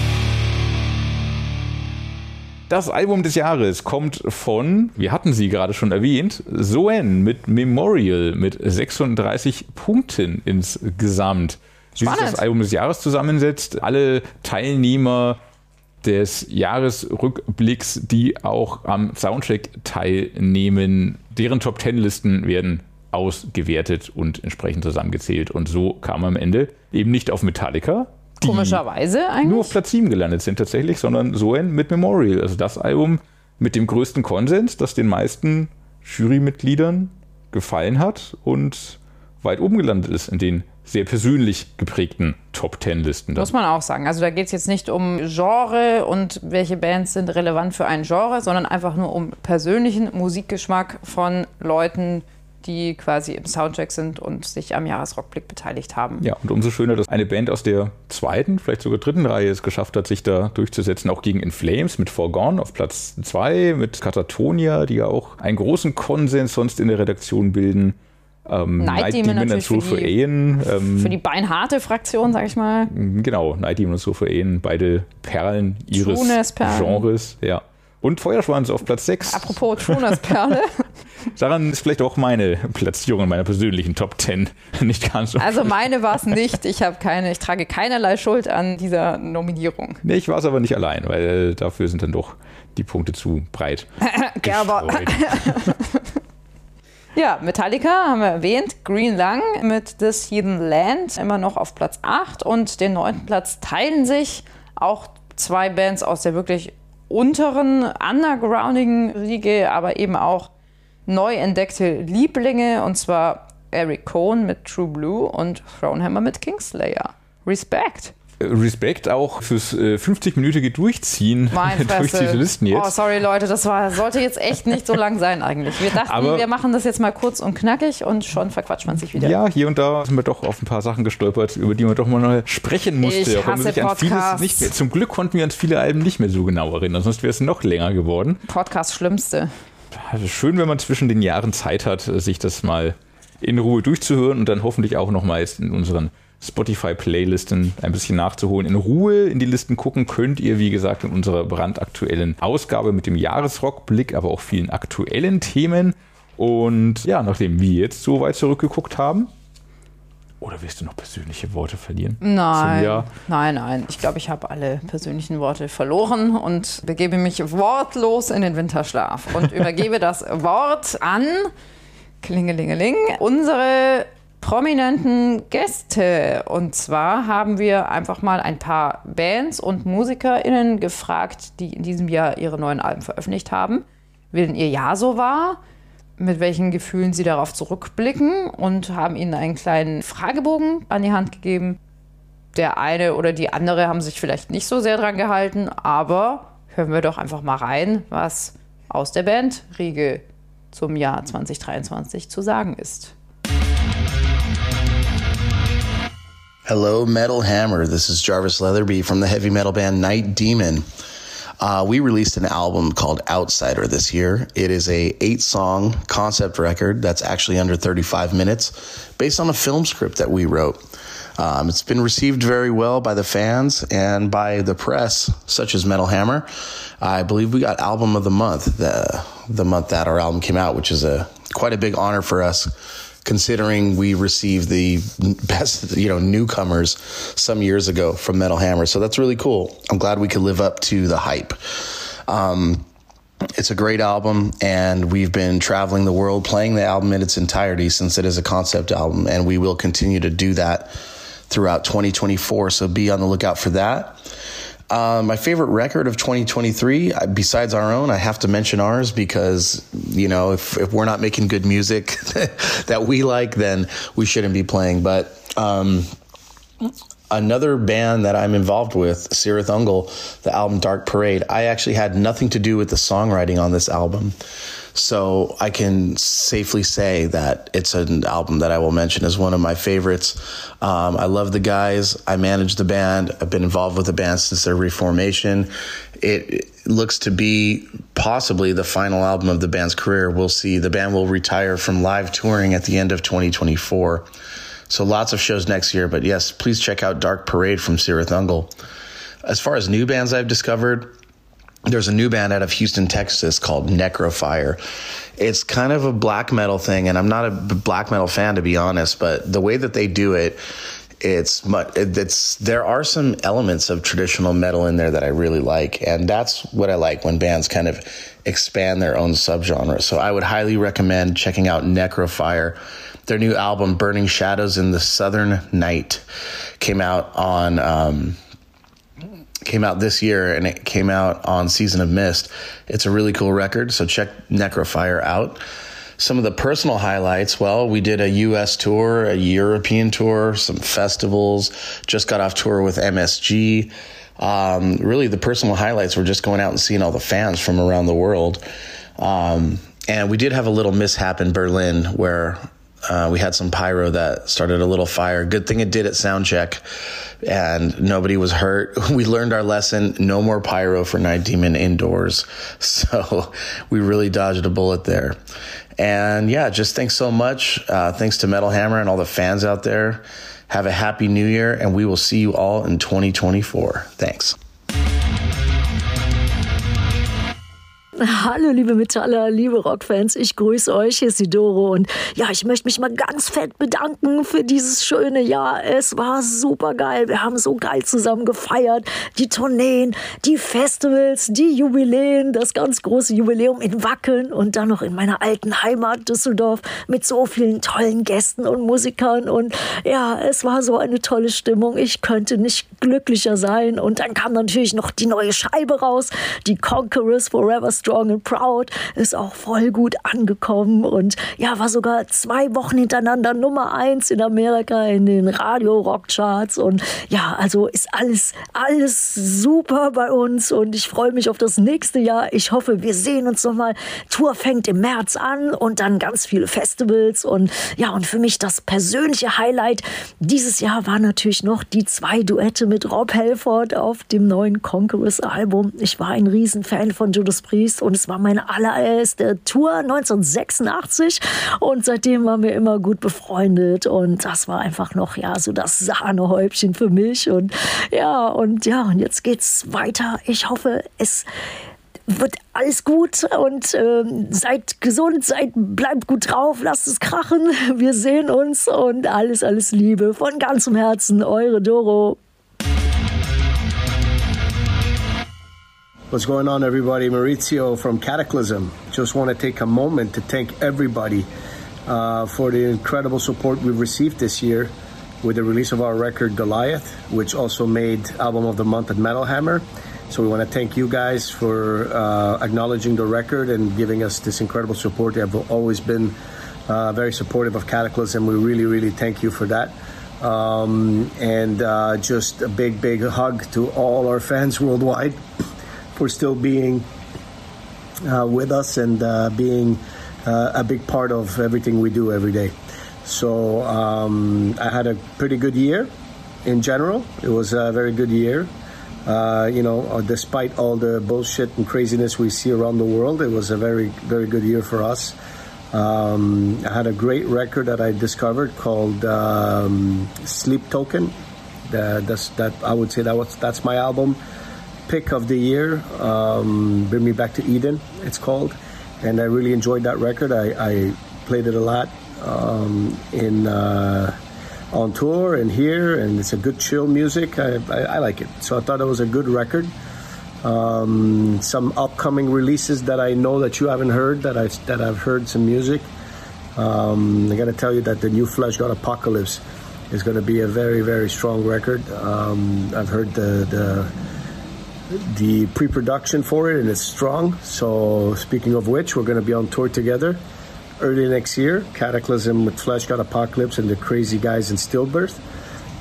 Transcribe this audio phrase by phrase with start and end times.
[2.68, 8.34] Das Album des Jahres kommt von, wir hatten sie gerade schon erwähnt, Soen mit Memorial
[8.34, 11.59] mit 36 Punkten insgesamt.
[11.99, 15.38] Wie sich das Album des Jahres zusammensetzt, alle Teilnehmer
[16.07, 22.80] des Jahresrückblicks, die auch am Soundcheck teilnehmen, deren Top Ten Listen werden
[23.12, 25.50] ausgewertet und entsprechend zusammengezählt.
[25.50, 28.08] Und so kam am Ende eben nicht auf Metallica,
[28.44, 29.48] komischerweise eigentlich.
[29.48, 32.40] nur auf Platz 7 gelandet sind tatsächlich, sondern Soen mit Memorial.
[32.40, 33.20] Also das Album
[33.58, 35.68] mit dem größten Konsens, das den meisten
[36.04, 37.10] Jurymitgliedern
[37.52, 38.98] gefallen hat und
[39.42, 43.34] weit oben gelandet ist in den sehr persönlich geprägten Top Ten Listen.
[43.34, 44.08] Muss man auch sagen.
[44.08, 48.02] Also da geht es jetzt nicht um Genre und welche Bands sind relevant für ein
[48.02, 52.22] Genre, sondern einfach nur um persönlichen Musikgeschmack von Leuten,
[52.66, 56.18] die quasi im Soundcheck sind und sich am Jahresrockblick beteiligt haben.
[56.22, 59.62] Ja, und umso schöner, dass eine Band aus der zweiten, vielleicht sogar dritten Reihe es
[59.62, 64.00] geschafft hat, sich da durchzusetzen, auch gegen In Flames mit Forgone auf Platz 2, mit
[64.00, 67.94] Katatonia, die ja auch einen großen Konsens sonst in der Redaktion bilden.
[68.48, 70.60] Ähm, Night Demon and natürlich True für for die- Aeon.
[70.68, 72.88] Ähm, Für die beinharte Fraktion, sag ich mal.
[72.92, 76.20] Genau, Night Demon und True for Aeon, beide Perlen ihres.
[76.56, 77.38] Genres.
[77.40, 77.62] Ja.
[78.00, 79.32] Und Feuerschwanz auf Platz 6.
[79.34, 80.60] Apropos Trunersperle.
[81.39, 84.51] Daran ist vielleicht auch meine Platzierung in meiner persönlichen Top 10
[84.81, 85.39] nicht ganz so.
[85.39, 86.64] Also meine war es nicht.
[86.64, 89.99] Ich habe keine, ich trage keinerlei Schuld an dieser Nominierung.
[90.03, 92.37] Nee, ich war es aber nicht allein, weil dafür sind dann doch
[92.79, 93.87] die Punkte zu breit.
[94.43, 94.87] Gerber.
[97.14, 98.85] Ja, Metallica haben wir erwähnt.
[98.85, 103.61] Green Lung mit This Heathen Land immer noch auf Platz 8 und den neunten Platz
[103.61, 104.45] teilen sich
[104.77, 106.73] auch zwei Bands aus der wirklich
[107.09, 110.51] unteren, undergroundigen Riege, aber eben auch
[111.07, 117.14] neu entdeckte Lieblinge und zwar Eric Cohn mit True Blue und Thronehammer mit Kingslayer.
[117.46, 118.14] Respekt.
[118.40, 121.48] Respekt auch fürs äh, 50-minütige Durchziehen
[121.98, 122.82] durch diese Listen jetzt.
[122.84, 125.80] Oh, sorry Leute, das war, sollte jetzt echt nicht so lang sein eigentlich.
[125.80, 128.96] Wir dachten, Aber- wir machen das jetzt mal kurz und knackig und schon verquatscht man
[128.96, 129.28] sich wieder.
[129.28, 131.94] Ja, hier und da sind wir doch auf ein paar Sachen gestolpert, über die man
[131.94, 133.20] doch mal noch sprechen musste.
[133.20, 135.78] Ich Auch man hasse sich an vieles nicht mehr, zum Glück konnten wir uns viele
[135.78, 138.40] Alben nicht mehr so genau erinnern, sonst wäre es noch länger geworden.
[138.48, 139.50] Podcast Schlimmste.
[140.11, 142.95] Also schön, wenn man zwischen den Jahren Zeit hat, sich das mal
[143.40, 146.11] in Ruhe durchzuhören und dann hoffentlich auch noch mal jetzt in unseren
[146.43, 148.66] Spotify-Playlisten ein bisschen nachzuholen.
[148.66, 153.07] In Ruhe in die Listen gucken könnt ihr, wie gesagt, in unserer brandaktuellen Ausgabe mit
[153.07, 155.95] dem Jahresrockblick, aber auch vielen aktuellen Themen.
[156.36, 159.28] Und ja, nachdem wir jetzt so weit zurückgeguckt haben,
[160.43, 162.16] oder willst du noch persönliche Worte verlieren?
[162.20, 163.86] Nein, nein, nein.
[163.88, 169.34] Ich glaube, ich habe alle persönlichen Worte verloren und begebe mich wortlos in den Winterschlaf
[169.34, 171.24] und übergebe das Wort an
[172.22, 174.07] Klingelingeling, unsere
[174.40, 176.43] prominenten Gäste.
[176.47, 182.09] Und zwar haben wir einfach mal ein paar Bands und MusikerInnen gefragt, die in diesem
[182.09, 183.84] Jahr ihre neuen Alben veröffentlicht haben,
[184.32, 185.59] wie denn ihr Jahr so war,
[186.16, 191.32] mit welchen Gefühlen sie darauf zurückblicken und haben ihnen einen kleinen Fragebogen an die Hand
[191.32, 191.78] gegeben.
[192.56, 196.92] Der eine oder die andere haben sich vielleicht nicht so sehr dran gehalten, aber hören
[196.92, 198.54] wir doch einfach mal rein, was
[198.88, 200.20] aus der Band Riege
[200.70, 203.14] zum Jahr 2023 zu sagen ist.
[206.64, 207.86] Hello, Metal Hammer.
[207.86, 210.84] This is Jarvis Leatherby from the heavy metal band Night Demon.
[211.62, 214.48] Uh, we released an album called Outsider this year.
[214.56, 219.52] It is a eight song concept record that's actually under 35 minutes, based on a
[219.52, 220.82] film script that we wrote.
[221.38, 225.86] Um, it's been received very well by the fans and by the press, such as
[225.86, 226.48] Metal Hammer.
[227.00, 230.56] I believe we got album of the month the the month that our album came
[230.56, 232.66] out, which is a quite a big honor for us
[233.25, 234.99] considering we received the
[235.47, 238.87] best, you know, newcomers some years ago from Metal Hammer.
[238.87, 239.81] So that's really cool.
[239.91, 241.53] I'm glad we could live up to the hype.
[242.29, 242.85] Um,
[243.57, 247.37] it's a great album, and we've been traveling the world playing the album in its
[247.37, 251.85] entirety since it is a concept album, and we will continue to do that throughout
[251.85, 252.70] 2024.
[252.70, 254.16] So be on the lookout for that.
[254.93, 259.11] Uh, my favorite record of 2023, uh, besides our own, I have to mention ours
[259.11, 262.18] because, you know, if, if we're not making good music
[262.88, 265.03] that we like, then we shouldn't be playing.
[265.03, 266.05] But um,
[267.30, 270.12] another band that I'm involved with, Sirith Ungle,
[270.43, 273.88] the album Dark Parade, I actually had nothing to do with the songwriting on this
[273.88, 274.32] album.
[274.95, 279.55] So I can safely say that it's an album that I will mention as one
[279.55, 280.36] of my favorites.
[280.82, 282.22] Um, I love the guys.
[282.26, 283.30] I manage the band.
[283.40, 285.70] I've been involved with the band since their reformation.
[286.14, 290.30] It, it looks to be possibly the final album of the band's career.
[290.30, 290.78] We'll see.
[290.78, 294.26] The band will retire from live touring at the end of 2024.
[294.88, 296.07] So lots of shows next year.
[296.07, 298.70] But yes, please check out Dark Parade from Sirith Ungle.
[299.43, 301.16] As far as new bands I've discovered,
[301.85, 304.78] there's a new band out of Houston, Texas called Necrofire.
[305.37, 308.62] It's kind of a black metal thing, and I'm not a black metal fan to
[308.62, 310.59] be honest, but the way that they do it,
[311.20, 315.61] it's much, it's there are some elements of traditional metal in there that I really
[315.61, 318.01] like, and that's what I like when bands kind of
[318.45, 320.03] expand their own subgenre.
[320.03, 322.76] So I would highly recommend checking out Necrofire.
[323.26, 326.22] Their new album, Burning Shadows in the Southern Night,
[326.80, 327.78] came out on.
[327.78, 328.37] Um,
[329.64, 332.50] came out this year and it came out on Season of Mist.
[332.88, 335.58] It's a really cool record, so check Necrofire out.
[336.18, 340.76] Some of the personal highlights, well, we did a US tour, a European tour, some
[340.76, 343.92] festivals, just got off tour with MSG.
[344.38, 347.80] Um, really, the personal highlights were just going out and seeing all the fans from
[347.80, 348.64] around the world.
[349.18, 352.58] Um, and we did have a little mishap in Berlin where
[353.09, 355.44] uh, we had some pyro that started a little fire.
[355.44, 356.80] Good thing it did at sound check,
[357.46, 358.96] and nobody was hurt.
[359.12, 362.44] We learned our lesson: no more pyro for Night Demon indoors.
[362.78, 363.53] So
[363.90, 365.36] we really dodged a bullet there.
[365.98, 367.80] And yeah, just thanks so much.
[367.88, 370.22] Uh, thanks to Metal Hammer and all the fans out there.
[370.68, 374.07] Have a happy New Year, and we will see you all in 2024.
[374.12, 374.57] Thanks.
[378.20, 381.20] Hallo, liebe Metaller, liebe Rockfans, ich grüße euch.
[381.20, 385.02] Hier ist die Doro und ja, ich möchte mich mal ganz fett bedanken für dieses
[385.02, 385.82] schöne Jahr.
[385.82, 387.28] Es war super geil.
[387.28, 389.06] Wir haben so geil zusammen gefeiert.
[389.38, 395.00] Die Tourneen, die Festivals, die Jubiläen, das ganz große Jubiläum in Wackeln und dann noch
[395.00, 399.48] in meiner alten Heimat Düsseldorf mit so vielen tollen Gästen und Musikern.
[399.48, 401.96] Und ja, es war so eine tolle Stimmung.
[401.96, 403.98] Ich könnte nicht glücklicher sein.
[403.98, 406.28] Und dann kam natürlich noch die neue Scheibe raus,
[406.66, 412.26] die Conquerors Forever Strong and Proud ist auch voll gut angekommen und ja, war sogar
[412.26, 418.55] zwei Wochen hintereinander Nummer eins in Amerika in den Radio-Rock-Charts und ja, also ist alles,
[418.72, 422.53] alles super bei uns und ich freue mich auf das nächste Jahr.
[422.53, 423.94] Ich hoffe, wir sehen uns nochmal.
[424.28, 428.59] Tour fängt im März an und dann ganz viele Festivals und ja, und für mich
[428.59, 430.03] das persönliche Highlight
[430.40, 435.38] dieses Jahr war natürlich noch die zwei Duette mit Rob Halford auf dem neuen Conquerors
[435.38, 435.92] Album.
[436.00, 441.40] Ich war ein Riesenfan von Judas Priest und es war meine allererste Tour 1986
[441.80, 445.99] und seitdem waren wir immer gut befreundet und das war einfach noch ja so das
[445.99, 447.74] Sahnehäubchen für mich und
[448.11, 450.38] ja und ja und jetzt geht's weiter.
[450.47, 451.45] Ich hoffe, es
[452.26, 457.70] wird alles gut und äh, seid gesund, seid, bleibt gut drauf, lasst es krachen.
[457.97, 462.38] Wir sehen uns und alles, alles Liebe von ganzem Herzen, eure Doro.
[466.33, 467.28] What's going on, everybody?
[467.28, 468.91] Maurizio from Cataclysm.
[469.11, 471.45] Just want to take a moment to thank everybody
[472.07, 474.89] uh, for the incredible support we've received this year
[475.43, 479.18] with the release of our record Goliath, which also made Album of the Month at
[479.18, 479.83] Metal Hammer.
[480.30, 484.39] So we want to thank you guys for uh, acknowledging the record and giving us
[484.39, 485.35] this incredible support.
[485.35, 486.35] You have always been
[486.89, 488.47] uh, very supportive of Cataclysm.
[488.47, 489.93] We really, really thank you for that.
[490.43, 495.35] Um, and uh, just a big, big hug to all our fans worldwide
[496.23, 497.03] for still being
[498.31, 499.99] uh, with us and uh, being
[500.47, 502.70] uh, a big part of everything we do every day.
[503.25, 506.09] So um, I had a pretty good year
[506.64, 507.25] in general.
[507.43, 508.68] It was a very good year.
[509.27, 513.43] Uh, you know, uh, despite all the bullshit and craziness we see around the world,
[513.43, 515.35] it was a very, very good year for us.
[515.93, 521.33] Um, I had a great record that I discovered called um, Sleep Token.
[521.91, 524.37] that's, that I would say that was that's my album
[525.12, 526.02] pick of the year.
[526.18, 528.74] Um, Bring Me Back to Eden, it's called,
[529.22, 530.52] and I really enjoyed that record.
[530.52, 531.12] I, I
[531.44, 532.08] played it a lot
[532.40, 533.66] um, in.
[533.66, 534.34] Uh,
[534.92, 537.58] on tour and here, and it's a good chill music.
[537.58, 538.48] I, I, I like it.
[538.60, 539.86] So I thought it was a good record.
[540.64, 545.16] Um, some upcoming releases that I know that you haven't heard that I that I've
[545.16, 546.02] heard some music.
[546.76, 549.60] Um, I got to tell you that the new Flesh God Apocalypse
[550.12, 552.06] is going to be a very very strong record.
[552.12, 554.12] Um, I've heard the the
[555.36, 557.56] the pre-production for it and it's strong.
[557.58, 560.36] So speaking of which, we're going to be on tour together
[561.00, 561.84] early next year.
[561.94, 565.38] Cataclysm with Flesh God Apocalypse and the Crazy Guys in Stillbirth.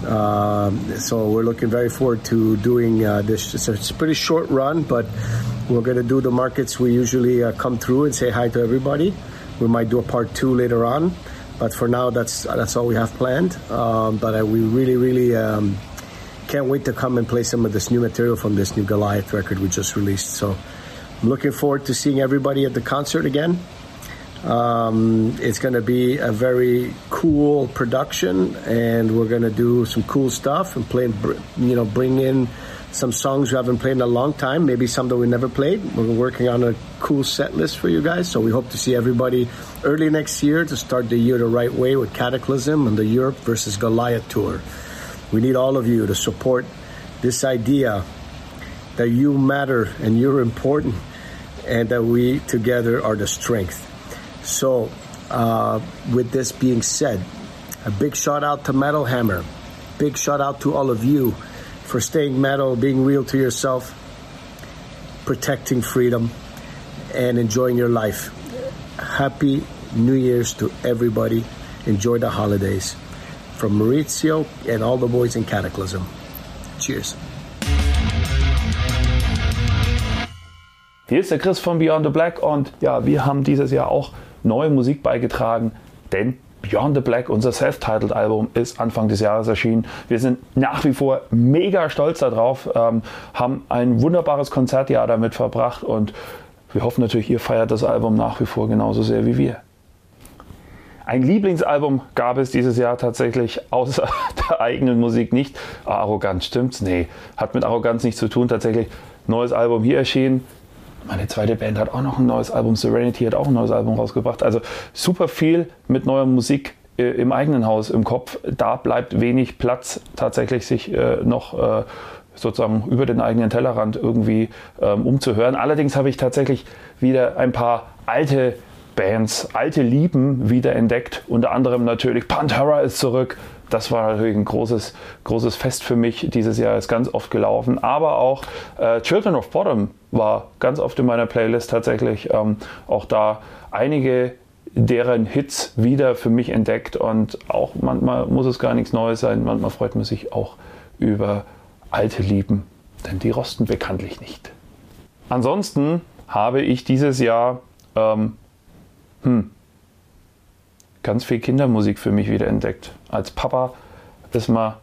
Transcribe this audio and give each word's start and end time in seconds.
Um, 0.05 0.97
so 0.97 1.29
we're 1.29 1.43
looking 1.43 1.69
very 1.69 1.89
forward 1.89 2.23
to 2.25 2.57
doing 2.57 3.05
uh, 3.05 3.21
this. 3.21 3.53
It's 3.53 3.67
a, 3.67 3.73
it's 3.73 3.91
a, 3.91 3.93
pretty 3.93 4.15
short 4.15 4.49
run, 4.49 4.81
but 4.81 5.05
we're 5.69 5.81
going 5.81 5.97
to 5.97 6.03
do 6.03 6.21
the 6.21 6.31
markets 6.31 6.79
we 6.79 6.93
usually 6.93 7.43
uh, 7.43 7.51
come 7.51 7.77
through 7.77 8.05
and 8.05 8.15
say 8.15 8.31
hi 8.31 8.49
to 8.49 8.59
everybody. 8.61 9.13
We 9.59 9.67
might 9.67 9.89
do 9.89 9.99
a 9.99 10.03
part 10.03 10.33
two 10.33 10.55
later 10.55 10.85
on, 10.85 11.13
but 11.59 11.75
for 11.75 11.87
now, 11.87 12.09
that's 12.09 12.43
that's 12.43 12.75
all 12.75 12.87
we 12.87 12.95
have 12.95 13.13
planned. 13.13 13.55
Um, 13.69 14.17
but 14.17 14.43
we 14.47 14.61
really, 14.61 14.95
really 14.95 15.35
um, 15.35 15.77
can't 16.51 16.65
wait 16.65 16.83
to 16.83 16.91
come 16.91 17.17
and 17.17 17.25
play 17.25 17.43
some 17.43 17.65
of 17.65 17.71
this 17.71 17.89
new 17.89 18.01
material 18.01 18.35
from 18.35 18.55
this 18.55 18.75
new 18.75 18.83
Goliath 18.83 19.31
record 19.31 19.59
we 19.59 19.69
just 19.69 19.95
released. 19.95 20.31
So 20.31 20.57
I'm 21.21 21.29
looking 21.29 21.53
forward 21.53 21.85
to 21.85 21.93
seeing 21.93 22.19
everybody 22.19 22.65
at 22.65 22.73
the 22.73 22.81
concert 22.81 23.25
again. 23.25 23.57
Um, 24.43 25.37
it's 25.39 25.59
going 25.59 25.75
to 25.75 25.81
be 25.81 26.17
a 26.17 26.33
very 26.33 26.93
cool 27.09 27.69
production, 27.69 28.57
and 28.65 29.17
we're 29.17 29.29
going 29.29 29.43
to 29.43 29.49
do 29.49 29.85
some 29.85 30.03
cool 30.03 30.29
stuff 30.29 30.75
and 30.75 30.85
play, 30.85 31.07
you 31.55 31.75
know, 31.75 31.85
bring 31.85 32.19
in 32.19 32.49
some 32.91 33.13
songs 33.13 33.53
we 33.53 33.55
haven't 33.55 33.77
played 33.77 33.93
in 33.93 34.01
a 34.01 34.05
long 34.05 34.33
time, 34.33 34.65
maybe 34.65 34.87
some 34.87 35.07
that 35.07 35.15
we 35.15 35.27
never 35.27 35.47
played. 35.47 35.81
We're 35.95 36.11
working 36.11 36.49
on 36.49 36.63
a 36.63 36.75
cool 36.99 37.23
set 37.23 37.55
list 37.55 37.77
for 37.77 37.87
you 37.87 38.01
guys, 38.01 38.27
so 38.27 38.41
we 38.41 38.51
hope 38.51 38.71
to 38.71 38.77
see 38.77 38.93
everybody 38.93 39.47
early 39.85 40.09
next 40.09 40.43
year 40.43 40.65
to 40.65 40.75
start 40.75 41.07
the 41.07 41.17
year 41.17 41.37
the 41.37 41.45
right 41.45 41.71
way 41.71 41.95
with 41.95 42.13
Cataclysm 42.13 42.87
and 42.87 42.97
the 42.97 43.05
Europe 43.05 43.37
versus 43.37 43.77
Goliath 43.77 44.27
tour. 44.27 44.59
We 45.31 45.41
need 45.41 45.55
all 45.55 45.77
of 45.77 45.87
you 45.87 46.07
to 46.07 46.15
support 46.15 46.65
this 47.21 47.43
idea 47.43 48.03
that 48.97 49.09
you 49.09 49.37
matter 49.37 49.93
and 50.01 50.19
you're 50.19 50.41
important, 50.41 50.95
and 51.65 51.89
that 51.89 52.03
we 52.03 52.39
together 52.39 53.03
are 53.03 53.15
the 53.15 53.27
strength. 53.27 53.87
So, 54.43 54.89
uh, 55.29 55.79
with 56.13 56.31
this 56.31 56.51
being 56.51 56.81
said, 56.81 57.21
a 57.85 57.91
big 57.91 58.15
shout 58.15 58.43
out 58.43 58.65
to 58.65 58.73
Metal 58.73 59.05
Hammer. 59.05 59.45
Big 59.97 60.17
shout 60.17 60.41
out 60.41 60.61
to 60.61 60.73
all 60.73 60.89
of 60.89 61.03
you 61.03 61.31
for 61.85 62.01
staying 62.01 62.39
metal, 62.41 62.75
being 62.75 63.05
real 63.05 63.23
to 63.25 63.37
yourself, 63.37 63.93
protecting 65.25 65.81
freedom, 65.81 66.31
and 67.13 67.37
enjoying 67.37 67.77
your 67.77 67.89
life. 67.89 68.29
Happy 68.97 69.63
New 69.95 70.13
Year's 70.13 70.53
to 70.55 70.71
everybody. 70.83 71.43
Enjoy 71.85 72.17
the 72.17 72.29
holidays. 72.29 72.95
From 73.61 73.77
Maurizio 73.77 74.43
and 74.67 74.81
all 74.81 74.97
the 74.97 75.05
boys 75.05 75.35
in 75.35 75.45
Cataclysm. 75.45 76.01
Cheers. 76.79 77.15
Hier 81.07 81.19
ist 81.19 81.29
der 81.29 81.37
Chris 81.37 81.59
von 81.59 81.77
Beyond 81.77 82.07
the 82.07 82.11
Black 82.11 82.41
und 82.41 82.73
ja, 82.81 83.05
wir 83.05 83.23
haben 83.23 83.43
dieses 83.43 83.69
Jahr 83.69 83.91
auch 83.91 84.13
neue 84.41 84.71
Musik 84.71 85.03
beigetragen, 85.03 85.73
denn 86.11 86.39
Beyond 86.63 86.95
the 86.95 87.01
Black, 87.01 87.29
unser 87.29 87.51
Self-Titled 87.51 88.11
Album, 88.11 88.47
ist 88.55 88.79
Anfang 88.79 89.09
des 89.09 89.19
Jahres 89.19 89.47
erschienen. 89.47 89.85
Wir 90.07 90.17
sind 90.17 90.39
nach 90.57 90.83
wie 90.83 90.93
vor 90.93 91.21
mega 91.29 91.91
stolz 91.91 92.17
darauf, 92.17 92.67
ähm, 92.73 93.03
haben 93.35 93.63
ein 93.69 94.01
wunderbares 94.01 94.49
Konzertjahr 94.49 95.05
damit 95.05 95.35
verbracht 95.35 95.83
und 95.83 96.13
wir 96.73 96.81
hoffen 96.81 97.01
natürlich, 97.01 97.29
ihr 97.29 97.39
feiert 97.39 97.69
das 97.69 97.83
Album 97.83 98.15
nach 98.15 98.39
wie 98.39 98.47
vor 98.47 98.67
genauso 98.67 99.03
sehr 99.03 99.23
wie 99.27 99.37
wir. 99.37 99.57
Ein 101.05 101.23
Lieblingsalbum 101.23 102.01
gab 102.15 102.37
es 102.37 102.51
dieses 102.51 102.77
Jahr 102.77 102.97
tatsächlich 102.97 103.61
außer 103.71 104.07
der 104.49 104.61
eigenen 104.61 104.99
Musik 104.99 105.33
nicht. 105.33 105.57
Ah, 105.85 105.95
arrogant, 105.95 106.43
stimmt's? 106.43 106.81
Nee, 106.81 107.07
hat 107.37 107.53
mit 107.53 107.63
Arroganz 107.63 108.03
nichts 108.03 108.19
zu 108.19 108.27
tun. 108.27 108.47
Tatsächlich 108.47 108.87
neues 109.27 109.53
Album 109.53 109.83
hier 109.83 109.97
erschienen, 109.97 110.43
meine 111.07 111.27
zweite 111.27 111.55
Band 111.55 111.79
hat 111.79 111.93
auch 111.93 112.01
noch 112.01 112.19
ein 112.19 112.25
neues 112.25 112.51
Album, 112.51 112.75
Serenity 112.75 113.25
hat 113.25 113.35
auch 113.35 113.47
ein 113.47 113.53
neues 113.53 113.71
Album 113.71 113.99
rausgebracht. 113.99 114.43
Also 114.43 114.61
super 114.93 115.27
viel 115.27 115.67
mit 115.87 116.05
neuer 116.05 116.25
Musik 116.25 116.75
äh, 116.97 117.03
im 117.03 117.31
eigenen 117.31 117.65
Haus 117.65 117.89
im 117.89 118.03
Kopf. 118.03 118.37
Da 118.43 118.75
bleibt 118.75 119.19
wenig 119.19 119.57
Platz, 119.57 120.01
tatsächlich 120.15 120.65
sich 120.65 120.93
äh, 120.93 121.17
noch 121.23 121.81
äh, 121.81 121.83
sozusagen 122.35 122.85
über 122.89 123.05
den 123.05 123.19
eigenen 123.19 123.49
Tellerrand 123.49 123.95
irgendwie 123.95 124.49
ähm, 124.81 125.05
umzuhören. 125.05 125.55
Allerdings 125.55 125.95
habe 125.95 126.09
ich 126.09 126.17
tatsächlich 126.17 126.65
wieder 126.99 127.37
ein 127.37 127.51
paar 127.51 127.87
alte 128.05 128.55
Bands, 128.95 129.49
alte 129.53 129.81
Lieben 129.81 130.49
wieder 130.49 130.75
entdeckt. 130.75 131.23
Unter 131.27 131.51
anderem 131.51 131.85
natürlich 131.85 132.27
Pantera 132.27 132.81
ist 132.81 132.97
zurück. 132.97 133.37
Das 133.69 133.91
war 133.91 134.11
natürlich 134.11 134.35
ein 134.35 134.45
großes, 134.45 134.93
großes 135.23 135.55
Fest 135.55 135.83
für 135.83 135.95
mich. 135.95 136.29
Dieses 136.29 136.57
Jahr 136.57 136.77
ist 136.77 136.87
ganz 136.87 137.13
oft 137.13 137.31
gelaufen. 137.31 137.81
Aber 137.81 138.17
auch 138.17 138.43
äh, 138.77 138.99
Children 139.01 139.35
of 139.35 139.49
Bottom 139.49 139.91
war 140.11 140.49
ganz 140.59 140.79
oft 140.79 140.99
in 140.99 141.05
meiner 141.05 141.25
Playlist 141.25 141.69
tatsächlich. 141.69 142.33
Ähm, 142.33 142.57
auch 142.87 143.05
da 143.05 143.41
einige 143.71 144.33
deren 144.73 145.25
Hits 145.25 145.73
wieder 145.75 146.15
für 146.15 146.29
mich 146.29 146.49
entdeckt 146.49 146.95
und 146.95 147.37
auch 147.49 147.71
manchmal 147.79 148.25
muss 148.27 148.45
es 148.45 148.59
gar 148.59 148.73
nichts 148.73 148.93
Neues 148.93 149.19
sein, 149.19 149.43
manchmal 149.43 149.69
freut 149.69 149.95
man 149.95 150.05
sich 150.05 150.31
auch 150.31 150.55
über 150.97 151.43
alte 151.89 152.23
Lieben, 152.23 152.63
denn 153.05 153.19
die 153.19 153.31
rosten 153.31 153.65
bekanntlich 153.65 154.21
nicht. 154.21 154.51
Ansonsten 155.27 156.01
habe 156.27 156.61
ich 156.61 156.85
dieses 156.85 157.19
Jahr 157.19 157.61
ähm, 157.95 158.37
hm, 159.23 159.51
ganz 161.03 161.23
viel 161.23 161.39
Kindermusik 161.39 161.99
für 161.99 162.11
mich 162.11 162.29
wieder 162.29 162.47
entdeckt. 162.47 162.91
Als 163.09 163.31
Papa 163.31 163.73
ist 164.33 164.47
man 164.47 164.73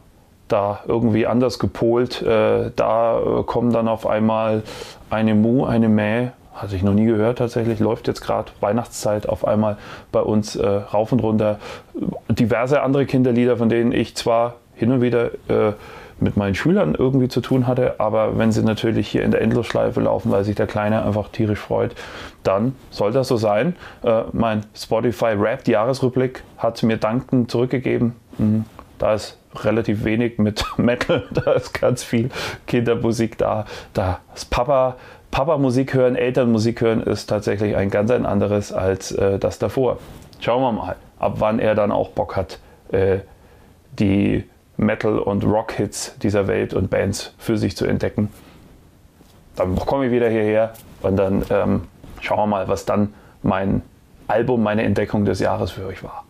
da 0.49 0.81
irgendwie 0.87 1.27
anders 1.27 1.59
gepolt. 1.59 2.23
Äh, 2.23 2.71
da 2.75 3.21
äh, 3.21 3.43
kommen 3.45 3.73
dann 3.73 3.89
auf 3.89 4.07
einmal 4.07 4.63
eine 5.11 5.35
Mu, 5.35 5.65
eine 5.65 5.89
Mäh, 5.89 6.29
hatte 6.55 6.75
ich 6.75 6.83
noch 6.83 6.95
nie 6.95 7.07
gehört 7.07 7.39
tatsächlich, 7.39 7.79
läuft 7.79 8.09
jetzt 8.09 8.21
gerade 8.21 8.51
Weihnachtszeit 8.61 9.29
auf 9.29 9.47
einmal 9.47 9.77
bei 10.11 10.21
uns 10.21 10.57
äh, 10.57 10.67
rauf 10.67 11.13
und 11.13 11.21
runter. 11.21 11.59
Diverse 12.29 12.83
andere 12.83 13.07
Kinderlieder, 13.07 13.57
von 13.57 13.69
denen 13.69 13.93
ich 13.93 14.17
zwar 14.17 14.57
hin 14.75 14.93
und 14.93 15.03
wieder 15.03 15.31
mit 16.21 16.37
meinen 16.37 16.55
Schülern 16.55 16.95
irgendwie 16.95 17.29
zu 17.29 17.41
tun 17.41 17.67
hatte, 17.67 18.01
aber 18.01 18.39
wenn 18.39 18.53
sie 18.53 18.63
natürlich 18.63 19.09
hier 19.09 19.23
in 19.23 19.31
der 19.31 19.41
Endlosschleife 19.41 20.01
laufen, 20.01 20.31
weil 20.31 20.45
sich 20.45 20.57
der 20.57 20.67
Kleine 20.67 21.05
einfach 21.05 21.29
tierisch 21.29 21.61
freut, 21.61 21.95
dann 22.43 22.75
soll 22.91 23.13
das 23.13 23.29
so 23.29 23.37
sein. 23.37 23.77
Äh, 24.03 24.23
mein 24.33 24.65
Spotify 24.75 25.35
Rap 25.39 25.67
Jahresrückblick 25.67 26.43
hat 26.57 26.83
mir 26.83 26.97
dankend 26.97 27.51
zurückgegeben. 27.51 28.15
Mhm. 28.39 28.65
Da 28.99 29.15
ist 29.15 29.39
relativ 29.55 30.05
wenig 30.05 30.39
mit 30.39 30.65
Metal, 30.77 31.25
da 31.31 31.53
ist 31.53 31.73
ganz 31.73 32.03
viel 32.03 32.31
Kindermusik 32.67 33.39
da. 33.39 33.65
Das 33.95 34.45
Papa, 34.45 34.97
Papa 35.31 35.59
Musik 35.59 35.95
hören, 35.95 36.17
Eltern 36.17 36.51
Musik 36.51 36.81
hören 36.81 37.03
ist 37.03 37.27
tatsächlich 37.27 37.77
ein 37.77 37.91
ganz 37.91 38.11
ein 38.11 38.27
anderes 38.27 38.73
als 38.73 39.13
äh, 39.13 39.39
das 39.39 39.59
davor. 39.59 39.99
Schauen 40.41 40.63
wir 40.63 40.73
mal, 40.73 40.97
ab 41.19 41.35
wann 41.39 41.59
er 41.59 41.75
dann 41.75 41.93
auch 41.93 42.11
Bock 42.11 42.37
hat, 42.37 42.59
äh, 42.93 43.19
die 43.99 44.45
Metal- 44.79 45.19
und 45.19 45.45
Rock-Hits 45.45 46.17
dieser 46.19 46.47
Welt 46.47 46.73
und 46.73 46.89
Bands 46.89 47.35
für 47.37 47.59
sich 47.59 47.77
zu 47.77 47.85
entdecken. 47.85 48.31
Dann 49.57 49.77
komme 49.77 50.07
ich 50.07 50.13
wieder 50.13 50.31
hierher 50.31 50.73
und 51.03 51.17
dann 51.17 51.45
ähm, 51.51 51.83
schauen 52.21 52.39
wir 52.39 52.47
mal, 52.47 52.69
was 52.69 52.85
dann 52.87 53.13
mein 53.43 53.83
Album, 54.29 54.63
meine 54.63 54.85
Entdeckung 54.85 55.25
des 55.25 55.41
Jahres 55.41 55.73
für 55.73 55.85
euch 55.87 56.03
war. 56.03 56.25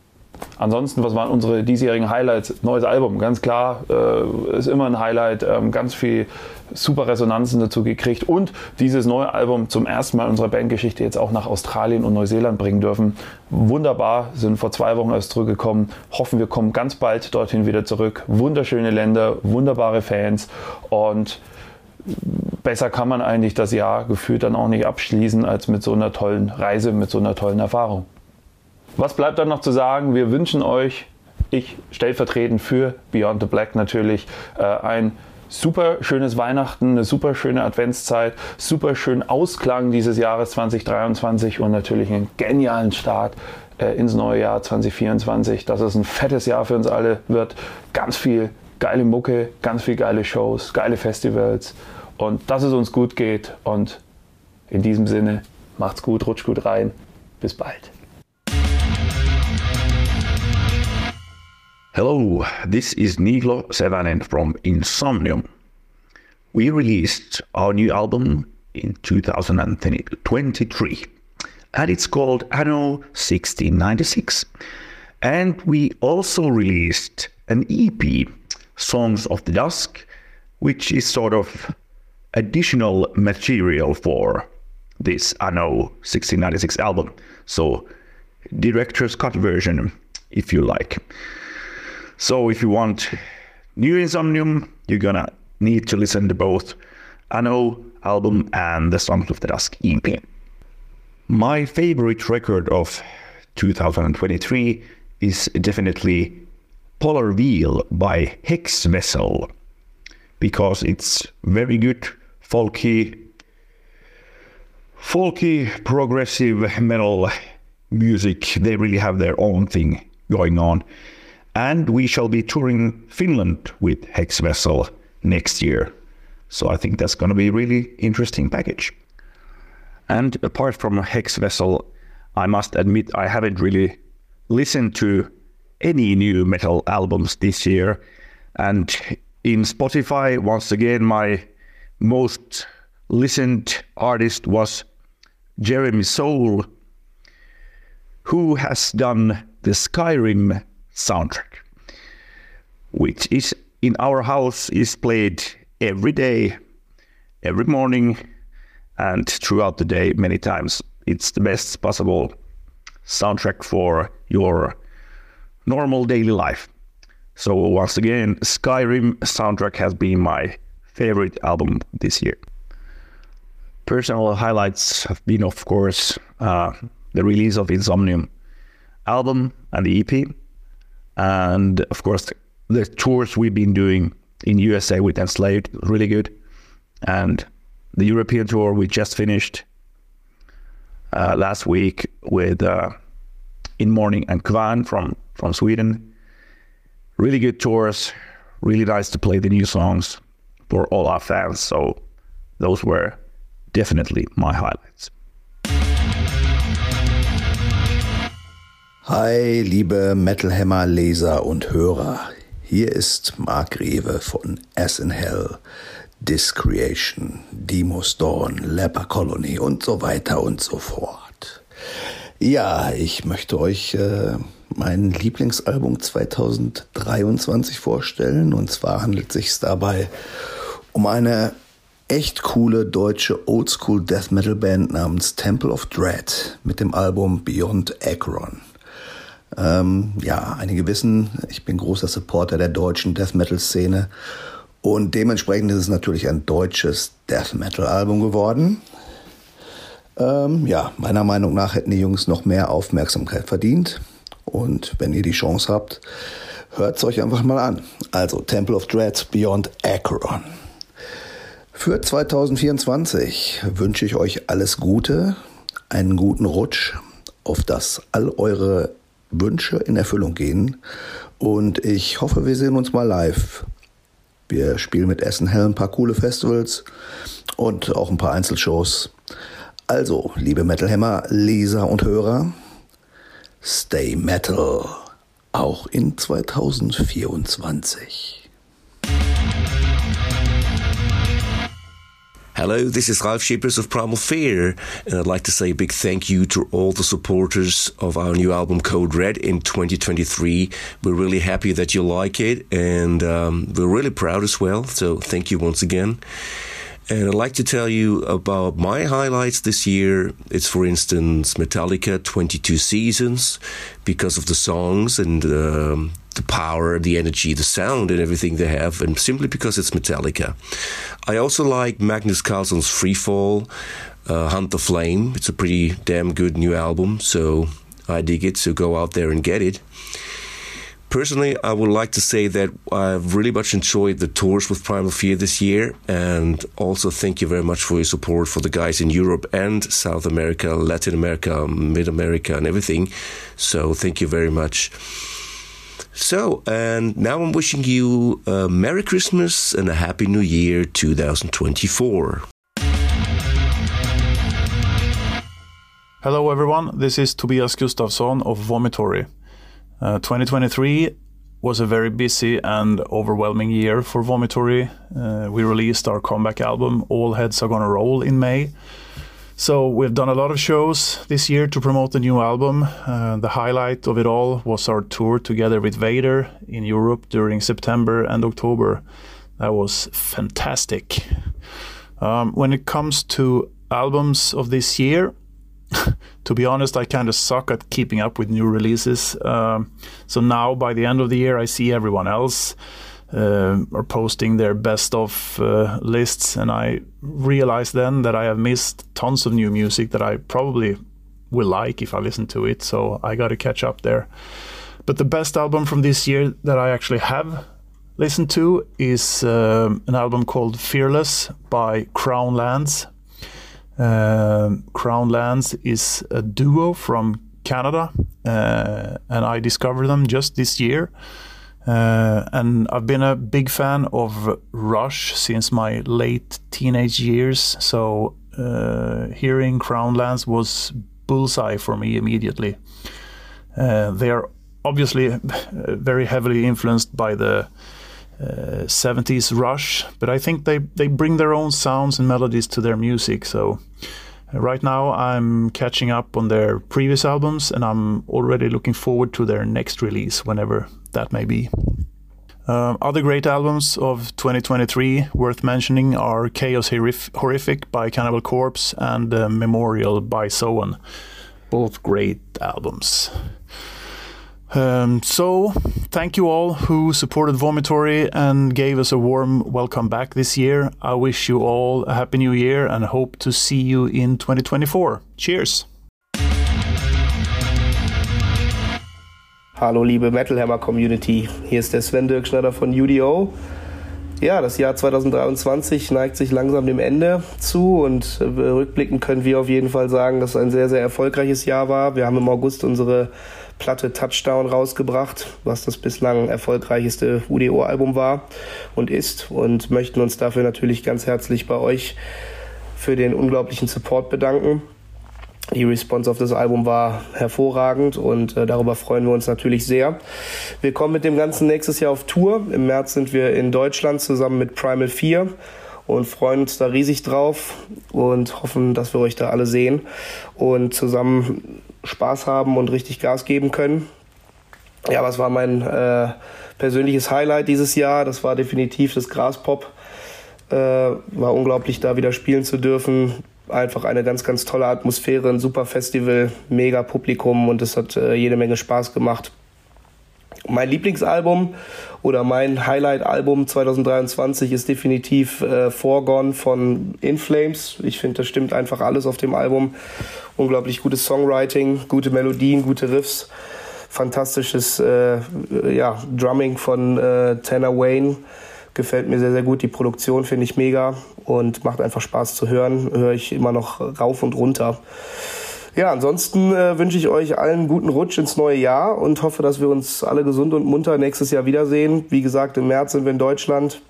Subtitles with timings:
[0.59, 2.55] Ansonsten, was waren unsere diesjährigen Highlights?
[2.63, 5.43] Neues Album, ganz klar, äh, ist immer ein Highlight.
[5.43, 6.27] Ähm, ganz viel
[6.73, 11.17] super Resonanzen dazu gekriegt und dieses neue Album zum ersten Mal in unserer Bandgeschichte jetzt
[11.17, 13.17] auch nach Australien und Neuseeland bringen dürfen.
[13.51, 15.91] Wunderbar, sind vor zwei Wochen erst zurückgekommen.
[16.13, 18.25] Hoffen, wir kommen ganz bald dorthin wieder zurück.
[18.27, 20.49] Wunderschöne Länder, wunderbare Fans
[20.91, 21.41] und
[22.63, 26.13] besser kann man eigentlich das Jahr gefühlt dann auch nicht abschließen als mit so einer
[26.13, 28.07] tollen Reise, mit so einer tollen Erfahrung.
[28.99, 30.17] Was bleibt dann noch zu sagen?
[30.17, 31.07] Wir wünschen euch,
[31.51, 34.27] ich stellvertretend für Beyond the Black natürlich,
[34.59, 35.13] äh, ein
[35.49, 42.11] super schönes Weihnachten, eine super schöne Adventszeit, super schönen Ausklang dieses Jahres 2023 und natürlich
[42.11, 43.37] einen genialen Start
[43.79, 47.55] äh, ins neue Jahr 2024, dass es ein fettes Jahr für uns alle wird.
[47.93, 51.77] Ganz viel geile Mucke, ganz viel geile Shows, geile Festivals
[52.17, 53.55] und dass es uns gut geht.
[53.63, 54.01] Und
[54.71, 55.43] in diesem Sinne,
[55.79, 56.91] macht's gut, rutscht gut rein.
[57.41, 57.93] Bis bald.
[61.99, 65.45] Hello, this is Niglo Sevanen from Insomnium.
[66.53, 71.05] We released our new album in 2023
[71.75, 74.45] and it's called Anno 1696.
[75.23, 78.29] And we also released an EP,
[78.77, 80.07] Songs of the Dusk,
[80.61, 81.75] which is sort of
[82.35, 84.47] additional material for
[85.01, 87.13] this Anno 1696 album.
[87.47, 87.89] So,
[88.61, 89.91] director's cut version,
[90.31, 91.03] if you like.
[92.21, 93.11] So if you want
[93.77, 95.29] new Insomnium, you're gonna
[95.61, 96.75] need to listen to both
[97.31, 100.21] Anno album and the Songs of the Dusk EP.
[101.29, 103.01] My favorite record of
[103.55, 104.83] 2023
[105.21, 106.37] is definitely
[106.99, 109.49] Polar Wheel by Hex Vessel
[110.41, 112.05] because it's very good
[112.43, 113.17] folky
[115.01, 117.31] folky progressive metal
[117.93, 120.83] music they really have their own thing going on
[121.59, 124.89] and we shall be touring Finland with Hex Vessel
[125.25, 125.93] next year.
[126.51, 128.93] So I think that's going to be a really interesting package.
[130.09, 131.85] And apart from Hex Vessel,
[132.37, 133.99] I must admit I haven't really
[134.49, 135.29] listened to
[135.81, 138.01] any new metal albums this year.
[138.55, 138.97] And
[139.43, 141.45] in Spotify, once again, my
[141.99, 142.69] most
[143.09, 144.85] listened artist was
[145.59, 146.65] Jeremy Soule,
[148.23, 150.63] who has done the Skyrim
[150.99, 151.63] soundtrack,
[152.91, 155.43] which is in our house is played
[155.81, 156.57] every day,
[157.45, 158.19] every morning,
[158.99, 160.83] and throughout the day many times.
[161.07, 162.35] It's the best possible
[163.07, 164.77] soundtrack for your
[165.67, 166.69] normal daily life.
[167.37, 172.37] So once again, Skyrim soundtrack has been my favorite album this year.
[173.87, 176.73] Personal highlights have been, of course, uh,
[177.13, 178.29] the release of Insomnium
[179.07, 180.29] album and the EP,
[181.19, 182.33] and of course
[182.69, 184.15] the tours we've been doing
[184.45, 186.35] in USA with Enslaved really good,
[187.03, 187.45] and
[187.97, 189.65] the European tour we just finished
[191.13, 192.91] uh, last week with uh,
[193.79, 196.15] In Morning and Kvan from from Sweden.
[197.17, 198.13] Really good tours,
[198.61, 200.21] really nice to play the new songs
[200.71, 201.59] for all our fans.
[201.59, 202.01] So
[202.59, 203.19] those were
[203.73, 205.11] definitely my highlights.
[209.09, 212.21] Hi, liebe Metal Hammer Leser und Hörer.
[212.61, 215.57] Hier ist Mark Rewe von As in Hell,
[216.21, 221.63] Discreation, Demos Dawn, Leper Colony und so weiter und so fort.
[222.39, 224.37] Ja, ich möchte euch äh,
[224.77, 228.53] mein Lieblingsalbum 2023 vorstellen.
[228.53, 230.11] Und zwar handelt es sich dabei
[230.93, 231.55] um eine
[232.09, 238.07] echt coole deutsche Oldschool Death Metal Band namens Temple of Dread mit dem Album Beyond
[238.07, 238.61] Akron.
[239.57, 244.09] Ähm, ja, einige wissen, ich bin großer Supporter der deutschen Death Metal Szene
[244.83, 248.81] und dementsprechend ist es natürlich ein deutsches Death Metal Album geworden.
[250.17, 254.01] Ähm, ja, meiner Meinung nach hätten die Jungs noch mehr Aufmerksamkeit verdient.
[254.45, 256.01] Und wenn ihr die Chance habt,
[256.77, 257.83] hört es euch einfach mal an.
[258.11, 260.43] Also Temple of Dread Beyond Akron.
[261.73, 265.37] Für 2024 wünsche ich euch alles Gute,
[265.89, 266.95] einen guten Rutsch,
[267.45, 268.91] auf dass all eure
[269.31, 270.77] Wünsche in Erfüllung gehen.
[271.39, 273.65] Und ich hoffe, wir sehen uns mal live.
[274.49, 276.85] Wir spielen mit Essen Hell ein paar coole Festivals
[277.57, 279.11] und auch ein paar Einzelshows.
[279.87, 282.53] Also, liebe Metalhammer, Leser und Hörer,
[283.63, 284.87] stay metal,
[285.53, 288.38] auch in 2024.
[292.59, 294.75] Hello, this is Ralph Shippers of Primal Fear,
[295.07, 298.35] and I'd like to say a big thank you to all the supporters of our
[298.35, 300.69] new album Code Red in 2023.
[301.05, 304.83] We're really happy that you like it, and um, we're really proud as well.
[304.83, 306.19] So thank you once again.
[307.09, 310.33] And I'd like to tell you about my highlights this year.
[310.51, 313.61] It's, for instance, Metallica 22 Seasons,
[314.05, 318.69] because of the songs and um, the power, the energy, the sound, and everything they
[318.69, 320.55] have, and simply because it's Metallica.
[321.27, 323.69] I also like Magnus Carlsen's Freefall,
[324.29, 325.33] uh, Hunt the Flame.
[325.37, 327.67] It's a pretty damn good new album, so
[328.09, 329.81] I dig it, so go out there and get it.
[331.11, 335.11] Personally, I would like to say that I've really much enjoyed the tours with Primal
[335.11, 339.01] Fear this year, and also thank you very much for your support for the guys
[339.01, 343.09] in Europe and South America, Latin America, Mid America, and everything.
[343.57, 344.91] So, thank you very much.
[346.21, 352.43] So, and now I'm wishing you a Merry Christmas and a Happy New Year 2024.
[356.23, 356.99] Hello, everyone.
[356.99, 359.27] This is Tobias Gustafsson of Vomitory.
[360.01, 361.17] Uh, 2023
[361.63, 364.91] was a very busy and overwhelming year for Vomitory.
[365.17, 368.71] Uh, we released our comeback album, All Heads Are Gonna Roll, in May.
[369.61, 372.85] So we've done a lot of shows this year to promote the new album.
[372.85, 377.61] Uh, the highlight of it all was our tour together with Vader in Europe during
[377.61, 379.03] September and October.
[379.59, 381.27] That was fantastic.
[382.21, 385.35] Um, when it comes to albums of this year,
[386.45, 389.37] to be honest, I kind of suck at keeping up with new releases.
[389.45, 389.91] Um,
[390.29, 392.77] so now, by the end of the year, I see everyone else
[393.33, 398.59] uh, are posting their best of uh, lists, and I realized then that I have
[398.59, 400.97] missed tons of new music that I probably
[401.51, 402.83] will like if I listen to it.
[402.83, 404.29] So I got to catch up there.
[405.07, 407.65] But the best album from this year that I actually have
[408.19, 413.07] listened to is uh, an album called Fearless by Crown Lands.
[413.99, 418.13] Uh, Crown Lands is a duo from Canada,
[418.45, 421.11] uh, and I discovered them just this year.
[421.89, 427.79] Uh, and I've been a big fan of Rush since my late teenage years.
[427.81, 430.93] So uh, hearing Crownlands was
[431.27, 432.77] bullseye for me immediately.
[433.75, 434.51] Uh, they are
[434.85, 435.29] obviously
[435.73, 437.69] very heavily influenced by the
[438.41, 442.97] 70s Rush, but I think they, they bring their own sounds and melodies to their
[442.97, 443.45] music.
[443.45, 443.81] So
[444.53, 449.45] right now I'm catching up on their previous albums and I'm already looking forward to
[449.45, 451.69] their next release whenever that may be.
[452.69, 459.33] Um, other great albums of 2023 worth mentioning are Chaos Horrific by Cannibal Corpse and
[459.33, 460.99] uh, Memorial by Soen.
[461.71, 463.31] Both great albums.
[464.75, 465.71] Um, so,
[466.11, 470.91] thank you all who supported Vomitory and gave us a warm welcome back this year.
[471.01, 475.23] I wish you all a happy new year and hope to see you in 2024.
[475.39, 475.87] Cheers!
[479.81, 483.53] Hallo liebe Metalhammer Community, hier ist der Sven Dirk Schneider von UDO.
[484.41, 489.61] Ja, das Jahr 2023 neigt sich langsam dem Ende zu und äh, rückblickend können wir
[489.61, 492.17] auf jeden Fall sagen, dass es ein sehr, sehr erfolgreiches Jahr war.
[492.17, 493.29] Wir haben im August unsere
[493.79, 498.49] Platte Touchdown rausgebracht, was das bislang erfolgreichste UDO-Album war
[498.97, 502.17] und ist und möchten uns dafür natürlich ganz herzlich bei euch
[502.97, 504.83] für den unglaublichen Support bedanken.
[505.75, 510.19] Die Response auf das Album war hervorragend und äh, darüber freuen wir uns natürlich sehr.
[510.81, 512.63] Wir kommen mit dem Ganzen nächstes Jahr auf Tour.
[512.71, 515.49] Im März sind wir in Deutschland zusammen mit Primal 4
[516.07, 517.75] und freuen uns da riesig drauf
[518.13, 520.01] und hoffen, dass wir euch da alle sehen
[520.55, 524.09] und zusammen Spaß haben und richtig Gas geben können.
[525.11, 526.29] Ja, was war mein äh,
[526.79, 528.25] persönliches Highlight dieses Jahr?
[528.25, 529.87] Das war definitiv das Graspop.
[530.71, 533.45] Äh, war unglaublich, da wieder spielen zu dürfen.
[533.71, 538.35] Einfach eine ganz, ganz tolle Atmosphäre, ein super Festival, mega Publikum und es hat äh,
[538.35, 539.53] jede Menge Spaß gemacht.
[540.67, 541.75] Mein Lieblingsalbum
[542.23, 547.99] oder mein Highlight-Album 2023 ist definitiv äh, Foregone von In Flames.
[548.03, 549.95] Ich finde, das stimmt einfach alles auf dem Album.
[550.57, 553.49] Unglaublich gutes Songwriting, gute Melodien, gute Riffs,
[554.09, 555.39] fantastisches äh,
[555.91, 558.37] ja, Drumming von äh, Tanner Wayne.
[558.95, 559.83] Gefällt mir sehr, sehr gut.
[559.83, 561.15] Die Produktion finde ich mega
[561.45, 563.11] und macht einfach Spaß zu hören.
[563.13, 564.99] Höre ich immer noch rauf und runter.
[565.95, 569.81] Ja, ansonsten äh, wünsche ich euch allen guten Rutsch ins neue Jahr und hoffe, dass
[569.81, 572.25] wir uns alle gesund und munter nächstes Jahr wiedersehen.
[572.29, 574.01] Wie gesagt, im März sind wir in Deutschland.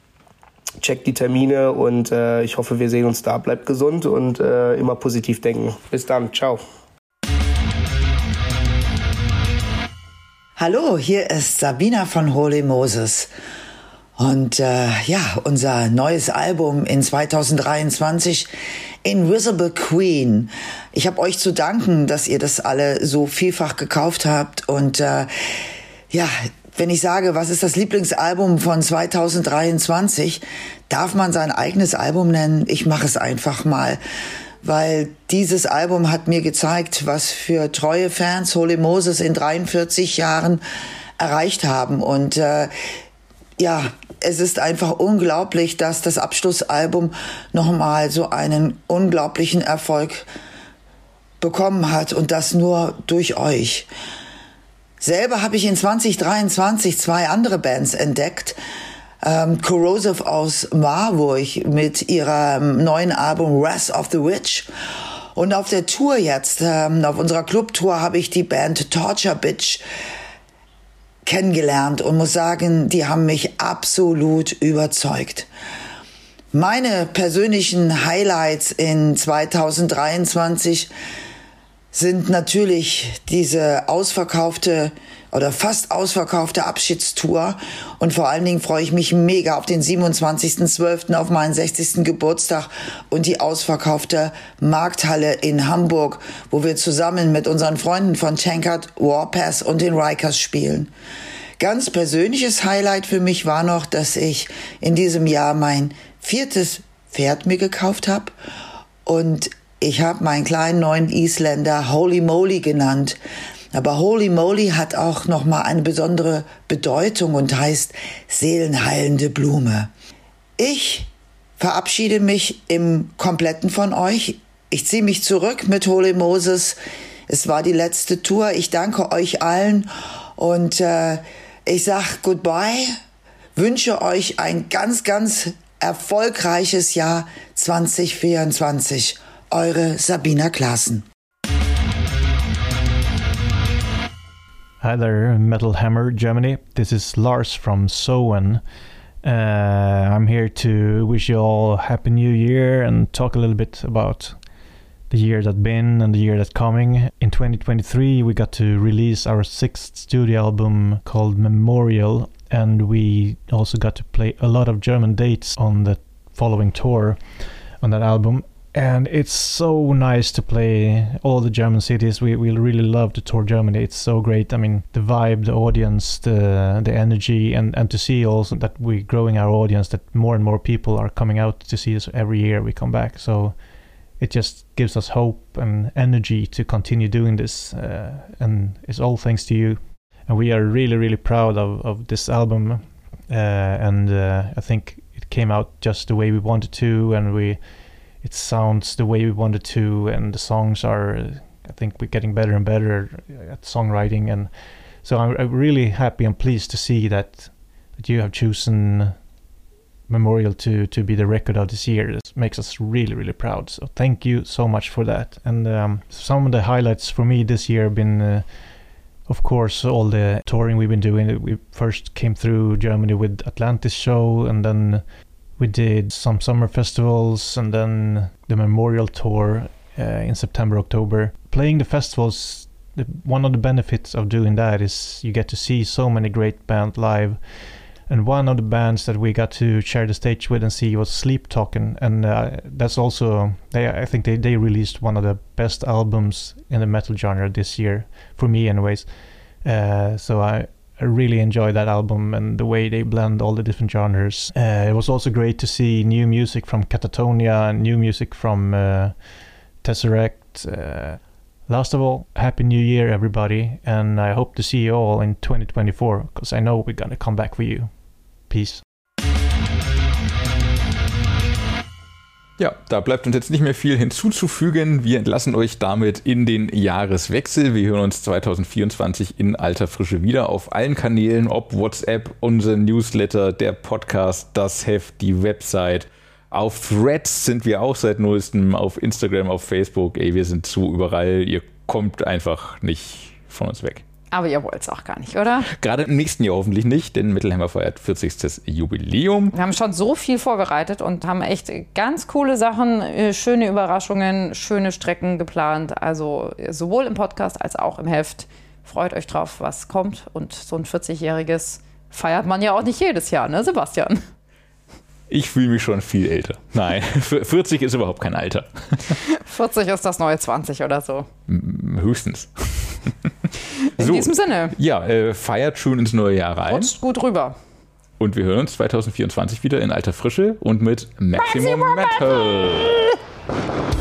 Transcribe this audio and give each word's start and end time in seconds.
Checkt 0.83 1.07
die 1.07 1.15
Termine 1.15 1.73
und 1.73 2.13
äh, 2.13 2.43
ich 2.43 2.59
hoffe, 2.59 2.79
wir 2.79 2.91
sehen 2.91 3.07
uns 3.07 3.23
da. 3.23 3.39
Bleibt 3.39 3.65
gesund 3.65 4.05
und 4.05 4.39
äh, 4.39 4.75
immer 4.75 4.97
positiv 4.97 5.41
denken. 5.41 5.75
Bis 5.91 6.05
dann. 6.05 6.33
Ciao. 6.33 6.59
Hallo, 10.57 10.99
hier 10.99 11.31
ist 11.31 11.61
Sabina 11.61 12.05
von 12.05 12.35
Holy 12.35 12.63
Moses. 12.63 13.29
Und 14.19 14.59
äh, 14.59 14.89
ja, 15.07 15.21
unser 15.45 15.89
neues 15.91 16.29
Album 16.29 16.85
in 16.85 17.05
2023 17.05 18.49
Invisible 19.05 19.71
Queen. 19.71 20.51
Ich 20.91 21.07
habe 21.07 21.21
euch 21.21 21.39
zu 21.39 21.53
danken, 21.53 22.09
dass 22.09 22.27
ihr 22.27 22.41
das 22.41 22.59
alle 22.59 23.07
so 23.07 23.29
vielfach 23.29 23.77
gekauft 23.77 24.27
habt. 24.27 24.69
Und 24.69 24.99
äh, 24.99 25.27
ja, 26.11 26.29
wenn 26.77 26.91
ich 26.91 27.01
sage, 27.01 27.37
was 27.37 27.49
ist 27.49 27.63
das 27.63 27.77
Lieblingsalbum 27.77 28.59
von 28.59 28.83
2023, 28.83 30.41
darf 30.89 31.15
man 31.15 31.33
sein 31.33 31.53
eigenes 31.53 31.95
Album 31.95 32.33
nennen. 32.33 32.65
Ich 32.67 32.87
mache 32.87 33.07
es 33.07 33.17
einfach 33.17 33.65
mal. 33.65 33.99
Weil 34.65 35.11
dieses 35.31 35.65
Album 35.65 36.11
hat 36.11 36.27
mir 36.27 36.43
gezeigt, 36.43 37.07
was 37.07 37.31
für 37.31 37.71
treue 37.71 38.11
Fans 38.11 38.57
Holy 38.57 38.79
Moses 38.79 39.21
in 39.21 39.33
43 39.33 40.17
Jahren 40.17 40.61
erreicht 41.19 41.63
haben. 41.63 42.03
Und 42.03 42.37
äh, 42.37 42.67
ja, 43.61 43.93
es 44.21 44.41
ist 44.41 44.59
einfach 44.59 44.93
unglaublich, 44.93 45.77
dass 45.77 46.03
das 46.03 46.19
Abschlussalbum 46.19 47.13
nochmal 47.53 48.11
so 48.11 48.31
einen 48.31 48.81
unglaublichen 48.87 49.63
Erfolg 49.63 50.27
bekommen 51.41 51.93
hat 51.93 52.13
und 52.13 52.31
das 52.31 52.55
nur 52.55 52.95
durch 53.07 53.37
euch. 53.37 53.87
Selber 54.99 55.43
habe 55.43 55.57
ich 55.57 55.65
in 55.65 55.77
2023 55.77 56.99
zwei 56.99 57.29
andere 57.29 57.59
Bands 57.59 57.95
entdeckt. 57.95 58.57
Ähm, 59.25 59.61
Corrosive 59.63 60.27
aus 60.27 60.69
Marburg 60.73 61.67
mit 61.67 62.09
ihrem 62.09 62.83
neuen 62.83 63.13
Album 63.13 63.61
Wrath 63.61 63.91
of 63.91 64.09
the 64.11 64.23
Witch. 64.23 64.67
Und 65.35 65.55
auf 65.55 65.69
der 65.69 65.87
Tour 65.87 66.17
jetzt, 66.17 66.61
ähm, 66.63 67.05
auf 67.05 67.17
unserer 67.17 67.45
Clubtour, 67.45 68.01
habe 68.01 68.19
ich 68.19 68.31
die 68.31 68.43
Band 68.43 68.91
Torture 68.91 69.37
Bitch 69.37 69.79
kennengelernt 71.29 72.01
und 72.01 72.17
muss 72.17 72.33
sagen, 72.33 72.89
die 72.89 73.05
haben 73.05 73.27
mich 73.27 73.61
absolut 73.61 74.53
überzeugt. 74.63 75.47
Meine 76.53 77.05
persönlichen 77.05 78.07
Highlights 78.07 78.73
in 78.73 79.15
2023 79.15 80.89
sind 81.91 82.31
natürlich 82.31 83.21
diese 83.29 83.91
ausverkaufte 83.91 84.91
oder 85.33 85.53
fast 85.53 85.91
ausverkaufte 85.91 86.65
Abschiedstour. 86.65 87.57
Und 87.99 88.15
vor 88.15 88.29
allen 88.29 88.45
Dingen 88.45 88.61
freue 88.61 88.83
ich 88.83 88.93
mich 88.93 89.13
mega 89.13 89.57
auf 89.57 89.67
den 89.67 89.83
27.12. 89.83 91.15
auf 91.15 91.31
meinen 91.31 91.55
60. 91.55 92.05
Geburtstag 92.05 92.69
und 93.11 93.27
die 93.27 93.41
ausverkaufte 93.41 94.33
Markthalle 94.61 95.35
in 95.35 95.69
Hamburg, 95.69 96.19
wo 96.51 96.65
wir 96.65 96.77
zusammen 96.77 97.33
mit 97.33 97.47
unseren 97.47 97.77
Freunden 97.77 98.17
von 98.17 98.37
Tankard, 98.37 98.89
Warpass 98.97 99.63
und 99.63 99.81
den 99.81 99.95
Rikers 99.95 100.39
spielen. 100.39 100.89
Ganz 101.59 101.91
persönliches 101.91 102.65
Highlight 102.65 103.05
für 103.05 103.21
mich 103.21 103.45
war 103.45 103.65
noch, 103.65 103.85
dass 103.85 104.17
ich 104.17 104.49
in 104.81 104.95
diesem 104.95 105.27
Jahr 105.27 105.55
mein 105.55 105.93
viertes 106.21 106.81
Pferd 107.11 107.47
mir 107.47 107.59
gekauft 107.59 108.07
habe 108.07 108.27
und 109.05 109.51
ich 109.81 110.01
habe 110.01 110.25
meinen 110.25 110.45
kleinen 110.45 110.81
neuen 110.81 111.09
Isländer 111.09 111.93
Holy 111.93 112.21
Moly 112.21 112.61
genannt. 112.61 113.17
Aber 113.73 113.99
Holy 113.99 114.29
Moly 114.29 114.69
hat 114.69 114.95
auch 114.95 115.27
noch 115.27 115.45
mal 115.45 115.63
eine 115.63 115.83
besondere 115.83 116.45
Bedeutung 116.69 117.35
und 117.35 117.59
heißt 117.59 117.93
seelenheilende 118.27 119.31
Blume. 119.31 119.91
Ich 120.57 121.07
verabschiede 121.57 122.21
mich 122.21 122.63
im 122.69 123.11
kompletten 123.17 123.71
von 123.71 123.93
euch. 123.93 124.39
Ich 124.71 124.87
ziehe 124.87 125.03
mich 125.03 125.23
zurück 125.23 125.69
mit 125.69 125.87
Holy 125.87 126.15
Moses. 126.15 126.77
Es 127.27 127.47
war 127.47 127.63
die 127.63 127.73
letzte 127.73 128.23
Tour. 128.23 128.53
Ich 128.53 128.71
danke 128.71 129.13
euch 129.13 129.43
allen 129.43 129.91
und 130.37 130.81
äh, 130.81 131.19
ich 131.65 131.85
sag 131.85 132.23
Goodbye. 132.23 132.87
Wünsche 133.55 134.01
euch 134.03 134.39
ein 134.39 134.69
ganz, 134.69 135.05
ganz 135.05 135.51
erfolgreiches 135.81 136.95
Jahr 136.95 137.27
2024. 137.55 139.17
Eure 139.51 139.99
Sabina 139.99 140.49
Klaassen. 140.51 141.03
Hi 144.83 144.95
there, 144.95 145.37
Metal 145.41 145.73
Hammer 145.73 146.13
Germany. 146.13 146.59
This 146.77 146.93
is 146.93 147.17
Lars 147.17 147.53
from 147.53 147.89
Sowen. 147.89 148.63
Uh, 149.27 149.29
I'm 149.29 150.29
here 150.29 150.49
to 150.49 151.05
wish 151.05 151.29
you 151.29 151.35
all 151.35 151.73
a 151.73 151.79
happy 151.79 152.11
new 152.11 152.31
year 152.31 152.85
and 152.85 153.13
talk 153.13 153.35
a 153.35 153.41
little 153.41 153.57
bit 153.57 153.83
about 153.83 154.37
the 155.11 155.19
year 155.19 155.43
that's 155.43 155.57
been 155.57 156.01
and 156.01 156.15
the 156.15 156.21
year 156.21 156.37
that's 156.39 156.51
coming. 156.51 157.11
In 157.21 157.33
2023, 157.33 158.23
we 158.23 158.35
got 158.35 158.53
to 158.53 158.79
release 158.79 159.27
our 159.27 159.43
sixth 159.43 159.97
studio 159.97 160.43
album 160.43 161.01
called 161.05 161.37
Memorial, 161.37 162.31
and 162.53 162.83
we 162.83 163.37
also 163.51 163.79
got 163.79 163.97
to 163.97 164.05
play 164.05 164.37
a 164.39 164.47
lot 164.47 164.69
of 164.69 164.79
German 164.79 165.17
dates 165.17 165.57
on 165.59 165.83
the 165.83 165.99
following 166.33 166.71
tour 166.71 167.19
on 167.83 167.91
that 167.91 168.03
album 168.03 168.45
and 168.79 169.09
it's 169.09 169.33
so 169.33 169.93
nice 169.93 170.31
to 170.31 170.41
play 170.41 171.09
all 171.25 171.41
the 171.41 171.51
German 171.51 171.81
cities. 171.81 172.21
We 172.21 172.37
we 172.37 172.51
really 172.53 172.85
love 172.85 173.13
to 173.15 173.21
tour 173.21 173.43
Germany. 173.43 173.83
It's 173.83 173.97
so 173.97 174.21
great. 174.21 174.53
I 174.53 174.57
mean, 174.57 174.85
the 174.93 175.01
vibe, 175.01 175.47
the 175.47 175.53
audience, 175.53 176.19
the 176.19 176.81
the 176.85 176.95
energy, 176.95 177.55
and 177.55 177.77
and 177.77 177.91
to 177.91 177.99
see 177.99 178.25
also 178.25 178.55
that 178.57 178.81
we're 178.81 179.03
growing 179.03 179.37
our 179.37 179.49
audience. 179.49 179.89
That 179.89 180.15
more 180.15 180.37
and 180.37 180.45
more 180.45 180.61
people 180.61 180.97
are 180.97 181.11
coming 181.11 181.41
out 181.41 181.61
to 181.61 181.77
see 181.77 181.97
us 181.97 182.09
every 182.15 182.39
year. 182.39 182.63
We 182.63 182.73
come 182.73 182.93
back, 182.93 183.19
so 183.19 183.55
it 184.21 184.31
just 184.31 184.65
gives 184.77 184.97
us 184.97 185.09
hope 185.09 185.59
and 185.59 185.91
energy 185.97 186.47
to 186.47 186.65
continue 186.65 187.09
doing 187.09 187.37
this. 187.37 187.75
Uh, 187.75 188.13
and 188.39 188.79
it's 188.89 189.01
all 189.01 189.17
thanks 189.17 189.45
to 189.47 189.55
you. 189.55 189.79
And 190.29 190.39
we 190.39 190.53
are 190.53 190.65
really 190.65 190.97
really 190.97 191.17
proud 191.17 191.59
of 191.59 191.85
of 191.85 192.07
this 192.07 192.29
album. 192.29 192.71
Uh, 193.31 193.87
and 193.89 194.09
uh, 194.09 194.43
I 194.57 194.61
think 194.61 195.03
it 195.15 195.31
came 195.31 195.51
out 195.51 195.69
just 195.81 196.09
the 196.09 196.15
way 196.15 196.31
we 196.31 196.39
wanted 196.39 196.73
to, 196.73 197.15
and 197.15 197.35
we 197.35 197.59
it 198.29 198.35
sounds 198.35 198.97
the 198.97 199.07
way 199.07 199.25
we 199.25 199.31
wanted 199.31 199.65
to, 199.65 200.09
and 200.09 200.35
the 200.35 200.39
songs 200.39 200.85
are. 200.85 201.17
I 201.17 201.73
think 201.77 201.95
we're 201.99 202.09
getting 202.09 202.35
better 202.35 202.53
and 202.53 202.65
better 202.65 203.09
at 203.51 203.63
songwriting, 203.63 204.31
and 204.31 204.51
so 205.03 205.17
I'm, 205.17 205.35
I'm 205.39 205.51
really 205.51 205.89
happy 205.89 206.27
and 206.27 206.39
pleased 206.39 206.71
to 206.73 206.77
see 206.77 207.09
that 207.09 207.49
that 207.97 208.09
you 208.11 208.21
have 208.21 208.33
chosen 208.33 209.15
Memorial 210.11 210.53
to 210.55 210.87
to 210.87 211.03
be 211.03 211.15
the 211.15 211.27
record 211.27 211.57
of 211.57 211.69
this 211.69 211.89
year. 211.89 212.13
This 212.13 212.37
makes 212.37 212.59
us 212.59 212.79
really 212.81 213.15
really 213.15 213.33
proud. 213.33 213.71
So 213.71 213.89
thank 213.97 214.27
you 214.27 214.45
so 214.45 214.69
much 214.69 214.91
for 214.91 215.05
that. 215.05 215.39
And 215.45 215.67
um, 215.67 216.03
some 216.11 216.45
of 216.45 216.53
the 216.53 216.63
highlights 216.63 217.09
for 217.11 217.25
me 217.25 217.45
this 217.45 217.69
year 217.69 217.85
have 217.85 217.95
been. 217.95 218.21
Uh, 218.21 218.43
of 219.31 219.43
course, 219.43 219.85
all 219.85 220.09
the 220.09 220.43
touring 220.47 220.79
we've 220.79 220.89
been 220.89 221.01
doing. 221.01 221.43
We 221.43 221.59
first 221.71 222.15
came 222.15 222.35
through 222.35 222.79
Germany 222.79 223.13
with 223.13 223.43
Atlantis 223.47 223.93
show, 223.93 224.47
and 224.47 224.65
then 224.65 225.03
we 225.59 225.67
did 225.67 226.13
some 226.13 226.41
summer 226.41 226.69
festivals 226.69 227.57
and 227.57 227.75
then 227.75 228.31
the 228.49 228.57
memorial 228.57 229.09
tour 229.09 229.69
uh, 229.99 230.03
in 230.03 230.35
September, 230.35 230.79
October. 230.79 231.33
Playing 231.51 231.79
the 231.79 231.85
festivals, 231.85 232.69
the, 232.97 233.05
one 233.25 233.45
of 233.45 233.53
the 233.53 233.59
benefits 233.59 234.15
of 234.15 234.29
doing 234.29 234.55
that 234.55 234.81
is 234.81 235.21
you 235.25 235.33
get 235.33 235.49
to 235.49 235.57
see 235.57 235.85
so 235.85 236.09
many 236.09 236.29
great 236.29 236.67
bands 236.67 236.97
live. 236.97 237.37
And 238.11 238.27
one 238.27 238.49
of 238.49 238.57
the 238.57 238.63
bands 238.63 239.05
that 239.07 239.19
we 239.19 239.33
got 239.33 239.51
to 239.53 239.81
share 239.83 240.07
the 240.07 240.15
stage 240.15 240.49
with 240.49 240.63
and 240.63 240.73
see 240.73 240.97
was 240.97 241.11
Sleep 241.11 241.47
Talking, 241.47 241.99
and 242.01 242.25
uh, 242.25 242.57
that's 242.65 242.97
also 242.97 243.53
they. 243.73 243.87
I 243.87 244.07
think 244.07 244.25
they 244.25 244.39
they 244.39 244.57
released 244.57 245.03
one 245.03 245.19
of 245.19 245.25
the 245.25 245.35
best 245.57 245.85
albums 245.85 246.55
in 246.71 246.81
the 246.81 246.87
metal 246.87 247.15
genre 247.17 247.51
this 247.51 247.79
year 247.79 248.07
for 248.35 248.49
me, 248.49 248.67
anyways. 248.67 249.05
Uh, 249.67 250.17
so 250.17 250.41
I. 250.41 250.69
I 251.01 251.05
really 251.05 251.39
enjoy 251.39 251.73
that 251.73 251.87
album 251.87 252.35
and 252.35 252.59
the 252.59 252.67
way 252.67 252.89
they 252.89 253.03
blend 253.03 253.41
all 253.41 253.55
the 253.55 253.63
different 253.63 253.91
genres. 253.91 254.51
Uh, 254.57 254.87
it 254.89 254.95
was 254.95 255.09
also 255.09 255.31
great 255.31 255.59
to 255.61 255.67
see 255.67 256.03
new 256.03 256.27
music 256.27 256.67
from 256.67 256.85
Catatonia 256.85 257.71
and 257.71 257.83
new 257.83 257.97
music 257.97 258.35
from 258.35 258.75
uh, 258.75 259.11
Tesseract. 259.85 260.67
Uh, 260.67 261.19
last 261.69 261.95
of 261.95 262.01
all, 262.01 262.27
Happy 262.35 262.65
New 262.65 262.81
Year, 262.81 263.09
everybody, 263.09 263.79
and 263.85 264.21
I 264.21 264.33
hope 264.33 264.57
to 264.57 264.63
see 264.63 264.79
you 264.79 264.95
all 264.95 265.21
in 265.21 265.37
2024 265.37 266.31
because 266.35 266.53
I 266.53 266.59
know 266.61 266.79
we're 266.79 266.95
gonna 266.95 267.17
come 267.17 267.37
back 267.37 267.55
for 267.55 267.63
you. 267.63 267.89
Peace. 268.49 268.83
Ja, 272.59 272.75
da 272.89 272.99
bleibt 272.99 273.25
uns 273.25 273.37
jetzt 273.37 273.53
nicht 273.53 273.61
mehr 273.61 273.75
viel 273.75 273.97
hinzuzufügen. 273.97 275.05
Wir 275.05 275.19
entlassen 275.19 275.55
euch 275.55 275.79
damit 275.79 276.23
in 276.25 276.45
den 276.45 276.69
Jahreswechsel. 276.75 277.73
Wir 277.73 277.89
hören 277.89 278.01
uns 278.01 278.23
2024 278.23 279.39
in 279.39 279.55
alter 279.55 279.87
Frische 279.87 280.25
wieder 280.25 280.49
auf 280.49 280.73
allen 280.73 280.97
Kanälen, 280.97 281.47
ob 281.47 281.73
WhatsApp, 281.73 282.35
unser 282.41 282.77
Newsletter, 282.77 283.53
der 283.53 283.71
Podcast, 283.73 284.51
das 284.55 284.89
Heft, 284.89 285.21
die 285.21 285.41
Website. 285.41 286.09
Auf 286.51 286.89
Threads 286.89 287.45
sind 287.45 287.65
wir 287.65 287.81
auch 287.81 287.95
seit 287.95 288.19
neuestem, 288.19 288.75
auf 288.75 289.01
Instagram, 289.01 289.49
auf 289.51 289.63
Facebook. 289.63 290.19
Ey, 290.19 290.35
wir 290.35 290.45
sind 290.45 290.67
zu 290.67 290.93
überall. 290.93 291.45
Ihr 291.49 291.63
kommt 291.87 292.27
einfach 292.27 292.83
nicht 292.83 293.35
von 293.47 293.69
uns 293.69 293.85
weg. 293.85 294.03
Aber 294.31 294.49
ihr 294.49 294.63
wollt 294.63 294.83
es 294.83 294.89
auch 294.89 295.05
gar 295.05 295.19
nicht, 295.19 295.37
oder? 295.37 295.63
Gerade 295.81 296.03
im 296.05 296.17
nächsten 296.17 296.45
Jahr 296.45 296.57
hoffentlich 296.57 296.85
nicht, 296.85 297.17
denn 297.17 297.33
Mittelhammer 297.33 297.69
feiert 297.69 297.99
40. 297.99 298.63
Jubiläum. 298.67 299.53
Wir 299.55 299.63
haben 299.63 299.73
schon 299.73 299.93
so 299.93 300.15
viel 300.15 300.39
vorbereitet 300.39 301.01
und 301.01 301.25
haben 301.27 301.43
echt 301.43 301.71
ganz 301.95 302.27
coole 302.27 302.57
Sachen, 302.57 303.01
äh, 303.01 303.33
schöne 303.33 303.69
Überraschungen, 303.69 304.55
schöne 304.55 304.93
Strecken 304.93 305.39
geplant. 305.39 306.03
Also 306.03 306.53
sowohl 306.69 307.07
im 307.07 307.15
Podcast 307.15 307.63
als 307.63 307.77
auch 307.77 307.99
im 307.99 308.07
Heft. 308.07 308.47
Freut 308.85 309.15
euch 309.15 309.27
drauf, 309.27 309.57
was 309.61 309.89
kommt. 309.89 310.27
Und 310.33 310.53
so 310.53 310.77
ein 310.77 310.85
40-jähriges 310.85 311.81
feiert 312.11 312.47
man 312.47 312.63
ja 312.63 312.73
auch 312.73 312.83
nicht 312.83 313.01
jedes 313.01 313.31
Jahr, 313.31 313.49
ne, 313.49 313.65
Sebastian? 313.65 314.23
Ich 315.31 315.51
fühle 315.51 315.69
mich 315.69 315.83
schon 315.83 316.01
viel 316.01 316.29
älter. 316.29 316.57
Nein, 316.73 317.03
40 317.21 317.83
ist 317.83 317.95
überhaupt 317.95 318.21
kein 318.21 318.35
Alter. 318.35 318.65
40 319.45 319.89
ist 319.89 320.05
das 320.05 320.19
neue 320.19 320.39
20 320.39 320.83
oder 320.83 321.01
so. 321.01 321.27
Höchstens. 321.47 322.49
In 323.99 324.07
so, 324.07 324.13
diesem 324.13 324.35
Sinne. 324.35 324.71
Ja, 324.79 325.07
äh, 325.07 325.35
feiert 325.35 325.79
schön 325.79 325.99
ins 325.99 326.13
neue 326.13 326.39
Jahr 326.39 326.57
rein. 326.57 326.75
Rutscht 326.75 327.01
gut 327.01 327.23
rüber. 327.23 327.57
Und 328.19 328.37
wir 328.37 328.45
hören 328.45 328.61
uns 328.61 328.73
2024 328.73 329.63
wieder 329.63 329.81
in 329.81 329.93
alter 329.93 330.13
Frische 330.13 330.57
und 330.61 330.83
mit 330.83 331.09
Maximum, 331.19 331.81
Maximum 331.81 331.95
Metal. 331.95 332.71
Metal. 333.47 333.98